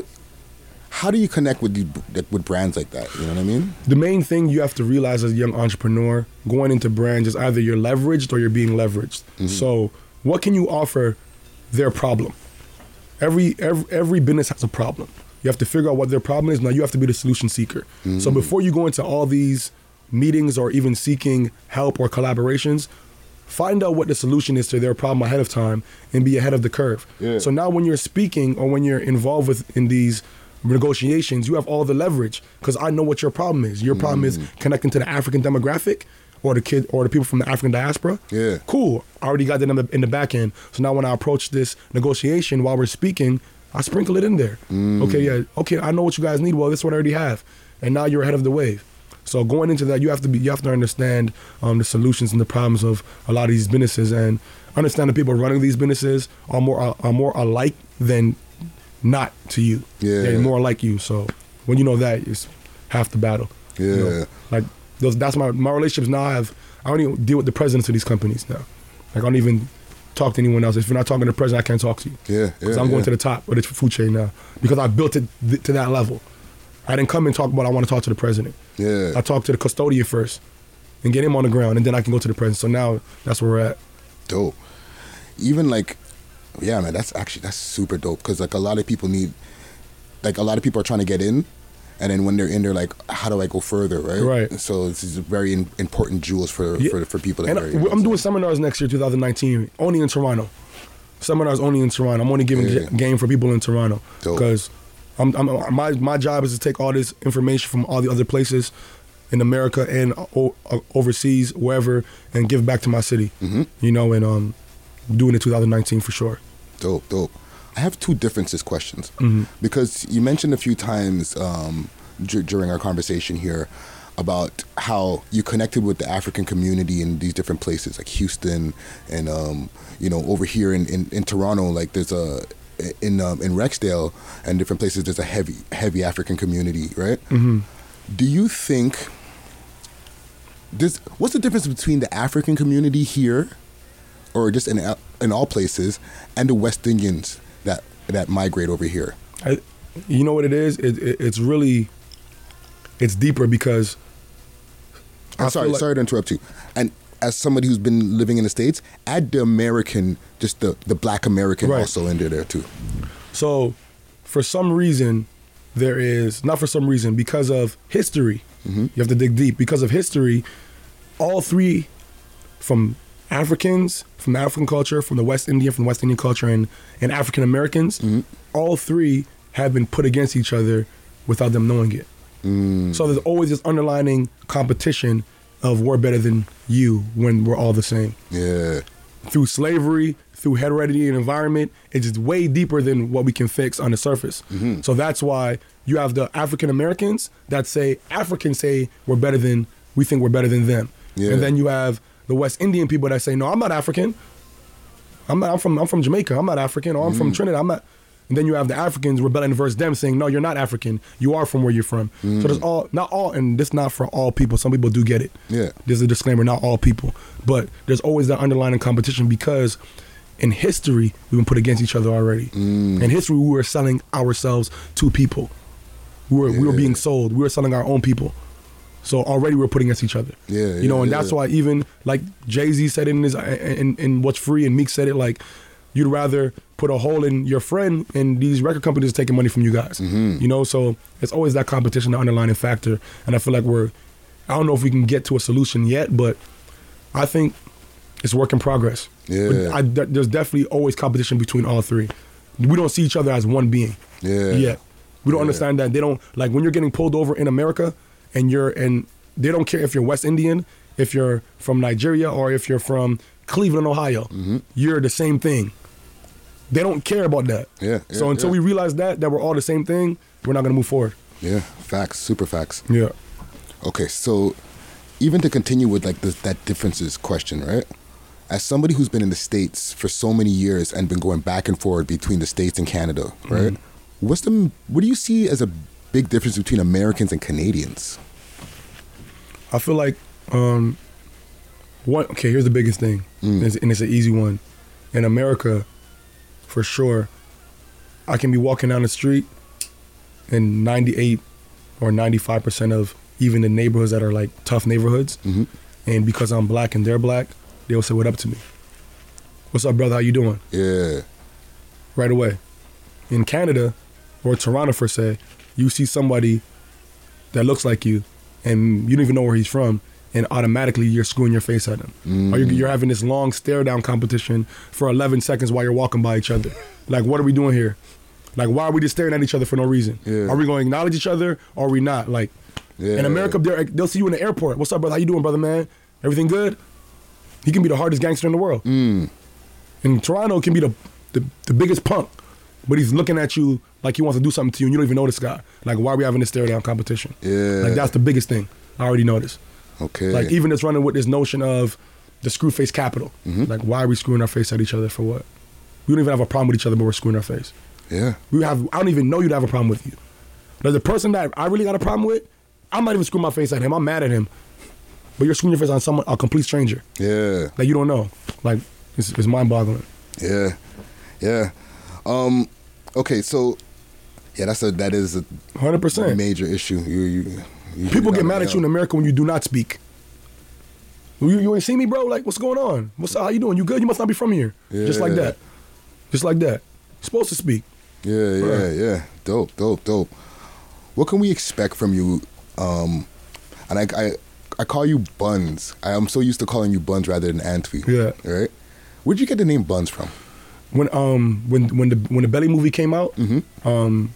[0.90, 3.14] how do you connect with the, with brands like that?
[3.16, 3.74] You know what I mean?
[3.86, 7.36] The main thing you have to realize as a young entrepreneur going into brands is
[7.36, 9.22] either you're leveraged or you're being leveraged.
[9.48, 9.90] So,
[10.22, 11.16] what can you offer
[11.72, 12.32] their problem?
[13.20, 15.08] Every, every every business has a problem.
[15.42, 16.60] You have to figure out what their problem is.
[16.60, 17.84] Now you have to be the solution seeker.
[18.04, 18.34] So Mhm.
[18.34, 19.70] before you go into all these
[20.10, 22.88] meetings or even seeking help or collaborations,
[23.58, 25.82] find out what the solution is to their problem ahead of time
[26.12, 27.04] and be ahead of the curve.
[27.18, 27.38] Yeah.
[27.40, 30.22] So now when you're speaking or when you're involved with in these
[30.62, 33.82] negotiations, you have all the leverage because I know what your problem is.
[33.82, 34.60] Your problem is mm.
[34.60, 36.04] connecting to the African demographic
[36.44, 38.20] or the kid or the people from the African diaspora.
[38.30, 38.58] Yeah.
[38.68, 39.04] Cool.
[39.20, 40.52] I already got that in the, in the back end.
[40.70, 43.40] So now when I approach this negotiation while we're speaking,
[43.74, 44.56] I sprinkle it in there.
[44.70, 45.02] Mm.
[45.08, 45.42] Okay, yeah.
[45.56, 46.54] Okay, I know what you guys need.
[46.54, 47.42] Well, this is what I already have.
[47.82, 48.84] And now you're ahead of the wave.
[49.28, 52.32] So going into that, you have to be you have to understand um, the solutions
[52.32, 54.40] and the problems of a lot of these businesses and
[54.76, 58.34] understand the people running these businesses are more are, are more alike than
[59.02, 59.82] not to you.
[60.00, 60.22] Yeah.
[60.22, 60.98] They're more like you.
[60.98, 61.26] So
[61.66, 62.48] when you know that, it's
[62.88, 63.48] half the battle.
[63.78, 64.24] You know, Yeah.
[64.50, 64.64] like
[64.98, 66.22] those, that's my my relationships now.
[66.22, 66.54] I have
[66.84, 68.62] I don't even deal with the presidents of these companies now.
[69.14, 69.68] Like I don't even
[70.14, 70.76] talk to anyone else.
[70.76, 72.16] If you're not talking to the president, I can't talk to you.
[72.26, 73.04] Yeah, Because yeah, I'm going yeah.
[73.04, 75.90] to the top of the food chain now because I built it th- to that
[75.90, 76.20] level.
[76.88, 78.54] I didn't come and talk about I want to talk to the president.
[78.78, 79.12] Yeah.
[79.14, 80.40] I talked to the custodian first
[81.04, 82.56] and get him on the ground, and then I can go to the president.
[82.56, 83.78] So now that's where we're at.
[84.26, 84.54] dope.
[85.38, 85.96] Even like,
[86.60, 89.32] yeah, man, that's actually that's super dope because like a lot of people need,
[90.24, 91.44] like a lot of people are trying to get in,
[92.00, 94.20] and then when they're in, they're like, how do I go further, right?
[94.50, 94.60] Right.
[94.60, 96.90] So this is very in, important jewels for Yeah.
[96.90, 97.44] for, for people.
[97.44, 100.48] That And are I- I'm doing seminars next year, 2019, only in Toronto.
[101.20, 102.24] Seminars only in Toronto.
[102.24, 102.88] I'm only giving Yeah.
[102.96, 104.70] game for people in Toronto because
[105.18, 108.24] I'm, I'm, my my job is to take all this information from all the other
[108.24, 108.72] places
[109.30, 113.30] in America and o- o- overseas, wherever, and give back to my city.
[113.42, 113.62] Mm-hmm.
[113.80, 114.54] You know, and um,
[115.14, 116.40] doing it 2019 for sure.
[116.80, 117.32] Dope, dope.
[117.76, 119.46] I have two differences questions Mhm.
[119.60, 121.88] because you mentioned a few times um,
[122.24, 123.68] dur- during our conversation here
[124.16, 128.74] about how you connected with the African community in these different places, like Houston,
[129.08, 132.40] and um, you know over here in, in, in Toronto, like there's a
[133.00, 134.12] in um, in Rexdale
[134.44, 137.18] and different places there's a heavy heavy African community, right?
[137.28, 137.60] Mm-hmm.
[138.14, 139.08] Do you think
[140.72, 140.98] this?
[141.18, 143.48] What's the difference between the African community here,
[144.34, 144.78] or just in
[145.20, 145.98] in all places,
[146.36, 149.14] and the West Indians that that migrate over here?
[149.44, 149.58] I,
[150.06, 150.78] you know what it is?
[150.78, 151.88] It, it, it's really,
[153.00, 153.96] it's deeper because.
[155.38, 156.38] I'm sorry, like- sorry to interrupt you.
[156.74, 156.90] And
[157.22, 161.26] as somebody who's been living in the states, add the American, just the the Black
[161.26, 161.80] American Right.
[161.80, 162.64] also in there too.
[163.32, 163.74] So,
[164.24, 165.26] for some reason,
[165.74, 168.42] there is not for some reason because of history.
[168.66, 168.82] Mm-hmm.
[168.82, 170.44] You have to dig deep because of history.
[171.18, 171.88] All three,
[172.58, 172.96] from
[173.30, 176.68] Africans, from the African culture, from the West Indian, from the West Indian culture, and
[177.00, 178.20] and African Americans, mm-hmm.
[178.56, 180.86] all three have been put against each other
[181.26, 182.06] without them knowing it.
[182.44, 182.94] Mm.
[182.94, 185.24] So there's always this underlining competition
[185.62, 188.80] of we're better than you when we're all the same Yeah.
[189.28, 193.80] through slavery, through heredity and environment, it's just way deeper than what we can fix
[193.80, 194.42] on the surface.
[194.82, 199.66] So that's why you have the African Americans that say Africans say we're better than
[199.96, 201.32] we think we're better than them, Yeah.
[201.32, 204.14] and then you have the West Indian people that say no, I'm not African.
[205.28, 206.38] I'm not, I'm from I'm from Jamaica.
[206.38, 207.36] I'm not African, or I'm from Mhm.
[207.36, 207.60] Trinidad.
[207.60, 207.84] I'm not.
[208.28, 211.00] And then you have the Africans rebelling versus them, saying, "No, you're not African.
[211.18, 212.42] You are from where you're from." So mm.
[212.42, 214.58] there's all not all, and this not for all people.
[214.58, 215.32] Some people do get it.
[215.48, 215.70] Yeah.
[215.86, 217.14] There's a disclaimer, not all people,
[217.46, 219.78] but there's always that underlying competition because
[220.38, 222.46] in history we've been put against each other already.
[222.46, 223.02] Mm.
[223.02, 225.50] In history, we were selling ourselves to people.
[226.30, 227.32] We were we were being sold.
[227.32, 228.34] We were selling our own people.
[229.02, 230.34] So already we're putting against each other.
[230.48, 231.36] Yeah, you know, yeah, and that's yeah.
[231.36, 234.90] why even like Jay Z said it in his in, in What's Free, and Meek
[234.90, 235.42] said it like,
[235.98, 239.48] you'd rather put a hole in your friend, and these record companies are taking money
[239.48, 239.98] from you guys.
[239.98, 240.38] Mm-hmm.
[240.40, 243.90] You know, so it's always that competition, the underlying factor, and I feel like we're.
[244.50, 246.36] I don't know if we can get to a solution yet, but
[247.14, 247.54] I think
[248.24, 249.08] it's work in progress.
[249.26, 249.48] Yeah.
[249.48, 252.08] But I, there's definitely always competition between all three.
[252.58, 253.94] We don't see each other as one being.
[254.22, 254.52] Yeah.
[254.52, 254.80] Yet.
[255.24, 255.42] We don't Yeah.
[255.42, 257.92] understand that they don't like when you're getting pulled over in America
[258.34, 259.06] and you're and
[259.36, 260.64] they don't care if you're West Indian,
[260.96, 264.22] if you're from Nigeria or if you're from Cleveland, Ohio.
[264.24, 264.58] Mm-hmm.
[264.74, 265.72] You're the same thing.
[266.70, 267.68] They don't care about that.
[267.80, 268.00] Yeah.
[268.10, 268.52] so until yeah.
[268.52, 271.14] we realize that that we're all the same thing, we're not gonna move forward.
[271.40, 272.82] Yeah, facts, super facts.
[272.90, 273.10] Yeah.
[273.86, 274.54] Okay, so
[275.20, 277.84] even to continue with like this, that differences question, right?
[278.50, 281.68] As somebody who's been in the states for so many years and been going back
[281.68, 283.76] and forth between the states and Canada, right?
[284.20, 285.68] What's the what do you see as a
[286.12, 288.18] big difference between Americans and Canadians?
[289.72, 290.16] I feel like
[290.52, 290.96] um
[292.04, 293.24] one okay, here's the biggest thing.
[293.42, 294.58] And it's- and it's an easy one.
[295.12, 295.84] In America,
[296.68, 297.28] for sure,
[298.28, 299.46] I can be walking down the street
[300.50, 301.40] and 98
[302.00, 305.64] or 95% of even the neighborhoods that are like tough neighborhoods, mm-hmm.
[306.06, 307.48] and because I'm black and they're black,
[307.88, 308.58] they'll say what up to me.
[309.70, 310.16] What's up, brother?
[310.16, 310.60] How you doing?
[310.70, 311.22] Yeah.
[312.16, 312.58] Right away.
[313.30, 313.94] In Canada
[314.44, 315.38] or Toronto, for say,
[315.76, 316.60] you see somebody
[317.52, 318.24] that looks like you,
[318.64, 320.00] and you don't even know where he's from,
[320.34, 322.12] and automatically you're screwing your face at them.
[322.26, 322.52] Mm.
[322.52, 326.22] Or you're, you're having this long stare down competition for 11 seconds while you're walking
[326.22, 326.70] by each other.
[327.08, 327.96] Like, what are we doing here?
[328.56, 330.18] Like, why are we just staring at each other for no reason?
[330.26, 332.28] Are we going to acknowledge each other or are we not?
[332.28, 332.50] Like,
[332.98, 334.76] in America, they'll see you in the airport.
[334.78, 335.14] What's up, brother?
[335.14, 335.86] How you doing, brother, man?
[336.24, 336.76] Everything good?
[337.64, 338.82] He can be the hardest gangster in the world.
[338.84, 339.30] Mm.
[340.02, 340.92] In Toronto, can be the,
[341.32, 342.28] the the biggest punk,
[342.88, 344.98] but he's looking at you like he wants to do something to you, and you
[344.98, 345.60] don't even know this guy.
[345.84, 347.34] Like, why are we having this stare down competition?
[347.40, 347.82] Yeah.
[347.84, 348.68] Like, that's the biggest thing.
[348.98, 349.58] I already noticed.
[350.00, 350.30] Okay.
[350.30, 351.96] Like, even it's running with this notion of
[352.42, 353.32] the screw face capital.
[353.46, 353.64] Mm-hmm.
[353.64, 355.44] Like, why are we screwing our face at each other for what?
[356.06, 357.72] We don't even have a problem with each other, but we're screwing our face.
[358.10, 358.34] Yeah.
[358.50, 358.88] We have.
[358.92, 360.12] I don't even know you'd have a problem with you.
[360.82, 362.46] But the person that I really got a problem with,
[362.92, 363.92] I'm not even screwing my face at him.
[363.92, 364.48] I'm mad at him.
[365.38, 367.02] But you're screwing your face on someone, a complete stranger.
[367.18, 367.68] Yeah.
[367.76, 368.30] That you don't know.
[368.62, 368.78] Like,
[369.16, 370.04] it's, it's mind boggling.
[370.40, 370.70] Yeah,
[371.40, 371.70] yeah.
[372.24, 372.68] Um,
[373.16, 373.76] okay, so
[374.54, 375.44] yeah, that's a that is a
[375.78, 376.98] hundred percent major issue.
[377.00, 377.62] You, you,
[377.96, 379.98] you People get mad at you in America when you do not speak.
[381.40, 382.24] You, you ain't see me, bro?
[382.24, 383.10] Like, what's going on?
[383.16, 383.76] What's how you doing?
[383.78, 384.00] You good?
[384.00, 384.74] You must not be from here.
[384.90, 385.56] Just like that.
[386.30, 386.80] Just like that.
[386.80, 387.82] You're supposed to speak.
[388.24, 388.96] Yeah, yeah, Right.
[388.96, 389.22] yeah.
[389.44, 390.28] Dope, dope, dope.
[391.14, 392.42] What can we expect from you?
[392.76, 393.26] Um,
[393.88, 394.30] and I, I,
[394.78, 395.94] I call you Buns.
[396.02, 398.06] I, am so used to calling you Buns rather than Antwi.
[398.06, 398.32] Yeah.
[398.50, 398.70] Right.
[399.24, 400.28] Where'd you get the name Buns from?
[400.90, 403.34] when um when when the when the belly movie came out
[403.84, 404.32] um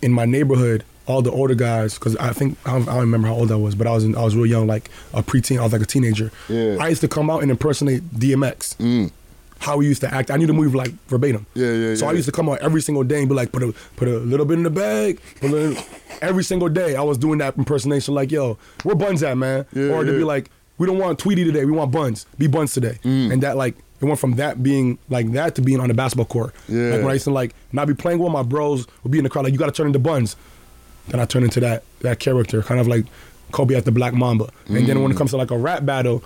[0.00, 3.28] in my neighborhood all the older guys because i think I don't, I don't remember
[3.28, 5.58] how old i was but i was in, i was real young like a preteen
[5.58, 6.76] i was like a teenager Yeah.
[6.80, 9.10] i used to come out and impersonate dmx
[9.58, 12.12] how he used to act i knew the movie like verbatim Yeah, yeah, so i
[12.12, 14.44] used to come out every single day and be like put a put a little
[14.46, 15.84] bit in the bag put a little,
[16.20, 19.90] every single day i was doing that impersonation like yo where buns at man Yeah,
[19.92, 21.64] or to be like we don't want Tweety today.
[21.64, 22.26] We want Buns.
[22.36, 22.98] Be Buns today.
[23.02, 23.32] Mm.
[23.32, 26.26] And that like it went from that being like that to being on the basketball
[26.26, 26.54] court.
[26.68, 26.90] Yeah.
[26.90, 29.24] Like when I used to like not be playing with my bros, would be in
[29.24, 30.36] the crowd like you got to turn into Buns.
[31.08, 33.06] Then I turn into that that character, kind of like
[33.52, 34.48] Kobe at the Black Mamba.
[34.68, 35.18] And then when it Mm.
[35.18, 36.22] comes to like a rap battle,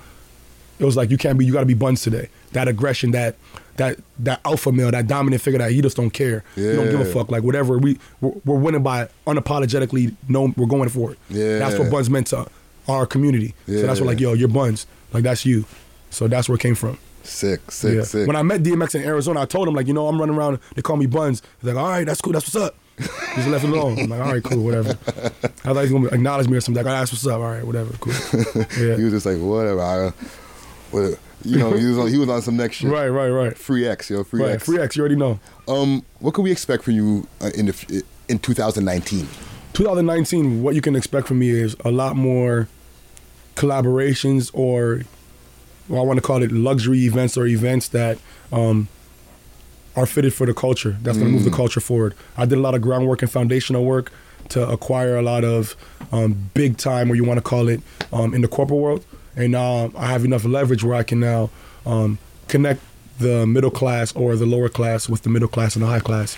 [0.78, 1.44] it was like you can't be.
[1.44, 2.28] You got to be Buns today.
[2.52, 3.36] That aggression, that
[3.76, 6.42] that that alpha male, that dominant figure that he just don't care.
[6.54, 7.30] He don't give a fuck.
[7.30, 10.14] Like whatever we we're, we're winning by unapologetically.
[10.28, 11.18] No, we're going for it.
[11.28, 11.58] Yeah.
[11.58, 12.46] That's what Buns meant to
[12.88, 13.54] our community.
[13.66, 14.86] So that's what like yo, you're Buns.
[15.12, 15.64] Like that's you.
[16.10, 16.98] So that's where it came from.
[17.22, 18.02] Sick, sick, Yeah.
[18.02, 18.26] sick.
[18.26, 20.58] When I met DMX in Arizona, I told him like, you know, I'm running around.
[20.74, 21.42] They call me Buns.
[21.60, 22.32] He's like, all right, that's cool.
[22.32, 22.74] That's what's up.
[23.34, 23.98] Just left it alone.
[23.98, 24.90] I'm like, all right, cool, whatever.
[24.90, 24.92] I
[25.72, 26.84] thought he was gonna acknowledge me or something.
[26.84, 27.34] Like, that's what's up.
[27.40, 28.12] All right, whatever, cool.
[28.78, 28.96] Yeah.
[28.96, 29.80] he was just like whatever.
[29.80, 30.10] I,
[30.90, 32.90] what, you know, he was on he was on some next shit.
[32.90, 33.56] Right, right, right.
[33.56, 34.64] Free X, yo, free Right, X.
[34.66, 34.96] free X.
[34.96, 35.38] You already know.
[35.68, 39.26] Um, what can we expect from you uh, in the in 2019?
[39.72, 42.68] 2019, what you can expect from me is a lot more
[43.56, 45.02] collaborations or,
[45.88, 48.18] well, I want to call it luxury events or events that
[48.52, 48.88] um,
[49.96, 50.96] are fitted for the culture.
[51.02, 51.56] That's going to move the Mm.
[51.56, 52.14] culture forward.
[52.36, 54.12] I did a lot of groundwork and foundational work
[54.50, 55.76] to acquire a lot of
[56.12, 57.80] um, big time, or you want to call it,
[58.12, 59.04] um, in the corporate world.
[59.36, 61.50] And now I have enough leverage where I can now
[61.86, 62.18] um,
[62.48, 62.80] connect
[63.20, 66.36] the middle class or the lower class with the middle class and the high class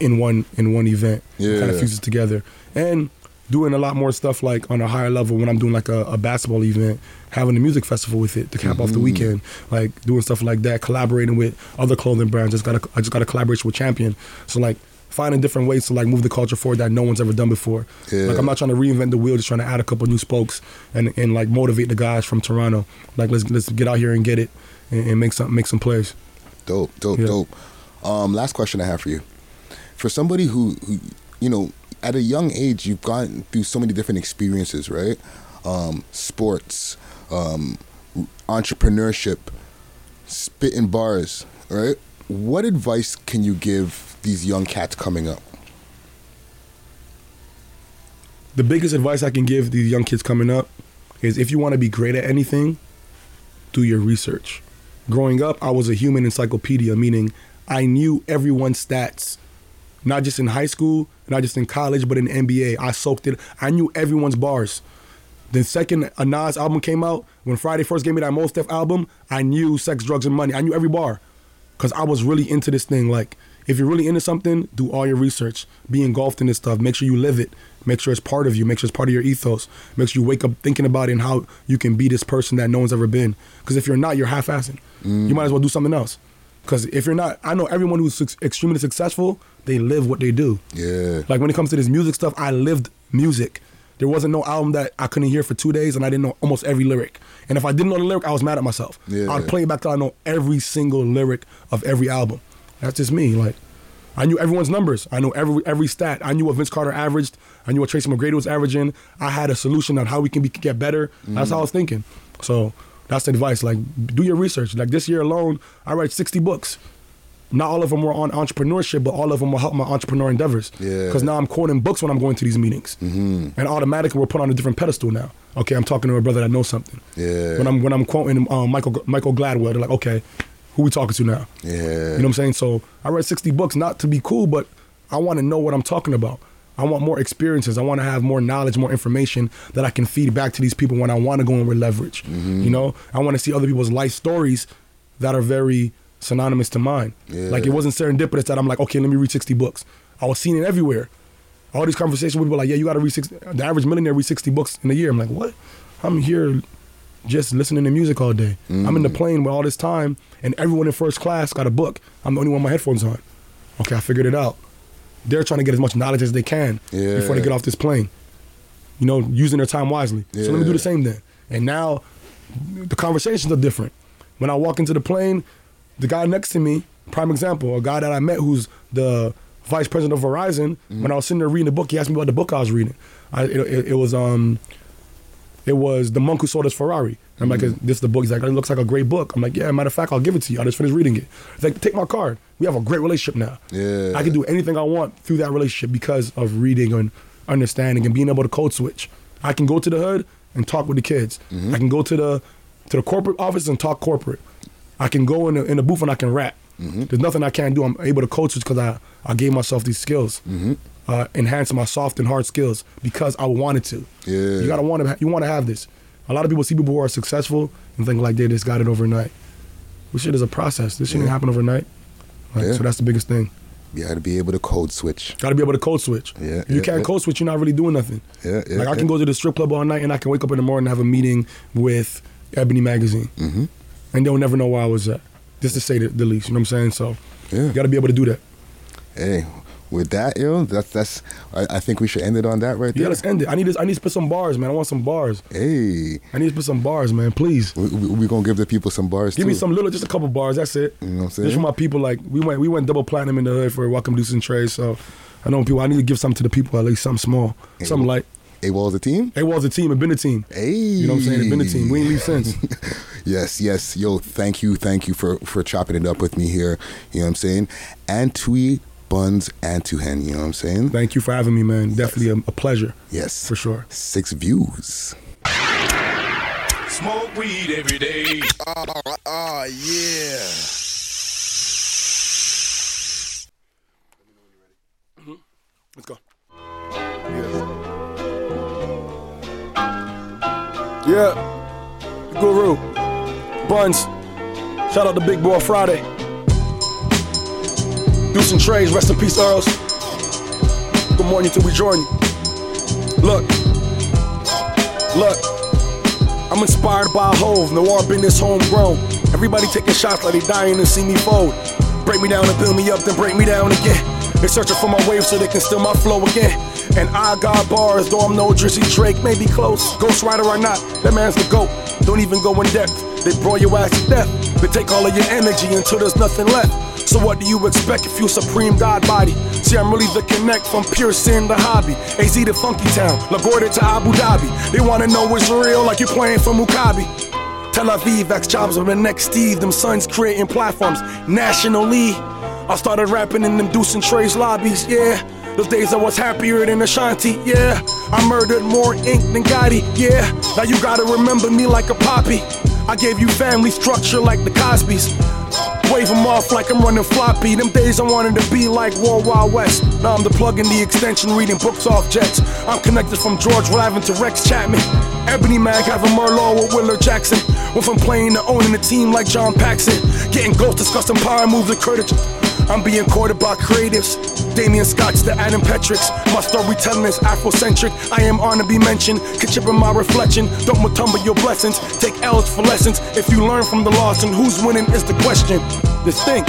[0.00, 1.22] in one in one event.
[1.38, 1.58] Yeah.
[1.58, 2.42] Kind of fuses together.
[2.74, 3.10] And
[3.50, 6.04] doing a lot more stuff like on a higher level when I'm doing like a,
[6.04, 7.00] a basketball event,
[7.32, 9.02] having a music festival with it to cap off the Mhm.
[9.02, 9.40] weekend,
[9.70, 12.52] like doing stuff like that, collaborating with other clothing brands.
[12.52, 14.14] Just got a, I just got a collaboration with Champion.
[14.46, 14.76] So like
[15.08, 17.86] finding different ways to like move the culture forward that no one's ever done before.
[18.10, 18.26] Yeah.
[18.28, 20.16] Like I'm not trying to reinvent the wheel, just trying to add a couple new
[20.18, 20.60] spokes
[20.94, 22.86] and, and like motivate the guys from Toronto.
[23.16, 24.48] Like let's let's get out here and get it
[24.90, 26.14] and, and make some make some plays.
[26.66, 27.26] Dope, dope, Yeah.
[27.26, 27.56] dope.
[28.04, 29.20] Um, last question I have for you.
[29.96, 30.98] For somebody who, who,
[31.40, 31.70] you know,
[32.02, 35.16] at a young age, you've gone through so many different experiences, right?
[35.64, 36.96] Um, sports,
[37.32, 37.78] um,
[38.48, 39.38] entrepreneurship,
[40.26, 41.96] spitting bars, right?
[42.28, 45.42] What advice can you give these young cats coming up?
[48.54, 50.68] the biggest advice I can give these young kids coming up
[51.22, 52.78] is if you want to be great at anything,
[53.72, 54.62] do your research.
[55.08, 57.32] Growing up, I was a human encyclopedia, meaning
[57.66, 59.38] I knew everyone's stats,
[60.04, 62.76] not just in high school, not just in college, but in NBA.
[62.78, 63.38] I soaked it.
[63.60, 64.82] I knew everyone's bars.
[65.52, 68.70] The second a Nas album came out, when Friday first gave me that Mos Def
[68.70, 70.54] album, I knew Sex, Drugs, and Money.
[70.54, 71.20] I knew every bar
[71.76, 73.08] because I was really into this thing.
[73.08, 75.66] Like, if you're really into something, do all your research.
[75.90, 76.80] Be engulfed in this stuff.
[76.80, 77.52] Make sure you live it.
[77.84, 78.64] Make sure it's part of you.
[78.64, 79.68] Make sure it's part of your ethos.
[79.96, 82.56] Make sure you wake up thinking about it and how you can be this person
[82.56, 83.36] that no one's ever been.
[83.60, 84.78] Because if you're not, you're half-assing.
[85.04, 85.28] Mm.
[85.28, 86.18] You might as well do something else.
[86.62, 90.30] Because if you're not, I know everyone who's suc- extremely successful, they live what they
[90.30, 90.60] do.
[90.72, 91.22] Yeah.
[91.28, 93.60] Like when it comes to this music stuff, I lived music.
[94.02, 96.36] There wasn't no album that I couldn't hear for two days, and I didn't know
[96.40, 97.20] almost every lyric.
[97.48, 98.98] And if I didn't know the lyric, I was mad at myself.
[99.06, 99.30] Yeah.
[99.30, 102.40] I'd play it back till I know every single lyric of every album.
[102.80, 103.36] That's just me.
[103.36, 103.54] Like,
[104.16, 105.06] I knew everyone's numbers.
[105.12, 106.20] I know every every stat.
[106.20, 107.38] I knew what Vince Carter averaged.
[107.64, 108.92] I knew what Tracy McGrady was averaging.
[109.20, 111.12] I had a solution on how we can be, get better.
[111.28, 111.62] That's how I mm.
[111.62, 112.02] was thinking.
[112.40, 112.72] So
[113.06, 113.62] that's the advice.
[113.62, 114.74] Like, do your research.
[114.74, 116.76] Like this year alone, I read 60 books.
[117.52, 120.30] Not all of them were on entrepreneurship, but all of them will help my entrepreneur
[120.30, 120.72] endeavors.
[120.80, 121.06] Yeah.
[121.06, 123.50] Because now I'm quoting books when I'm going to these meetings, Mm-hmm.
[123.58, 125.30] and automatically we're put on a different pedestal now.
[125.56, 126.98] Okay, I'm talking to a brother that knows something.
[127.16, 127.58] Yeah.
[127.58, 130.22] When I'm when I'm quoting um, Michael Michael Gladwell, they're like, okay,
[130.76, 131.46] who we talking to now?
[131.62, 131.72] Yeah.
[131.72, 132.52] You know what I'm saying?
[132.54, 134.66] So I read 60 books not to be cool, but
[135.10, 136.40] I want to know what I'm talking about.
[136.78, 137.76] I want more experiences.
[137.76, 140.72] I want to have more knowledge, more information that I can feed back to these
[140.72, 142.22] people when I want to go in with leverage.
[142.24, 142.62] Mm-hmm.
[142.62, 144.66] You know, I want to see other people's life stories
[145.20, 145.92] that are very
[146.22, 147.12] synonymous to mine.
[147.28, 147.48] Yeah.
[147.48, 149.84] Like it wasn't serendipitous that I'm like, okay, let me read 60 books.
[150.20, 151.08] I was seeing it everywhere.
[151.74, 153.36] All these conversations with people like, yeah, you got to read 60.
[153.52, 155.10] The average millionaire reads 60 books in a year.
[155.10, 155.54] I'm like, what?
[156.02, 156.62] I'm here
[157.26, 158.56] just listening to music all day.
[158.68, 159.14] I'm in the mm.
[159.14, 162.00] plane with all this time, and everyone in first class got a book.
[162.24, 163.20] I'm the only one with my headphones on.
[163.80, 164.56] Okay, I figured it out.
[165.24, 167.16] They're trying to get as much knowledge as they can Yeah.
[167.16, 168.10] before they get off this plane.
[168.98, 170.24] You know, using their time wisely.
[170.32, 171.22] So let me do the same then.
[171.48, 172.02] And now
[172.74, 173.92] the conversations are different.
[174.38, 175.44] When I walk into the plane,
[175.98, 179.88] the guy next to me, prime example, a guy that I met who's the vice
[179.88, 180.76] president of Verizon.
[180.88, 182.60] When I was sitting there reading the book, he asked me about the book I
[182.60, 182.94] was reading.
[183.32, 184.58] I, it, it, it was um,
[185.66, 187.18] it was the monk who sold his Ferrari.
[187.40, 188.22] I'm like, this is the book.
[188.22, 189.34] He's like, it looks like a great book.
[189.34, 189.68] I'm like, yeah.
[189.72, 190.60] Matter of fact, I'll give it to you.
[190.60, 191.24] I just finished reading it.
[191.56, 192.38] He's like, take my card.
[192.60, 193.58] We have a great relationship now.
[193.72, 194.12] Yeah.
[194.14, 197.10] I can do anything I want through that relationship because of reading and
[197.48, 199.10] understanding and being able to code switch.
[199.42, 200.24] I can go to the hood
[200.54, 201.40] and talk with the kids.
[201.50, 202.42] I can go to the
[202.90, 204.38] to the corporate office and talk corporate.
[205.02, 206.54] I can go in the, in the booth and I can rap.
[206.78, 207.84] There's nothing I can't do.
[207.84, 210.40] I'm able to coach switch because I, I gave myself these skills,
[211.08, 214.04] uh, enhance my soft and hard skills because I wanted to.
[214.26, 214.60] Yeah.
[214.60, 215.16] You gotta want to.
[215.20, 215.86] You want to have this.
[216.28, 218.80] A lot of people see people who are successful and think like they just got
[218.80, 219.30] it overnight.
[220.12, 220.96] This shit is a process.
[220.98, 221.86] This shit didn't happen overnight.
[222.54, 222.72] Like, Yeah.
[222.74, 223.50] So that's the biggest thing.
[223.94, 225.36] You got to be able to code switch.
[225.38, 226.32] Got to be able to code switch.
[226.40, 227.04] Yeah, If you yeah, can't yeah.
[227.04, 228.22] code switch, you're not really doing nothing.
[228.44, 228.76] Yeah, yeah.
[228.78, 229.08] like I can yeah.
[229.08, 230.86] go to the strip club all night and I can wake up in the morning
[230.86, 232.22] and have a meeting with
[232.56, 233.68] Ebony Magazine, Mhm.
[234.12, 235.20] And they'll never know where I was at.
[235.60, 236.90] Just to say the, the least, you know what I'm saying?
[236.92, 237.16] So
[237.50, 237.66] Yeah.
[237.66, 238.40] you got to be able to do that.
[239.14, 239.46] Hey,
[239.90, 241.22] with that, yo, that's that's.
[241.52, 243.02] I, I think we should end it on that right there.
[243.02, 243.48] Yeah, let's end it.
[243.48, 244.70] I need to, I need to put some bars, man.
[244.70, 245.42] I want some bars.
[245.50, 247.30] Hey, I need to put some bars, man.
[247.30, 249.48] Please we, we, we gonna give the people some bars give too.
[249.48, 250.56] me some little, just a couple bars.
[250.56, 250.96] That's it.
[251.02, 251.46] You know what I'm saying?
[251.50, 253.86] Just for my people, like we went, we went double platinum in the hood for
[253.90, 254.66] Welcome Deuce and Trey.
[254.66, 254.96] So
[255.44, 255.80] I know people.
[255.80, 258.24] I need to give something to the people at least, something small, something light.
[258.64, 259.32] A Wall's a team.
[259.34, 259.90] A Wall's a team.
[259.90, 260.44] It's been a team.
[260.50, 261.40] Hey, You know what I'm saying?
[261.40, 261.88] It's been a team.
[261.88, 262.56] We ain't leave since.
[263.24, 266.78] yes, yes, yo, thank you, thank you for for chopping it up with me here.
[267.12, 267.68] You know what I'm saying?
[268.06, 270.24] Antwi Buns Atuahene.
[270.24, 270.90] You know what I'm saying?
[270.90, 271.94] Thank you for having me, man.
[271.94, 272.94] Definitely a, a pleasure.
[273.10, 273.84] Yes, for sure.
[273.88, 275.14] Six views.
[276.88, 278.40] Smoke weed every day.
[278.66, 280.38] Oh, yeah.
[285.18, 285.34] Mm-hmm.
[285.96, 286.18] Let's go.
[291.12, 291.34] Yeah.
[292.40, 292.74] Guru.
[293.68, 294.04] Buns.
[294.94, 296.00] Shout out to Big Boy Friday.
[298.32, 299.66] Deuce and Trays, rest in peace, Earls.
[301.18, 302.08] Good morning till we join you.
[303.20, 303.44] Look.
[305.14, 305.36] Look.
[306.50, 308.96] I'm inspired by a Hove, Noir business homegrown.
[309.34, 311.52] Everybody taking shots like they dying to see me fold.
[312.06, 314.32] Break me down and build me up, then break me down again.
[314.40, 316.58] They searching for my wave so they can steal my flow again.
[316.96, 319.96] And I got bars, though I'm no Drizzy Drake, maybe close.
[319.96, 321.70] Ghost Rider or not, that man's the GOAT.
[322.04, 324.60] Don't even go in depth, they broil your ass to death.
[324.60, 327.08] They take all of your energy until there's nothing left.
[327.08, 329.32] So what do you expect if you supreme God body?
[329.64, 331.94] See, I'm really the connect from pure sin to hobby.
[332.18, 334.72] AZ to Funky Town, LaGuardia to Abu Dhabi.
[334.72, 337.04] They wanna know it's real like you're playing for Maccabi.
[337.72, 342.12] Tel Aviv, X jobs with the next Steve, them sons creating platforms nationally.
[342.68, 345.20] I started rapping in them Deuce and Trey's lobbies, yeah.
[345.56, 347.82] Those days I was happier than Ashanti, yeah.
[348.10, 350.30] I murdered more ink than Gotti, yeah.
[350.56, 352.40] Now you gotta remember me like a poppy.
[352.88, 355.12] I gave you family structure like the Cosbys.
[355.92, 357.54] Wave them off like I'm running floppy.
[357.54, 359.84] Them days I wanted to be like World Wild West.
[360.02, 362.40] Now I'm the plug in the extension, reading books off jets.
[362.66, 364.80] I'm connected from George Lavin to Rex Chapman.
[365.28, 367.38] Ebony Mag having Merlot with Willard Jackson.
[367.74, 369.94] Went from playing to owning a team like John Paxson.
[370.32, 372.10] Getting ghost discussing power moves with Curtis.
[372.70, 374.16] I'm being courted by creatives.
[374.54, 376.10] Damian Scott's the Adam Petricks.
[376.32, 377.92] My storytelling is Afrocentric.
[378.12, 379.20] I am on to be mentioned.
[379.40, 380.46] Contribute my reflection.
[380.66, 381.78] Don't Mutombo your blessings.
[381.98, 383.00] Take L's for lessons.
[383.16, 385.58] If you learn from the loss and who's winning is the question.
[386.04, 386.44] This thing.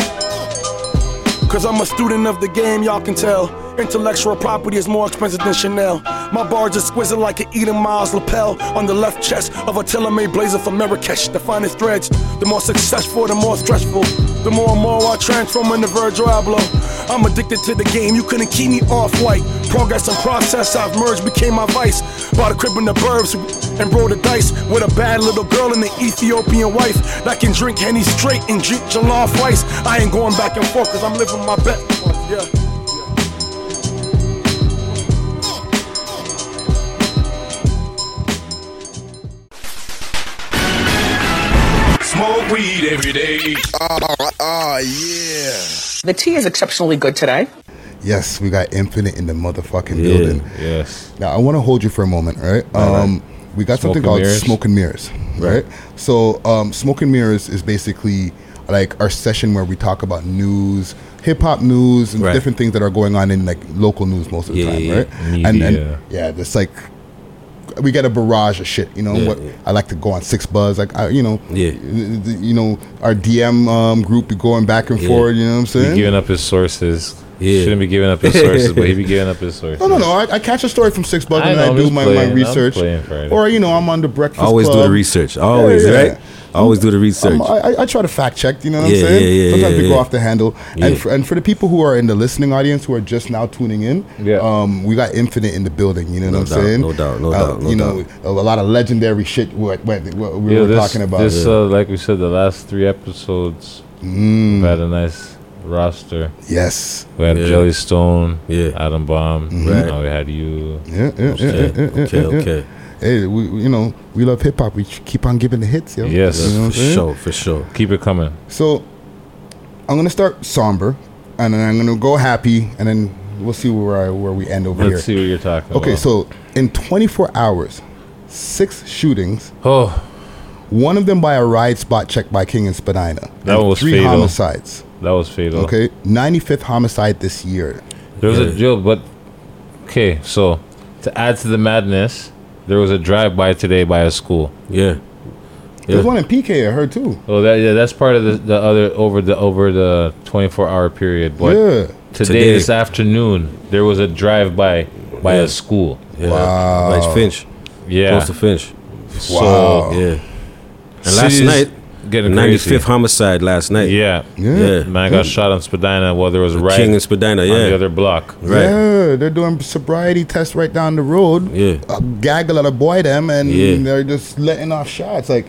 [1.50, 3.63] Cause I'm a student of the game, y'all can tell.
[3.80, 6.00] Intellectual property is more expensive than Chanel.
[6.32, 10.32] My bars exquisite like an Eden Miles lapel on the left chest of a tailor-made
[10.32, 11.30] blazer from Marrakesh.
[11.30, 12.10] The finest threads,
[12.40, 14.04] the more successful, the more stressful.
[14.44, 16.62] The more and more I transform into Virgil Abloh.
[17.10, 19.42] I'm addicted to the game, you couldn't keep me off white.
[19.70, 22.02] Progress and process, I've merged, became my vice.
[22.32, 23.34] Bought a crib in the burbs
[23.80, 27.52] and rolled the dice with a bad little girl and an Ethiopian wife that can
[27.54, 29.64] drink Henny straight and drink Jalon Weiss.
[29.86, 32.63] I ain't going back and forth cause I'm living my best life, yeah.
[42.54, 43.56] Weed every day.
[44.40, 46.04] Oh, yeah.
[46.04, 47.48] The tea is exceptionally good today.
[48.04, 50.44] Yes, we got Infinite in the motherfucking Yeah, building.
[50.60, 51.12] yes.
[51.20, 52.64] Now I want to hold you for a moment, right?
[52.74, 53.24] Right, um,
[53.56, 54.42] we got Smoke something called mirrors?
[54.42, 55.10] Smoke and Mirrors,
[55.40, 55.66] right?
[55.96, 58.32] So, um, Smoke and Mirrors is basically
[58.68, 62.34] like our session where we talk about news, hip hop news, and Right.
[62.34, 64.82] different things that are going on in like local news most of the Yeah, time,
[64.84, 65.08] yeah, right?
[65.32, 65.48] yeah.
[65.50, 66.72] And, and yeah, just like
[67.82, 68.90] we get a barrage of shit.
[68.96, 69.42] You know Yeah, what?
[69.42, 69.52] yeah.
[69.66, 71.72] I like to go on Six Buzz, like I, you know, Yeah.
[71.72, 75.08] you know, our DM um, group be going back and Yeah.
[75.08, 75.36] forth.
[75.36, 75.96] You know what I'm saying?
[75.96, 77.16] giving up his sources.
[77.40, 77.64] Yeah.
[77.64, 79.80] Shouldn't be giving up his sources, but he be giving up his sources.
[79.80, 80.12] No, no, no.
[80.12, 81.94] I, I catch a story from Six Buzz I and know, I I'm do just
[81.94, 82.18] my, playing.
[82.20, 82.74] my I'm research.
[82.76, 83.30] playing Friday.
[83.30, 84.86] Or, you know, I'm on the Breakfast Always do Club.
[84.86, 85.38] the research.
[85.38, 86.02] Always, Yeah, yeah.
[86.10, 86.18] right?
[86.56, 87.42] Always do the research.
[87.42, 89.24] I, I- I try to fact check, you know what Yeah, I'm saying?
[89.24, 90.00] yeah, yeah, Sometimes yeah, we go yeah.
[90.00, 90.56] off the handle.
[90.76, 90.86] Yeah.
[90.86, 93.32] And, for, and for the people who are in the listening audience who are just
[93.32, 94.38] now tuning in, Yeah.
[94.38, 96.82] um, we got Infinite in the building, you know No what I'm saying?
[96.82, 98.12] no doubt, no Uh, doubt, no you know, doubt.
[98.26, 101.22] a, a lot of legendary shit what, what, what we Yeah, were this, talking about.
[101.22, 104.62] This, uh, like we said, the last three episodes, Mm.
[104.62, 105.33] we had a nice
[105.64, 106.32] roster.
[106.50, 107.06] yes.
[107.18, 107.48] We had Yeah.
[107.48, 108.72] Jellystone, Yeah.
[108.76, 109.50] Adam Bomb.
[109.50, 109.70] Mm-hmm.
[109.70, 109.86] Right.
[109.86, 110.80] Now we had you.
[110.86, 112.38] Yeah, yeah, yeah, Okay, yeah, yeah, yeah, okay, yeah, yeah.
[112.42, 112.66] okay.
[113.00, 114.76] Hey, we, we- you know, we love hip hop.
[114.76, 116.06] We keep on giving the hits, yo.
[116.06, 116.40] Yes.
[116.54, 116.94] You know For saying?
[116.94, 117.66] sure, for sure.
[117.74, 118.32] Keep it coming.
[118.48, 118.84] So
[119.90, 120.96] I'm gonna start somber,
[121.38, 124.68] and then I'm gonna go happy, and then we'll see where I, where we end
[124.68, 125.22] over Let's see here.
[125.24, 126.00] what you're talking Okay, about.
[126.02, 127.82] so in 24 hours,
[128.28, 129.52] six shootings.
[129.66, 129.90] Oh,
[130.70, 133.30] One of them by a ride spot check by King and Spadina.
[133.44, 134.08] That and was three fatal.
[134.10, 134.84] homicides.
[135.04, 135.62] That was fatal.
[135.66, 137.82] Okay, 95th homicide this year.
[138.20, 138.46] There was Yeah.
[138.48, 139.00] a jail, but
[139.86, 140.20] okay.
[140.24, 140.60] So
[141.04, 142.32] to add to the madness,
[142.68, 144.52] there was a drive-by today by a school.
[144.70, 144.96] Yeah.
[145.86, 147.20] There's one in PK I heard too.
[147.28, 151.38] Oh, that yeah, that's part of the, the other over the over the 24-hour period.
[151.38, 151.88] But yeah.
[152.14, 152.54] today, Today.
[152.54, 154.88] this afternoon, there was a drive-by
[155.22, 155.42] by Yeah.
[155.42, 156.00] a school.
[156.18, 156.30] Yeah.
[156.30, 156.90] Wow.
[156.92, 157.46] Like Finch.
[157.90, 158.12] Yeah.
[158.12, 158.72] Close to Finch.
[159.10, 159.92] So Wow.
[159.92, 160.06] Yeah.
[161.06, 161.70] And last city's night,
[162.10, 162.78] getting 95th crazy.
[162.84, 163.90] homicide last night.
[163.90, 164.24] Yeah.
[164.38, 164.58] Yeah.
[164.58, 164.84] Yeah.
[164.84, 167.74] Man got shot on Spadina while there was a riot King and Spadina, on the
[167.76, 168.36] other block.
[168.42, 168.64] Right.
[168.64, 171.52] Yeah, they're doing sobriety tests right down the road.
[171.54, 171.78] Yeah.
[171.90, 173.78] A gaggle of the boy them, and Yeah.
[173.78, 175.30] they're just letting off shots.
[175.30, 175.48] Like,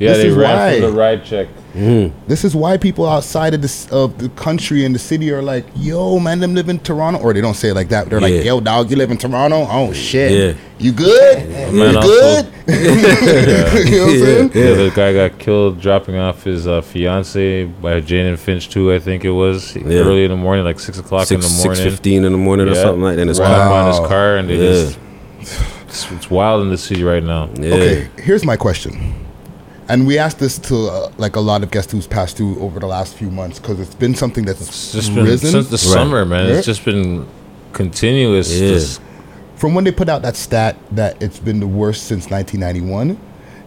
[0.00, 0.80] Yeah, This they is ran why.
[0.80, 1.46] for the ride check.
[1.74, 5.66] This is why people outside of this of the country and the city are like,
[5.76, 8.08] "Yo, man, them live in Toronto," or they don't say it like that.
[8.08, 8.36] They're Yeah.
[8.36, 9.66] like, "Yo, dog, you live in Toronto?
[9.70, 10.52] Oh shit, Yeah.
[10.78, 11.48] you good?
[11.72, 14.50] Man, you also- good?" you know what I'm saying?
[14.54, 14.74] Yeah.
[14.74, 18.92] the guy got killed dropping off his uh, fiance by Jane and Finch too.
[18.92, 19.98] I think it was Yeah.
[19.98, 21.82] early in the morning, like six o'clock in the morning.
[21.82, 23.22] 6.15 in the morning or something like that.
[23.22, 23.74] And it's Cop Wow.
[23.74, 24.70] on his car, and they Yeah.
[24.84, 24.98] just
[25.88, 27.48] it's, it's wild in the city right now.
[27.60, 27.74] Yeah.
[27.74, 29.14] Okay, here's my question.
[29.88, 32.80] And we asked this to uh, like a lot of guests who's passed through over
[32.80, 35.78] the last few months because it's been something that's It's just been risen since the
[35.78, 36.46] summer, man.
[36.46, 36.56] Right?
[36.56, 37.26] It's just been
[37.72, 38.58] continuous.
[38.58, 38.68] Yeah.
[38.68, 39.02] Just,
[39.56, 43.18] from when they put out that stat that it's been the worst since 1991.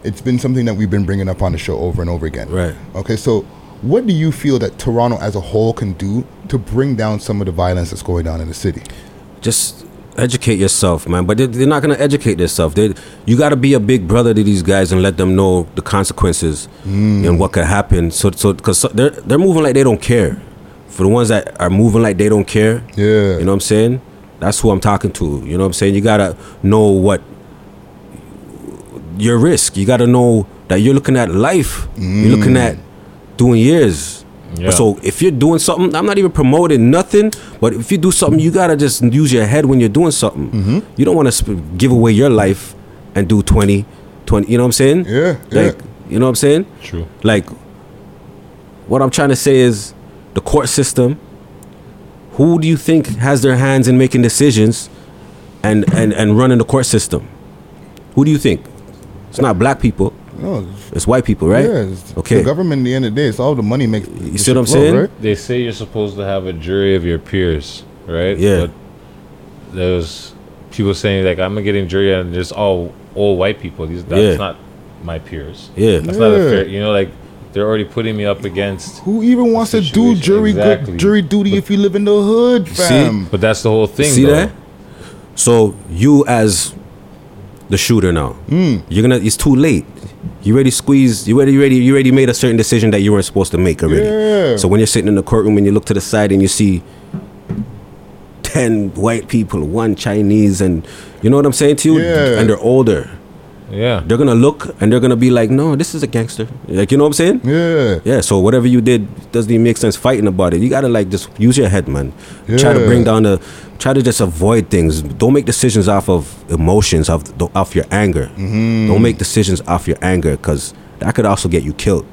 [0.04, 2.48] It's been something that we've been bringing up on the show over and over again.
[2.48, 2.74] Right.
[2.94, 3.40] Okay, so
[3.82, 7.40] what do you feel that Toronto as a whole can do to bring down some
[7.40, 8.82] of the violence that's going on in the city?
[9.40, 9.86] just
[10.18, 11.26] educate yourself, man.
[11.26, 12.74] But they, they're not gonna educate themselves.
[12.74, 12.94] They,
[13.26, 15.82] you got to be a big brother to these guys and let them know the
[15.82, 17.26] consequences mm.
[17.26, 18.10] and what could happen.
[18.10, 20.40] So, so because they're they're moving like they don't care.
[20.88, 23.38] For the ones that are moving like they don't care, Yeah.
[23.38, 24.00] you know what I'm saying.
[24.40, 25.42] That's who I'm talking to.
[25.44, 25.94] You know what I'm saying.
[25.94, 27.22] You gotta know what
[29.16, 29.76] your risk.
[29.76, 31.86] You gotta know that you're looking at life.
[31.96, 32.72] You're looking mm.
[32.72, 32.78] at
[33.36, 34.17] doing years.
[34.56, 34.70] Yeah.
[34.70, 37.32] So if you're doing something, I'm not even promoting nothing.
[37.60, 40.50] But if you do something, you gotta just use your head when you're doing something.
[40.50, 40.78] Mm-hmm.
[40.96, 42.74] You don't want to sp- give away your life
[43.14, 43.84] and do 20,
[44.26, 44.50] 20.
[44.50, 45.04] You know what I'm saying?
[45.06, 45.82] Yeah, Like, yeah.
[46.08, 46.66] you know what I'm saying?
[46.82, 47.06] True.
[47.22, 47.48] Like,
[48.86, 49.92] what I'm trying to say is,
[50.34, 51.18] the court system.
[52.32, 54.88] Who do you think has their hands in making decisions,
[55.64, 57.26] and and and running the court system?
[58.14, 58.64] Who do you think?
[59.30, 60.12] It's not black people.
[60.38, 61.64] No, it's- It's white people, right?
[61.64, 62.36] Yeah, it's Okay.
[62.38, 64.08] The government, at the end of the day, it's all the money makes.
[64.08, 65.08] You see what I'm saying?
[65.20, 68.36] they say you're supposed to have a jury of your peers, right?
[68.38, 68.60] Yeah.
[68.66, 68.70] But
[69.72, 70.32] there's
[70.70, 73.86] people saying like I'm getting jury and there's all all white people.
[73.86, 74.36] These that's Yeah.
[74.36, 74.56] not
[75.04, 75.70] my peers.
[75.76, 75.98] Yeah.
[75.98, 76.66] That's not a fair.
[76.66, 77.10] You know, like
[77.52, 78.98] they're already putting me up against.
[79.00, 80.92] Who even wants to do jury exactly.
[80.92, 83.26] good, jury duty if you live in the hood, fam?
[83.30, 84.06] But that's the whole thing.
[84.10, 84.32] See though.
[84.32, 84.50] that?
[85.34, 86.74] So you as
[87.68, 88.76] the shooter now, Hmm.
[88.88, 89.16] you're gonna.
[89.22, 89.84] It's too late.
[90.42, 91.26] You already squeezed.
[91.26, 93.58] You already, you already, you already made a certain decision that you weren't supposed to
[93.58, 94.06] make already.
[94.06, 94.56] Yeah.
[94.56, 96.48] So when you're sitting in the courtroom and you look to the side and you
[96.48, 96.82] see
[98.42, 100.86] ten white people, one Chinese, and
[101.22, 102.38] you know what I'm saying to you, Yeah.
[102.40, 103.10] and they're older.
[103.70, 104.02] Yeah.
[104.06, 106.48] They're gonna look and they're gonna be like, no, this is a gangster.
[106.68, 107.40] Like, you know what I'm saying?
[107.44, 108.00] Yeah.
[108.04, 108.20] Yeah.
[108.22, 110.60] So whatever you did doesn't even make sense fighting about it.
[110.60, 112.12] You gotta like just use your head, man.
[112.46, 112.56] Yeah.
[112.58, 113.40] Try to bring down the,
[113.78, 115.02] try to just avoid things.
[115.02, 118.26] Don't make decisions off of emotions, off the- off your anger.
[118.36, 118.88] Mm-hmm.
[118.88, 122.06] Don't make decisions off your anger, because that could also get you killed.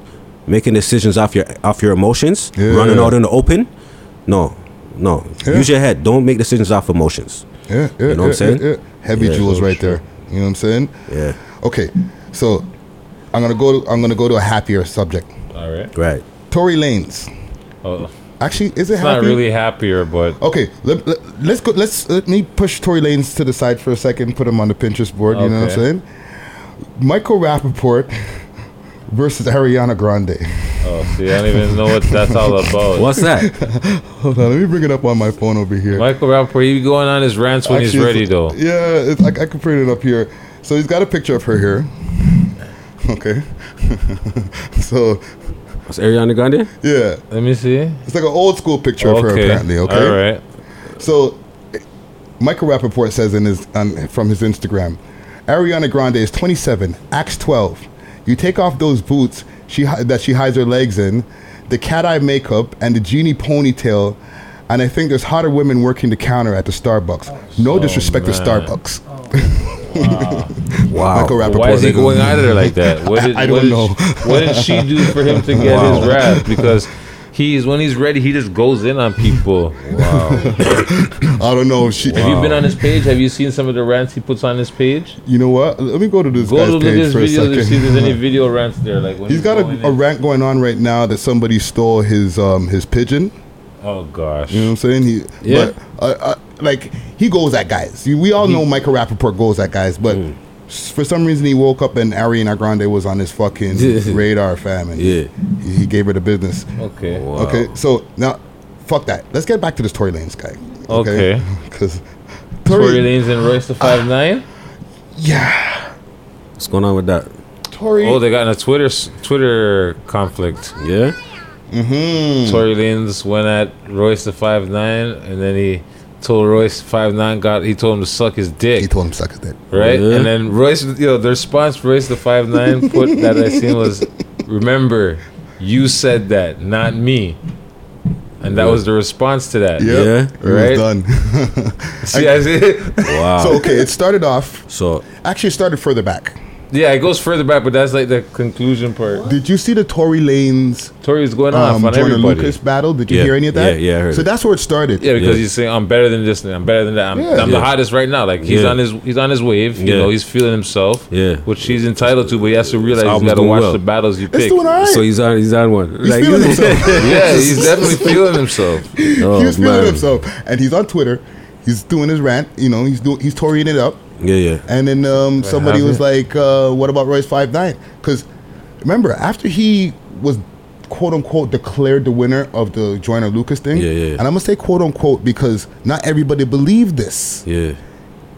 [0.46, 2.76] Making decisions off your off your emotions, Yeah.
[2.76, 3.66] running out in the open,
[4.26, 4.54] no,
[4.96, 5.24] no.
[5.46, 5.54] Yeah.
[5.56, 6.04] Use your head.
[6.04, 7.46] Don't make decisions off emotions.
[7.68, 8.58] Yeah, yeah, You know what I'm saying?
[8.62, 8.76] yeah, yeah.
[9.00, 9.34] Heavy Yeah.
[9.36, 10.00] jewels right there.
[10.30, 10.88] You know what I'm saying?
[11.10, 11.32] Yeah.
[11.62, 11.90] Okay,
[12.32, 12.64] so
[13.34, 13.82] I'm gonna go.
[13.86, 15.26] I'm gonna go to a happier subject.
[15.54, 15.96] All right.
[15.96, 16.22] Right.
[16.50, 17.32] Tory Lanez.
[17.84, 18.10] Oh,
[18.40, 19.02] Actually, is it it's happy?
[19.02, 21.70] not really happier, but Okay, let, let, us go.
[21.72, 24.36] Let's let me push Tory Lanez to the side for a second.
[24.36, 25.38] Put him on the Pinterest board.
[25.38, 26.02] You know what I'm saying?
[27.00, 28.10] Michael Rapaport
[29.12, 30.36] versus Ariana Grande.
[30.84, 33.00] oh, see, I don't even know what that's all about.
[33.00, 33.50] What's that?
[34.20, 35.98] Hold on, let me bring it up on my phone over here.
[35.98, 38.52] Michael Rapaport, he be going on his rants when he's ready, it's- though.
[38.52, 40.30] Yeah, it's, I, I can print it up here.
[40.66, 41.86] So he's got a picture of her here.
[43.08, 43.40] Okay.
[44.80, 45.14] so
[45.84, 46.66] What's Ariana Grande?
[46.82, 47.76] yeah, Let me see.
[47.76, 49.78] it's like an old school picture of her apparently.
[49.78, 49.94] Okay.
[49.94, 50.42] All right.
[51.00, 51.38] So,
[52.40, 54.98] Michael Rapaport says in his on, from his Instagram,
[55.46, 57.86] Ariana Grande is 27, Acts 12.
[58.26, 61.24] You take off those boots she that she hides her legs in,
[61.68, 64.16] the cat eye makeup, and the genie ponytail,
[64.68, 67.56] and I think there's hotter women working the counter at the Starbucks.
[67.56, 68.40] No oh, disrespect to man.
[68.40, 69.00] Starbucks.
[69.06, 69.65] Oh,
[70.00, 71.20] Wow.
[71.22, 71.58] Michael Rapaport.
[71.58, 73.02] Why is he going out of there like that?
[73.08, 73.88] What did, I what don't did know.
[73.88, 76.00] She, what did she do for him to get Wow.
[76.00, 76.46] his rap?
[76.46, 76.88] Because
[77.32, 79.74] he's when he's ready, he just goes in on people.
[79.96, 80.28] Wow.
[81.38, 82.12] I don't know if she.
[82.14, 83.04] Have you been on his page?
[83.04, 85.16] Have you seen some of the rants he puts on his page?
[85.26, 85.78] You know what?
[85.80, 87.52] Let me go to this Go guy's to look at page his for a videos
[87.56, 89.00] and see if there's any video rants there.
[89.00, 92.38] Like when He's got a, a rant going on right now that somebody stole his
[92.38, 93.30] um his pigeon.
[93.82, 94.50] Oh gosh.
[94.52, 95.02] You know what I'm saying?
[95.04, 95.72] He, Yeah.
[95.98, 98.06] But, uh, uh, like he goes at guys.
[98.06, 100.34] We all know Michael Rapaport goes at guys, but Mm.
[100.94, 103.76] for some reason he woke up and Ariana Grande was on his fucking
[104.14, 105.24] radar, fam, and Yeah.
[105.62, 106.64] he, he gave her the business.
[106.80, 107.18] Okay.
[107.20, 108.40] Okay, so now,
[108.86, 109.24] fuck that.
[109.32, 110.56] Let's get back to this Tory Lanez guy.
[110.88, 111.40] Okay.
[111.64, 112.00] because
[112.64, 114.42] Tory Lanez and Royce the Five Nine.
[115.18, 115.92] yeah,
[116.52, 117.28] What's going on with that?
[117.70, 118.06] Tory.
[118.08, 118.88] Oh, they got in a Twitter
[119.22, 120.72] Twitter conflict.
[120.84, 121.12] Yeah.
[121.70, 122.50] mm-hmm.
[122.50, 125.82] Tory Lanez went at Royce the Five Nine, and then he
[126.26, 128.80] told Royce Five Nine got he told him to suck his dick.
[128.82, 129.56] He told him to suck his dick.
[129.70, 130.00] right?
[130.00, 130.16] Yeah.
[130.16, 133.76] And then Royce, you know, the response Royce the Five Nine put that I seen
[133.76, 134.04] was,
[134.46, 135.18] "Remember,
[135.60, 137.36] you said that, not me."
[138.42, 139.82] And that was the response to that.
[139.82, 140.76] Yeah, Yeah, it was right?
[140.76, 141.02] done.
[142.04, 142.60] See, I see.
[143.18, 143.42] Wow.
[143.42, 144.68] so okay, it started off.
[144.70, 146.38] So Actually, it started further back.
[146.72, 149.28] Yeah, it goes further back, but that's like the conclusion part.
[149.28, 152.34] Did you see the Tory Lanez Tory's going off um, on Joyner everybody.
[152.40, 152.92] Lucas battle?
[152.92, 153.78] Did you Yeah, hear any of that?
[153.80, 154.24] yeah, yeah, I heard So it.
[154.24, 155.00] that's where it started.
[155.02, 155.42] Yeah, because Yeah.
[155.42, 157.12] he's saying I'm better than this, I'm better than that.
[157.12, 157.36] I'm, Yeah.
[157.42, 157.64] I'm the Yeah.
[157.64, 158.26] hottest right now.
[158.26, 158.68] Like he's Yeah.
[158.70, 159.78] on his he's on his wave.
[159.78, 159.98] You Yeah.
[160.00, 161.06] know, he's feeling himself.
[161.10, 161.36] Yeah.
[161.44, 163.60] which he's entitled to, but he has to realize he's album's got to doing watch
[163.62, 163.72] well.
[163.72, 164.48] the battles you It's pick.
[164.48, 164.88] doing all right.
[164.88, 165.98] so he's on he's on one.
[166.02, 166.88] He's feeling himself.
[166.88, 168.80] yeah, he's definitely feeling himself.
[169.22, 169.86] Oh, he's feeling man.
[169.86, 171.20] himself, and he's on Twitter.
[171.64, 172.48] He's doing his rant.
[172.56, 173.94] You know, he's doing he's Torying it up.
[174.20, 174.60] Yeah, yeah.
[174.68, 177.76] And then um, somebody was like, uh, "What about Royce Five Nine?
[178.00, 178.24] Because
[178.80, 180.38] remember, after he was
[180.88, 184.10] quote unquote declared the winner of the Joyner Lucas thing, Yeah, yeah, yeah.
[184.12, 187.72] and I'm gonna say quote unquote because not everybody believed this, Yeah.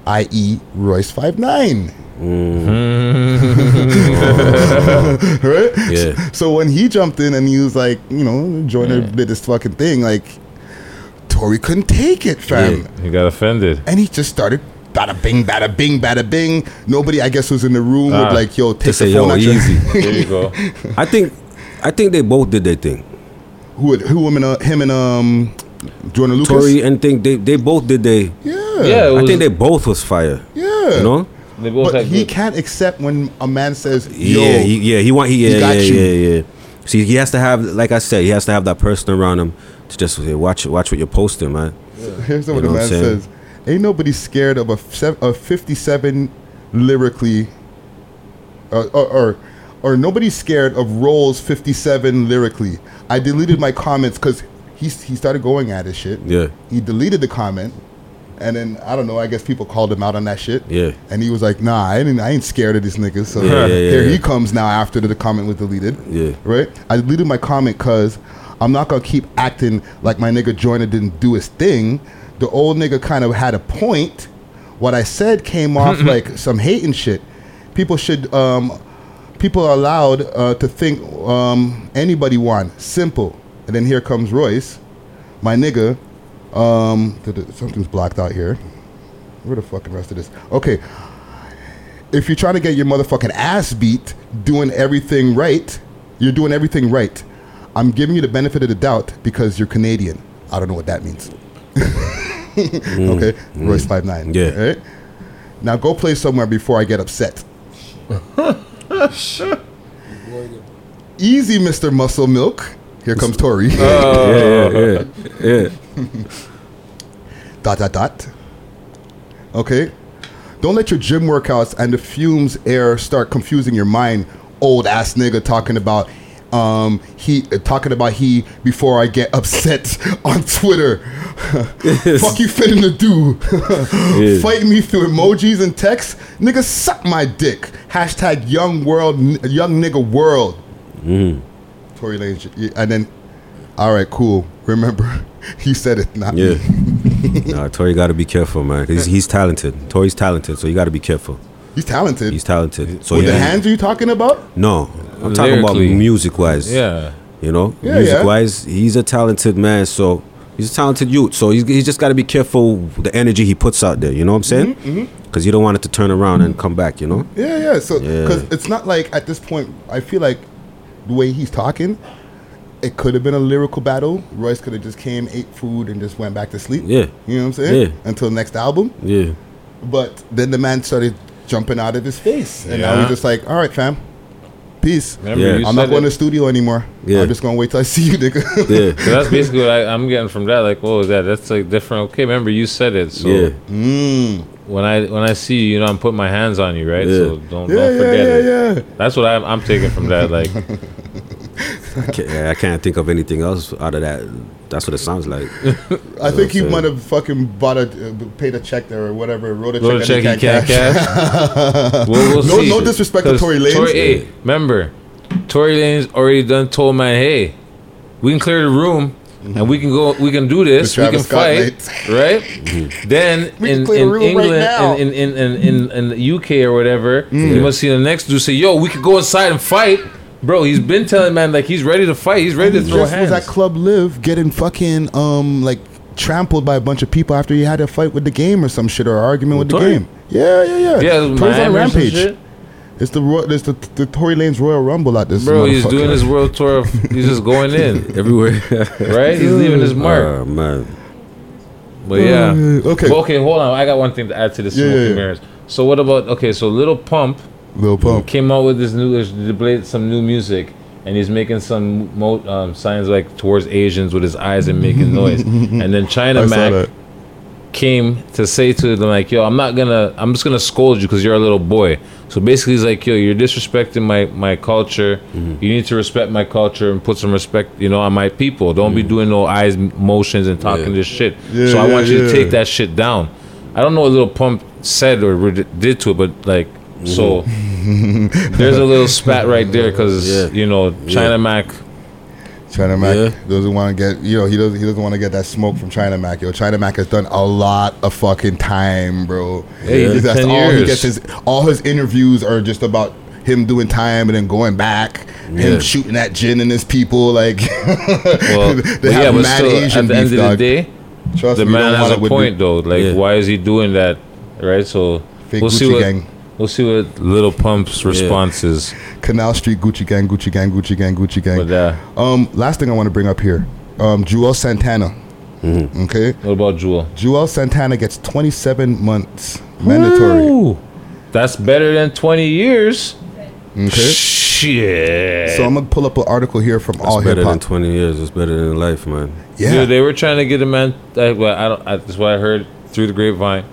[0.06, 1.92] i.e., Royce Five Nine.
[2.20, 3.38] Mm.
[5.44, 5.70] right?
[5.90, 6.30] Yeah.
[6.32, 9.72] So when he jumped in and he was like, you know, Joyner did this fucking
[9.72, 10.24] thing, like
[11.28, 12.82] Tory couldn't take it, fam.
[12.96, 13.02] Yeah.
[13.02, 13.82] He got offended.
[13.86, 14.60] And he just started
[14.98, 16.66] bada bing, bada bing, bada bing.
[16.86, 18.24] Nobody, I guess, was in the room Ah.
[18.26, 19.74] with like, yo, take the say phone yo out your- easy.
[19.92, 20.52] There you go.
[20.96, 21.32] I think
[21.82, 23.04] I think they both did their thing.
[23.76, 25.54] who, who, him and, uh, him and um,
[26.12, 26.48] Joyner Lucas?
[26.48, 28.32] Tory and think they they both did they.
[28.42, 28.82] Yeah.
[28.82, 30.40] Yeah, it I think they both was fire.
[30.54, 30.96] Yeah.
[30.98, 31.26] You know.
[31.58, 34.74] they both But had he good- can't accept when a man says, yo, Yeah, he,
[34.94, 35.94] yeah, he want he yeah, he got yeah, you.
[35.94, 36.42] yeah, yeah.
[36.84, 39.38] See, he has to have, like I said, he has to have that person around
[39.40, 39.52] him
[39.90, 41.74] to just say, watch, watch what you're posting, man.
[42.26, 43.20] Here's what You know what man I'm saying?
[43.20, 43.28] says.
[43.68, 46.30] Ain't nobody scared of a, sev- a 57
[46.72, 47.48] lyrically,
[48.72, 49.36] uh, or, or,
[49.82, 52.78] or nobody's scared of Rolls 57 lyrically.
[53.10, 54.42] I deleted my comments because
[54.76, 56.18] he, he started going at his shit.
[56.20, 57.74] Yeah, He deleted the comment.
[58.40, 60.62] And then, I don't know, I guess people called him out on that shit.
[60.68, 63.26] yeah, And he was like, nah, I, ain't I ain't scared of these niggas.
[63.26, 66.34] So Yeah, yeah, yeah, here he comes now after the comment was deleted yeah.
[66.44, 66.68] right?
[66.88, 68.16] I deleted my comment because
[68.60, 72.00] I'm not gonna keep acting like my nigga Joyner didn't do his thing.
[72.38, 74.24] The old nigga kind of had a point.
[74.78, 77.20] What I said came off like some hating shit.
[77.74, 78.80] People should um,
[79.38, 82.80] people are allowed uh, to think um, anybody want.
[82.80, 83.38] Simple.
[83.66, 84.78] And then here comes Royce,
[85.42, 85.96] my nigga.
[86.54, 88.54] Um, th- th- something's blocked out here.
[89.44, 90.30] Where the fucking rest of this?
[90.50, 90.80] Okay.
[92.10, 95.78] If you're trying to get your motherfucking ass beat doing everything right,
[96.18, 97.22] you're doing everything right.
[97.76, 100.22] I'm giving you the benefit of the doubt because you're Canadian.
[100.50, 101.30] I don't know what that means.
[102.58, 103.68] okay, mm.
[103.68, 104.34] Royce five nine.
[104.34, 104.50] Yeah.
[104.50, 104.78] Right?
[105.62, 107.44] Now go play somewhere before I get upset.
[111.18, 111.92] Easy, Mr.
[111.92, 112.76] Muscle Milk.
[113.04, 113.68] Here comes Tory.
[113.70, 115.04] yeah, yeah,
[115.40, 115.68] yeah.
[117.62, 118.28] dot dot dot.
[119.54, 119.90] Okay.
[120.60, 124.26] Don't let your gym workouts and the fumes air start confusing your mind.
[124.60, 126.08] Old ass nigga talking about
[126.52, 130.98] um he uh, talking about he before I get upset on Twitter.
[132.18, 133.38] Fuck you fitting to do.
[134.18, 134.40] Yeah.
[134.40, 136.18] Fight me through emojis and text.
[136.40, 137.70] Nigga suck my dick.
[137.88, 140.58] Hashtag young world young nigga world.
[141.02, 141.40] Mm.
[141.96, 143.08] Tory Lanez and then
[143.76, 144.44] all right, cool.
[144.66, 145.24] Remember,
[145.58, 146.54] he said it, not Yeah.
[146.54, 147.40] me.
[147.52, 148.86] nah, Tory got to be careful, man.
[148.86, 149.88] He's, he's talented.
[149.88, 151.38] Tory's talented, so you got to be careful.
[151.74, 152.32] He's talented.
[152.32, 153.04] He's talented.
[153.04, 154.56] So With the hands are you talking about?
[154.56, 154.90] No,
[155.22, 155.94] I'm talking about Lyrically.
[155.94, 156.72] music wise.
[156.72, 157.12] Yeah.
[157.40, 158.24] You know, Yeah, music yeah.
[158.24, 159.86] wise, he's a talented man.
[159.86, 160.22] So
[160.56, 161.34] he's a talented youth.
[161.34, 164.12] So he's, he's just got to be careful with the energy he puts out there.
[164.12, 164.74] You know what I'm saying?
[164.76, 167.00] Mhm, Because you don't want it to turn around and come back.
[167.00, 167.26] You know?
[167.36, 167.78] Yeah, yeah.
[167.78, 168.22] So Yeah.
[168.22, 170.38] because it's not like at this point, I feel like
[171.06, 171.96] the way he's talking,
[172.82, 174.22] it could have been a lyrical battle.
[174.32, 176.82] Royce could have just came, ate food, and just went back to sleep.
[176.86, 177.06] Yeah.
[177.26, 177.82] you know what I'm saying?
[177.82, 177.88] Yeah.
[178.04, 178.92] Until next album.
[179.02, 179.30] Yeah.
[179.84, 181.14] But then the man started
[181.48, 183.00] jumping out of his face, and now Yeah.
[183.00, 183.96] he's just like, "All right, fam,
[184.80, 185.18] peace.
[185.22, 185.68] Remember Yeah.
[185.68, 186.84] I'm not going it- to the studio anymore.
[187.06, 187.22] Yeah.
[187.22, 188.92] I'm just gonna wait till I see you, nigga." Yeah.
[189.04, 190.60] So that's basically what I, I'm getting from that.
[190.60, 191.22] Like, what was that?
[191.22, 192.10] That's like different.
[192.12, 193.12] Okay, remember you said it.
[193.12, 193.48] So Yeah.
[193.70, 194.44] Mm.
[194.66, 197.06] when I when I see you, you know, I'm putting my hands on you, right?
[197.06, 197.16] Yeah.
[197.16, 198.76] So don't Yeah, don't forget yeah, it.
[198.76, 198.82] yeah.
[198.98, 200.30] That's what I'm I'm taking from that.
[200.30, 200.50] Like,
[201.98, 204.22] I can't, I can't think of anything else out of that.
[204.70, 205.48] That's what it sounds like.
[206.22, 209.54] I think he might have fucking bought a, uh, paid a check there or whatever,
[209.54, 212.06] wrote a Wrote a check, check he can't cash.
[212.08, 212.68] we'll, we'll no, see.
[212.68, 213.72] no disrespect to Tory Lanez.
[213.74, 214.92] Tory, hey, remember,
[215.48, 217.54] Tory Lanez already done told man, hey,
[218.20, 219.14] we can clear the room.
[219.40, 220.12] And we can go.
[220.20, 220.96] We can do this.
[220.98, 221.38] We can Scott
[221.72, 222.42] fight, right?
[223.06, 226.50] Then We can in, in room right England, in, in, in, in, in the UK
[226.66, 227.54] or whatever, Mm.
[227.54, 230.00] you must see the next dude say, "Yo, we could go inside and fight."
[230.42, 232.38] Bro, he's been telling man like he's ready to fight.
[232.44, 233.30] He's ready to He throw just hands.
[233.30, 235.80] was at Club LIV getting fucking um like
[236.16, 238.68] trampled by a bunch of people after he had a fight with the game or
[238.68, 240.08] some shit or argument with the game.
[240.28, 241.00] Yeah, yeah, yeah.
[241.00, 242.38] Yeah, it was on Miami or some Rampage.
[243.00, 245.44] It's the Ro- it's the the Tory Lanez Royal Rumble at this.
[245.44, 246.78] Bro, he's doing his world tour.
[246.78, 248.60] Of, he's just going in, Everywhere.
[249.00, 249.38] right?
[249.38, 250.24] He's leaving his mark.
[250.24, 250.86] Oh, man.
[252.08, 252.50] But yeah.
[252.50, 253.08] Uh, okay.
[253.08, 253.72] Well, okay, hold on.
[253.74, 255.34] I got one thing to add to this Yeah, yeah, yeah.
[255.68, 256.52] So what about okay?
[256.52, 257.38] So Little Pump
[257.78, 258.26] Lil Pump.
[258.26, 260.74] came out with this new, some new music,
[261.04, 265.14] and he's making some mo- um, signs like towards Asians with his eyes and making
[265.14, 265.40] noise.
[265.46, 266.88] and then China I Mac
[267.72, 271.06] came to say to them like, "Yo, I'm not gonna, I'm just gonna scold you
[271.06, 271.98] because you're a little boy."
[272.28, 275.20] So basically, he's like, "Yo, you're disrespecting my my culture.
[275.34, 278.74] You need to respect my culture and put some respect, you know, on my people.
[278.74, 281.36] Don't be doing no eyes motions and talking this shit.
[281.52, 282.32] Yeah, so I yeah, want you to yeah.
[282.32, 283.30] take that shit down.
[283.74, 286.68] I don't know what Little Pump said or did to it, but like,
[287.00, 287.06] Mm-hmm.
[287.06, 287.42] so
[288.56, 290.48] there's a little spat right there because Yeah.
[290.48, 291.36] you know China Yeah.
[291.36, 291.66] Mac.
[292.70, 293.30] China Mac Yeah.
[293.48, 295.76] doesn't want to get you know he doesn't he doesn't want to get that smoke
[295.76, 296.42] from China Mac.
[296.42, 299.62] Yo, China Mac has done a lot of fucking time, bro.
[299.82, 301.02] Hey, he did that's 10 all he gets.
[301.02, 303.14] His all his interviews are just about
[303.44, 305.60] him doing time and then going back, Yeah.
[305.62, 307.32] him shooting at Jin and his people.
[307.32, 310.56] Like, Well, they but have yeah, mad still, Asian at the beef, end of the
[310.58, 310.90] day,
[311.38, 312.78] Trust the me, man has a point the though.
[312.80, 313.12] Like, Yeah.
[313.14, 314.18] why is he doing that?
[314.60, 314.86] Right.
[314.86, 316.26] So Fake we'll see what gang.
[316.58, 318.92] We'll see what Little Pump's response is.
[319.22, 321.58] Canal Street Gucci Gang, Gucci Gang, Gucci Gang, Gucci Gang.
[321.66, 323.66] But uh, Um, last thing I want to bring up here,
[324.00, 325.14] um, Juelz Santana.
[325.62, 326.02] Mm-hmm.
[326.04, 327.06] Okay, what about Juelz?
[327.16, 330.46] Juelz Santana gets 27 months mandatory.
[330.46, 330.76] Ooh,
[331.32, 333.14] that's better than twenty years.
[333.76, 333.88] Okay.
[333.88, 335.50] Shit.
[335.56, 337.60] So I'm gonna pull up an article here from That's All Hip better than Hop.
[337.60, 338.20] 20 years.
[338.20, 339.32] It's better than life, man.
[339.56, 339.70] Yeah.
[339.72, 340.94] Dude, they were trying to get a man.
[341.14, 341.86] Well, I don't.
[341.86, 343.64] I, that's what I heard through the grapevine.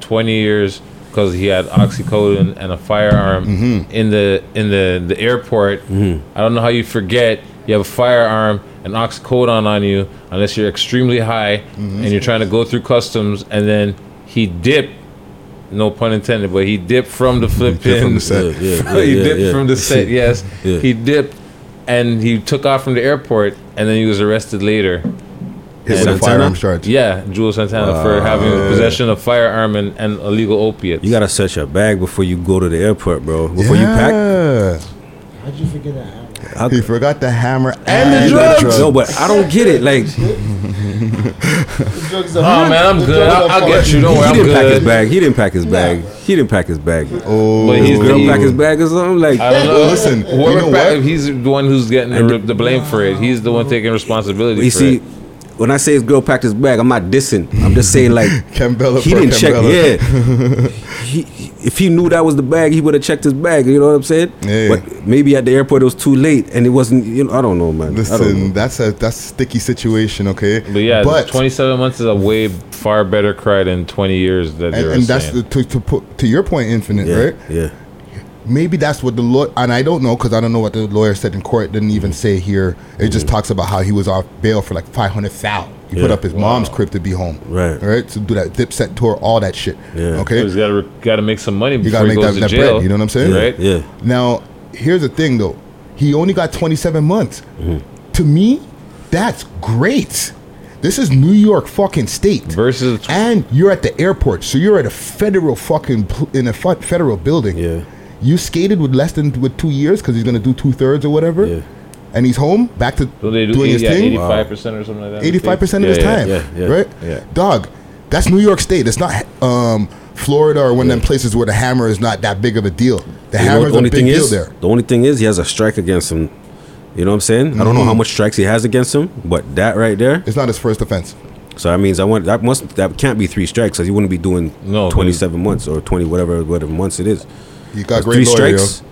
[0.00, 0.80] Twenty years
[1.10, 3.90] because he had oxycodone and a firearm Mm-hmm.
[3.90, 5.82] in the in the the airport.
[5.90, 10.56] I don't know how you forget you have a firearm and oxycodone on you unless
[10.56, 12.02] you're extremely high Mm-hmm.
[12.02, 13.94] and you're trying to go through customs and then
[14.26, 14.94] he dipped.
[15.72, 18.00] No pun intended, but he dipped from the Philippines.
[18.02, 18.44] from the set.
[18.60, 20.08] Yeah, yeah, yeah, he dipped from the set.
[20.08, 21.34] Yes, he dipped,
[21.86, 25.02] and he took off from the airport, and then he was arrested later.
[25.96, 26.18] Hit with a Santana?
[26.38, 26.86] firearms charge.
[26.86, 31.04] Yeah, Juelz Santana for having possession of firearm and, and illegal opiates.
[31.04, 33.48] You gotta set your bag before you go to the airport, bro.
[33.48, 34.12] Before you pack.
[35.44, 36.70] How'd you forget that hammer?
[36.70, 38.78] He forgot the hammer and, And the drugs.
[38.78, 39.82] No, but I don't get it.
[39.82, 40.04] Like,
[42.12, 43.28] Oh man, I'm good.
[43.28, 44.00] I'll, I'll get you.
[44.00, 45.08] Don't he, worry, he I'm didn't pack his bag.
[45.08, 46.04] He didn't pack his bag.
[46.04, 47.08] He didn't pack his bag.
[47.24, 49.18] Oh, But he's girl the- pack his bag or something.
[49.18, 49.78] Like, I don't know.
[49.86, 51.02] Listen, you know pa- what?
[51.02, 53.16] he's the one who's getting the, the blame for it.
[53.18, 54.62] He's the one taking responsibility.
[54.64, 55.02] you for see, it.
[55.60, 57.46] When I say his girl packed his bag, I'm not dissing.
[57.62, 59.52] I'm just saying like Kimbella he didn't check.
[59.52, 59.70] Kimbella.
[59.70, 60.68] Yeah,
[61.04, 63.66] he, he- if he knew that was the bag, he would have checked his bag.
[63.66, 64.32] You know what I'm saying?
[64.40, 64.68] Yeah.
[64.70, 67.04] But maybe at the airport it was too late and it wasn't.
[67.04, 67.88] You know, I don't know, man.
[67.92, 68.16] I don't know.
[68.26, 70.60] Listen, that's a that's a sticky situation, okay?
[70.60, 74.72] But yeah, but 27 months is a way far better cry than 20 years that
[74.72, 77.36] and, you're and that's the, to to put to your point, infinite, Yeah, right?
[77.50, 77.70] yeah.
[78.46, 80.86] Maybe that's what the law and I don't know because I don't know what the
[80.86, 81.72] lawyer said in court.
[81.72, 82.76] Didn't even say here.
[82.98, 85.68] It just talks about how he was off bail for like five hundred thou.
[85.90, 87.74] He put up his mom's crib to be home, Right.
[87.82, 89.76] Right to do that dipset tour, all that shit.
[89.96, 90.20] Yeah.
[90.20, 92.34] Okay, He's got to got to make some money you before gotta he make goes
[92.36, 92.72] that, to that jail.
[92.74, 92.82] bread.
[92.84, 93.32] You know what I'm saying?
[93.32, 93.58] Right?
[93.58, 93.82] Yeah.
[94.04, 94.42] Now,
[94.72, 95.56] here's the thing though.
[95.96, 97.42] He only got 27 months.
[97.58, 98.12] Mm-hmm.
[98.12, 98.62] To me,
[99.10, 100.32] that's great.
[100.80, 102.44] This is New York fucking state.
[102.44, 106.52] Versus and you're at the airport, so you're at a federal fucking pl- in a
[106.52, 107.58] federal building.
[107.58, 107.84] Yeah.
[108.22, 111.10] You skated with less than with two years because he's gonna do two thirds or
[111.10, 111.46] whatever.
[111.46, 111.60] Yeah.
[112.12, 114.12] And he's home back to So they do doing his yeah, thing.
[114.14, 115.24] 85% or something like that.
[115.24, 116.88] Eighty-five percent of Yeah, his yeah, time, yeah, yeah, right?
[117.02, 117.24] yeah.
[117.34, 117.68] Dog,
[118.10, 118.88] that's New York State.
[118.88, 122.42] It's not um, Florida or one of them places where the hammer is not that
[122.42, 122.98] big of a deal.
[123.30, 124.52] The You know, hammer's the only a big thing deal is, there.
[124.60, 126.28] the only thing is he has a strike against him.
[126.96, 127.60] You know what I'm saying?
[127.60, 127.98] I don't know how Mhm.
[127.98, 131.14] much strikes he has against him, but that right there, It's not his first offense.
[131.56, 134.10] So that means I want that must that can't be three strikes because he wouldn't
[134.10, 137.24] be doing No, 27 months or 20 whatever whatever months it is.
[137.74, 138.82] You got great three lawyer, strikes.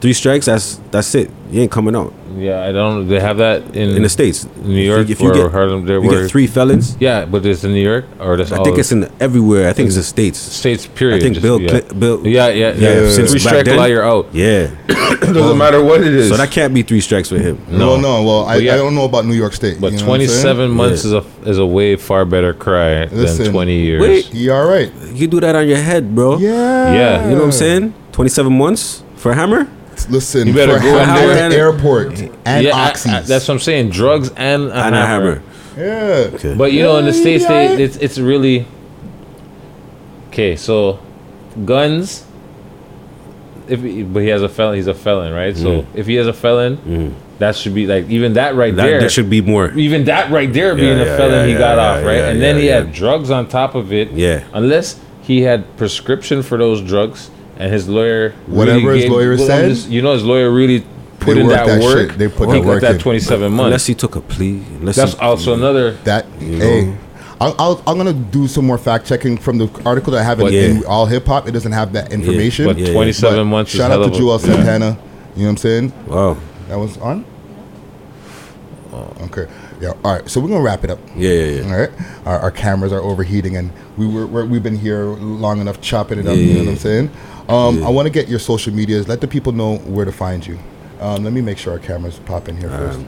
[0.00, 0.46] Three strikes.
[0.46, 1.30] That's that's it.
[1.50, 3.08] You ain't coming out Yeah, I don't.
[3.08, 4.46] They have that in in the states.
[4.62, 5.84] New York, if you, or get, Harlem.
[5.84, 6.96] There you were get three felons.
[7.00, 9.68] Yeah, but it's in New York, or that's I all think it's in the, everywhere.
[9.68, 10.38] I think it's the states.
[10.38, 10.86] states.
[10.86, 11.16] Period.
[11.16, 11.80] I think Just- Bill, yeah.
[11.80, 12.26] Cli- Bill.
[12.26, 13.10] Yeah, yeah, yeah.
[13.10, 14.28] since Three back strike then- law, you're out.
[14.32, 14.70] Yeah,
[15.20, 16.28] Doesn't matter what it is.
[16.30, 17.58] So that can't be three strikes for him.
[17.68, 18.22] No, no.
[18.22, 18.74] Well, I, yeah.
[18.74, 19.80] I don't know about New York State.
[19.80, 20.54] But you know what I'm saying?
[20.54, 24.00] 27 months is a is a way far better cry Listen, than 20 years.
[24.00, 24.32] Wait.
[24.32, 24.90] You all right?
[25.12, 26.38] You do that on your head, bro.
[26.38, 26.94] Yeah.
[26.94, 27.24] Yeah.
[27.24, 27.94] You know what I'm saying?
[28.12, 29.68] 27 months for a hammer.
[30.08, 32.90] Listen, You better for go in hammer there at and- the airport and yeah, I-
[32.90, 33.12] oxys.
[33.12, 33.90] I- that's what I'm saying.
[33.90, 35.42] Drugs and a And a hammer.
[35.76, 36.30] yeah.
[36.34, 36.54] Okay.
[36.54, 38.66] But you know, in the Yeah, states, you they, it's it's really
[40.28, 40.56] okay.
[40.56, 40.98] So,
[41.64, 42.24] guns.
[43.68, 45.56] If he, but he has a felon, he's a felon, right?
[45.56, 48.76] So if he has a felon, that should be like even that right Mm.
[48.76, 49.00] That, there.
[49.00, 49.70] there should be more.
[49.76, 52.16] even that right there being Yeah, a felon, yeah, he got yeah, off, right?
[52.16, 52.76] yeah, and then he yeah.
[52.80, 54.10] had drugs on top of it.
[54.10, 54.42] Yeah.
[54.52, 57.30] Unless he had prescription for those drugs,
[57.60, 60.24] and his lawyer, Whatever really his gave- lawyer well, I'm said, just- you know, his
[60.24, 60.84] lawyer really
[61.20, 62.10] put in that, that work.
[62.10, 62.18] shit.
[62.18, 63.00] They put he that got work that in.
[63.00, 63.64] 27 months.
[63.66, 64.62] Unless he took a plea.
[64.80, 65.92] Unless That's he, also another.
[66.04, 66.96] That You hey, know.
[67.42, 70.40] I'll, I'll, I'm gonna do some more fact checking from the article that I have
[70.40, 70.60] in, yeah.
[70.62, 71.46] in all hip hop.
[71.48, 72.64] It doesn't have that information.
[72.66, 72.92] But Yeah, yeah.
[72.92, 73.72] 27 But months.
[73.74, 74.54] is Shout out hell to of a- Juelz yeah.
[74.56, 74.98] Santana.
[75.36, 75.92] You know what I'm saying?
[76.06, 76.36] Wow.
[76.68, 77.24] That was on.
[79.22, 79.46] Okay.
[79.80, 79.92] Yeah.
[80.04, 80.28] All right.
[80.28, 80.98] So we're gonna wrap it up.
[81.16, 81.72] Yeah, yeah, yeah.
[81.72, 81.90] All right.
[82.26, 86.18] Our, our cameras are overheating, and we were we're, we've been here long enough chopping
[86.18, 86.36] it up.
[86.36, 87.10] Yeah, you know yeah, what I'm saying?
[87.48, 89.08] Um, I want to get your social medias.
[89.08, 90.58] Let the people know where to find you.
[91.00, 93.00] Um, let me make sure our cameras pop in here first.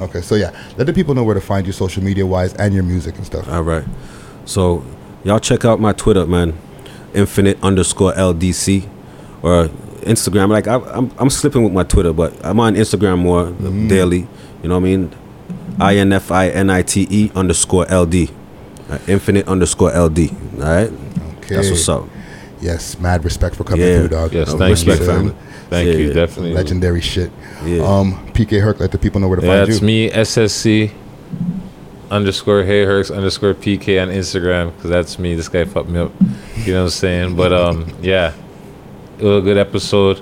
[0.00, 0.22] Okay.
[0.22, 2.82] So yeah, let the people know where to find you social media wise and your
[2.82, 3.48] music and stuff.
[3.48, 3.84] All right.
[4.46, 4.84] So
[5.22, 6.58] y'all check out my Twitter, man.
[7.14, 8.88] Infinite underscore LDC
[9.42, 9.68] or
[10.00, 10.48] Instagram.
[10.48, 13.88] Like I, I'm, I'm slipping with my Twitter, but I'm on Instagram more Mm-hmm.
[13.88, 14.26] daily.
[14.62, 15.14] You know what I mean?
[15.80, 18.30] I N F I N I T E underscore L D.
[18.90, 20.30] Uh, infinite underscore L D.
[20.54, 20.92] All right.
[21.38, 21.56] Okay.
[21.56, 22.04] That's what's up.
[22.60, 23.98] Yes, mad respect for coming Yeah.
[23.98, 24.32] through, dog.
[24.32, 25.06] Yes, Uh, thank respect, you.
[25.06, 25.34] family.
[25.70, 26.12] Thank Yeah, you, yeah.
[26.14, 26.52] definitely.
[26.54, 27.30] Legendary shit.
[27.64, 27.82] Yeah.
[27.82, 29.86] Um, PK Herc, let the people know where to Yeah, find that's you.
[29.86, 30.92] me, SSC
[32.10, 35.34] underscore Hey Herx underscore PK on Instagram because that's me.
[35.34, 36.12] This guy fucked me up.
[36.64, 37.36] You know what I'm saying?
[37.36, 38.32] But um, yeah,
[39.18, 40.18] it was a good episode.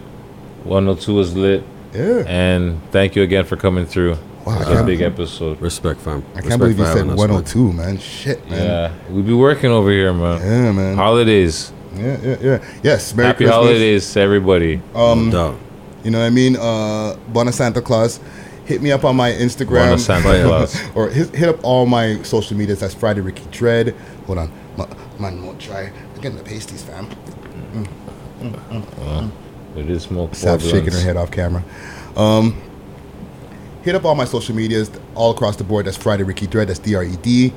[0.65, 1.65] 102 was lit.
[1.95, 2.23] Yeah.
[2.27, 4.16] And thank you again for coming through.
[4.44, 5.60] Wow, It I was a big episode.
[5.60, 6.24] Respect, fam.
[6.35, 7.98] I can't believe you said 102, man.
[7.98, 8.64] Shit, man.
[8.64, 10.40] Yeah, we be working over here, man.
[10.40, 10.97] Yeah, man.
[10.97, 11.73] Holidays.
[11.94, 12.64] Yeah, yeah, yeah.
[12.82, 13.55] Yes, Merry Happy Christmas.
[13.55, 14.81] holidays to everybody.
[14.94, 15.59] Um, Dog.
[16.02, 16.56] You know what I mean?
[16.56, 18.19] Uh, Bona Santa Claus.
[18.64, 19.86] Hit me up on my Instagram.
[19.89, 20.81] Bona Santa Claus.
[20.94, 22.81] or hit, hit up all my social medias.
[22.81, 23.94] That's Friday Ricky Dread.
[24.27, 24.52] Hold on.
[24.77, 24.86] Ma-
[25.20, 25.82] Man, won't try.
[26.14, 27.06] I'm getting the pasties, fam.
[27.06, 27.86] Mm,
[28.40, 29.31] mm, mm, mm.
[29.77, 30.35] We did smoke.
[30.35, 31.62] Sab four shaking her head off camera.
[32.16, 32.60] Um,
[33.83, 35.87] hit up all my social medias all across the board.
[35.87, 36.69] That's Friday Ricky Dread.
[36.69, 37.53] That's D R E D.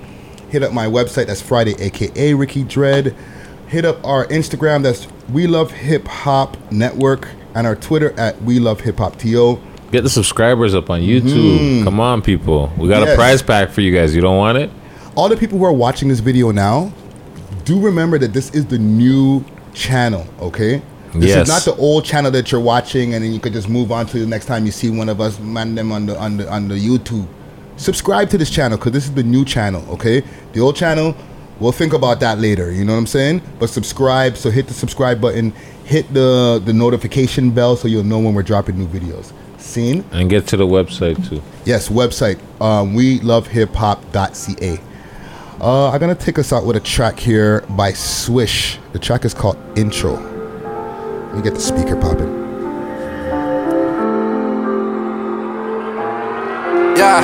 [0.49, 1.27] Hit up my website.
[1.27, 3.15] That's Friday, aka Ricky Dread.
[3.67, 4.83] Hit up our Instagram.
[4.83, 9.59] That's We Love Hip Hop Network, and our Twitter at We Love Hip Hop To.
[9.91, 11.57] Get the subscribers up on YouTube.
[11.59, 11.83] Mm-hmm.
[11.83, 12.71] Come on, people.
[12.77, 13.13] We got Yes.
[13.13, 14.15] a prize pack for you guys.
[14.15, 14.69] You don't want it?
[15.15, 16.91] All the people who are watching this video now,
[17.63, 19.43] do remember that this is the new
[19.73, 20.27] channel.
[20.41, 20.81] Okay,
[21.19, 21.47] This Yes.
[21.47, 24.05] is not the old channel that you're watching, and then you could just move on
[24.07, 26.49] to the next time you see one of us man them on the on the
[26.51, 27.27] on the YouTube.
[27.77, 29.83] Subscribe to this channel because this is the new channel.
[29.89, 30.23] Okay,
[30.53, 31.15] the old channel,
[31.59, 32.71] we'll think about that later.
[32.71, 33.41] You know what I'm saying?
[33.59, 34.37] But subscribe.
[34.37, 35.51] So hit the subscribe button,
[35.83, 39.31] hit the the notification bell so you'll know when we're dropping new videos.
[39.57, 40.03] Seen?
[40.11, 41.41] And get to the website too.
[41.65, 42.39] Yes, website.
[42.61, 44.79] Um, we love hip hop.ca.
[45.59, 48.77] Uh, I'm gonna take us out with a track here by Swish.
[48.93, 50.34] The track is called Intro.
[51.35, 52.31] Let me get the speaker popping.
[56.95, 57.19] Yeah.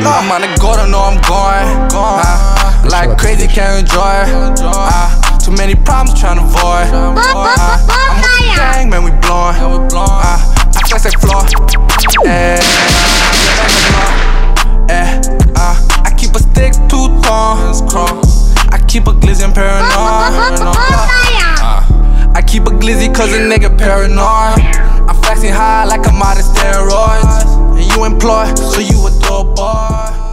[0.00, 1.68] I'm on the go, don't know I'm going.
[1.92, 4.24] Uh, like crazy, can't enjoy.
[4.64, 6.88] Uh, too many problems trying to avoid.
[6.88, 7.12] Uh,
[7.92, 9.60] I'm with the gang, man, we blowing.
[9.92, 10.40] Uh,
[10.72, 11.44] I flex like floor.
[12.24, 12.56] Eh,
[14.88, 15.20] eh,
[15.54, 17.76] uh, I keep a stick too tall.
[18.72, 21.37] I keep a glizzy and paranoid.
[22.38, 24.62] I keep a glizzy cause a nigga paranoid.
[25.10, 27.76] I'm flexing high like I'm out steroids.
[27.76, 30.27] And you employ, so you a dope boy.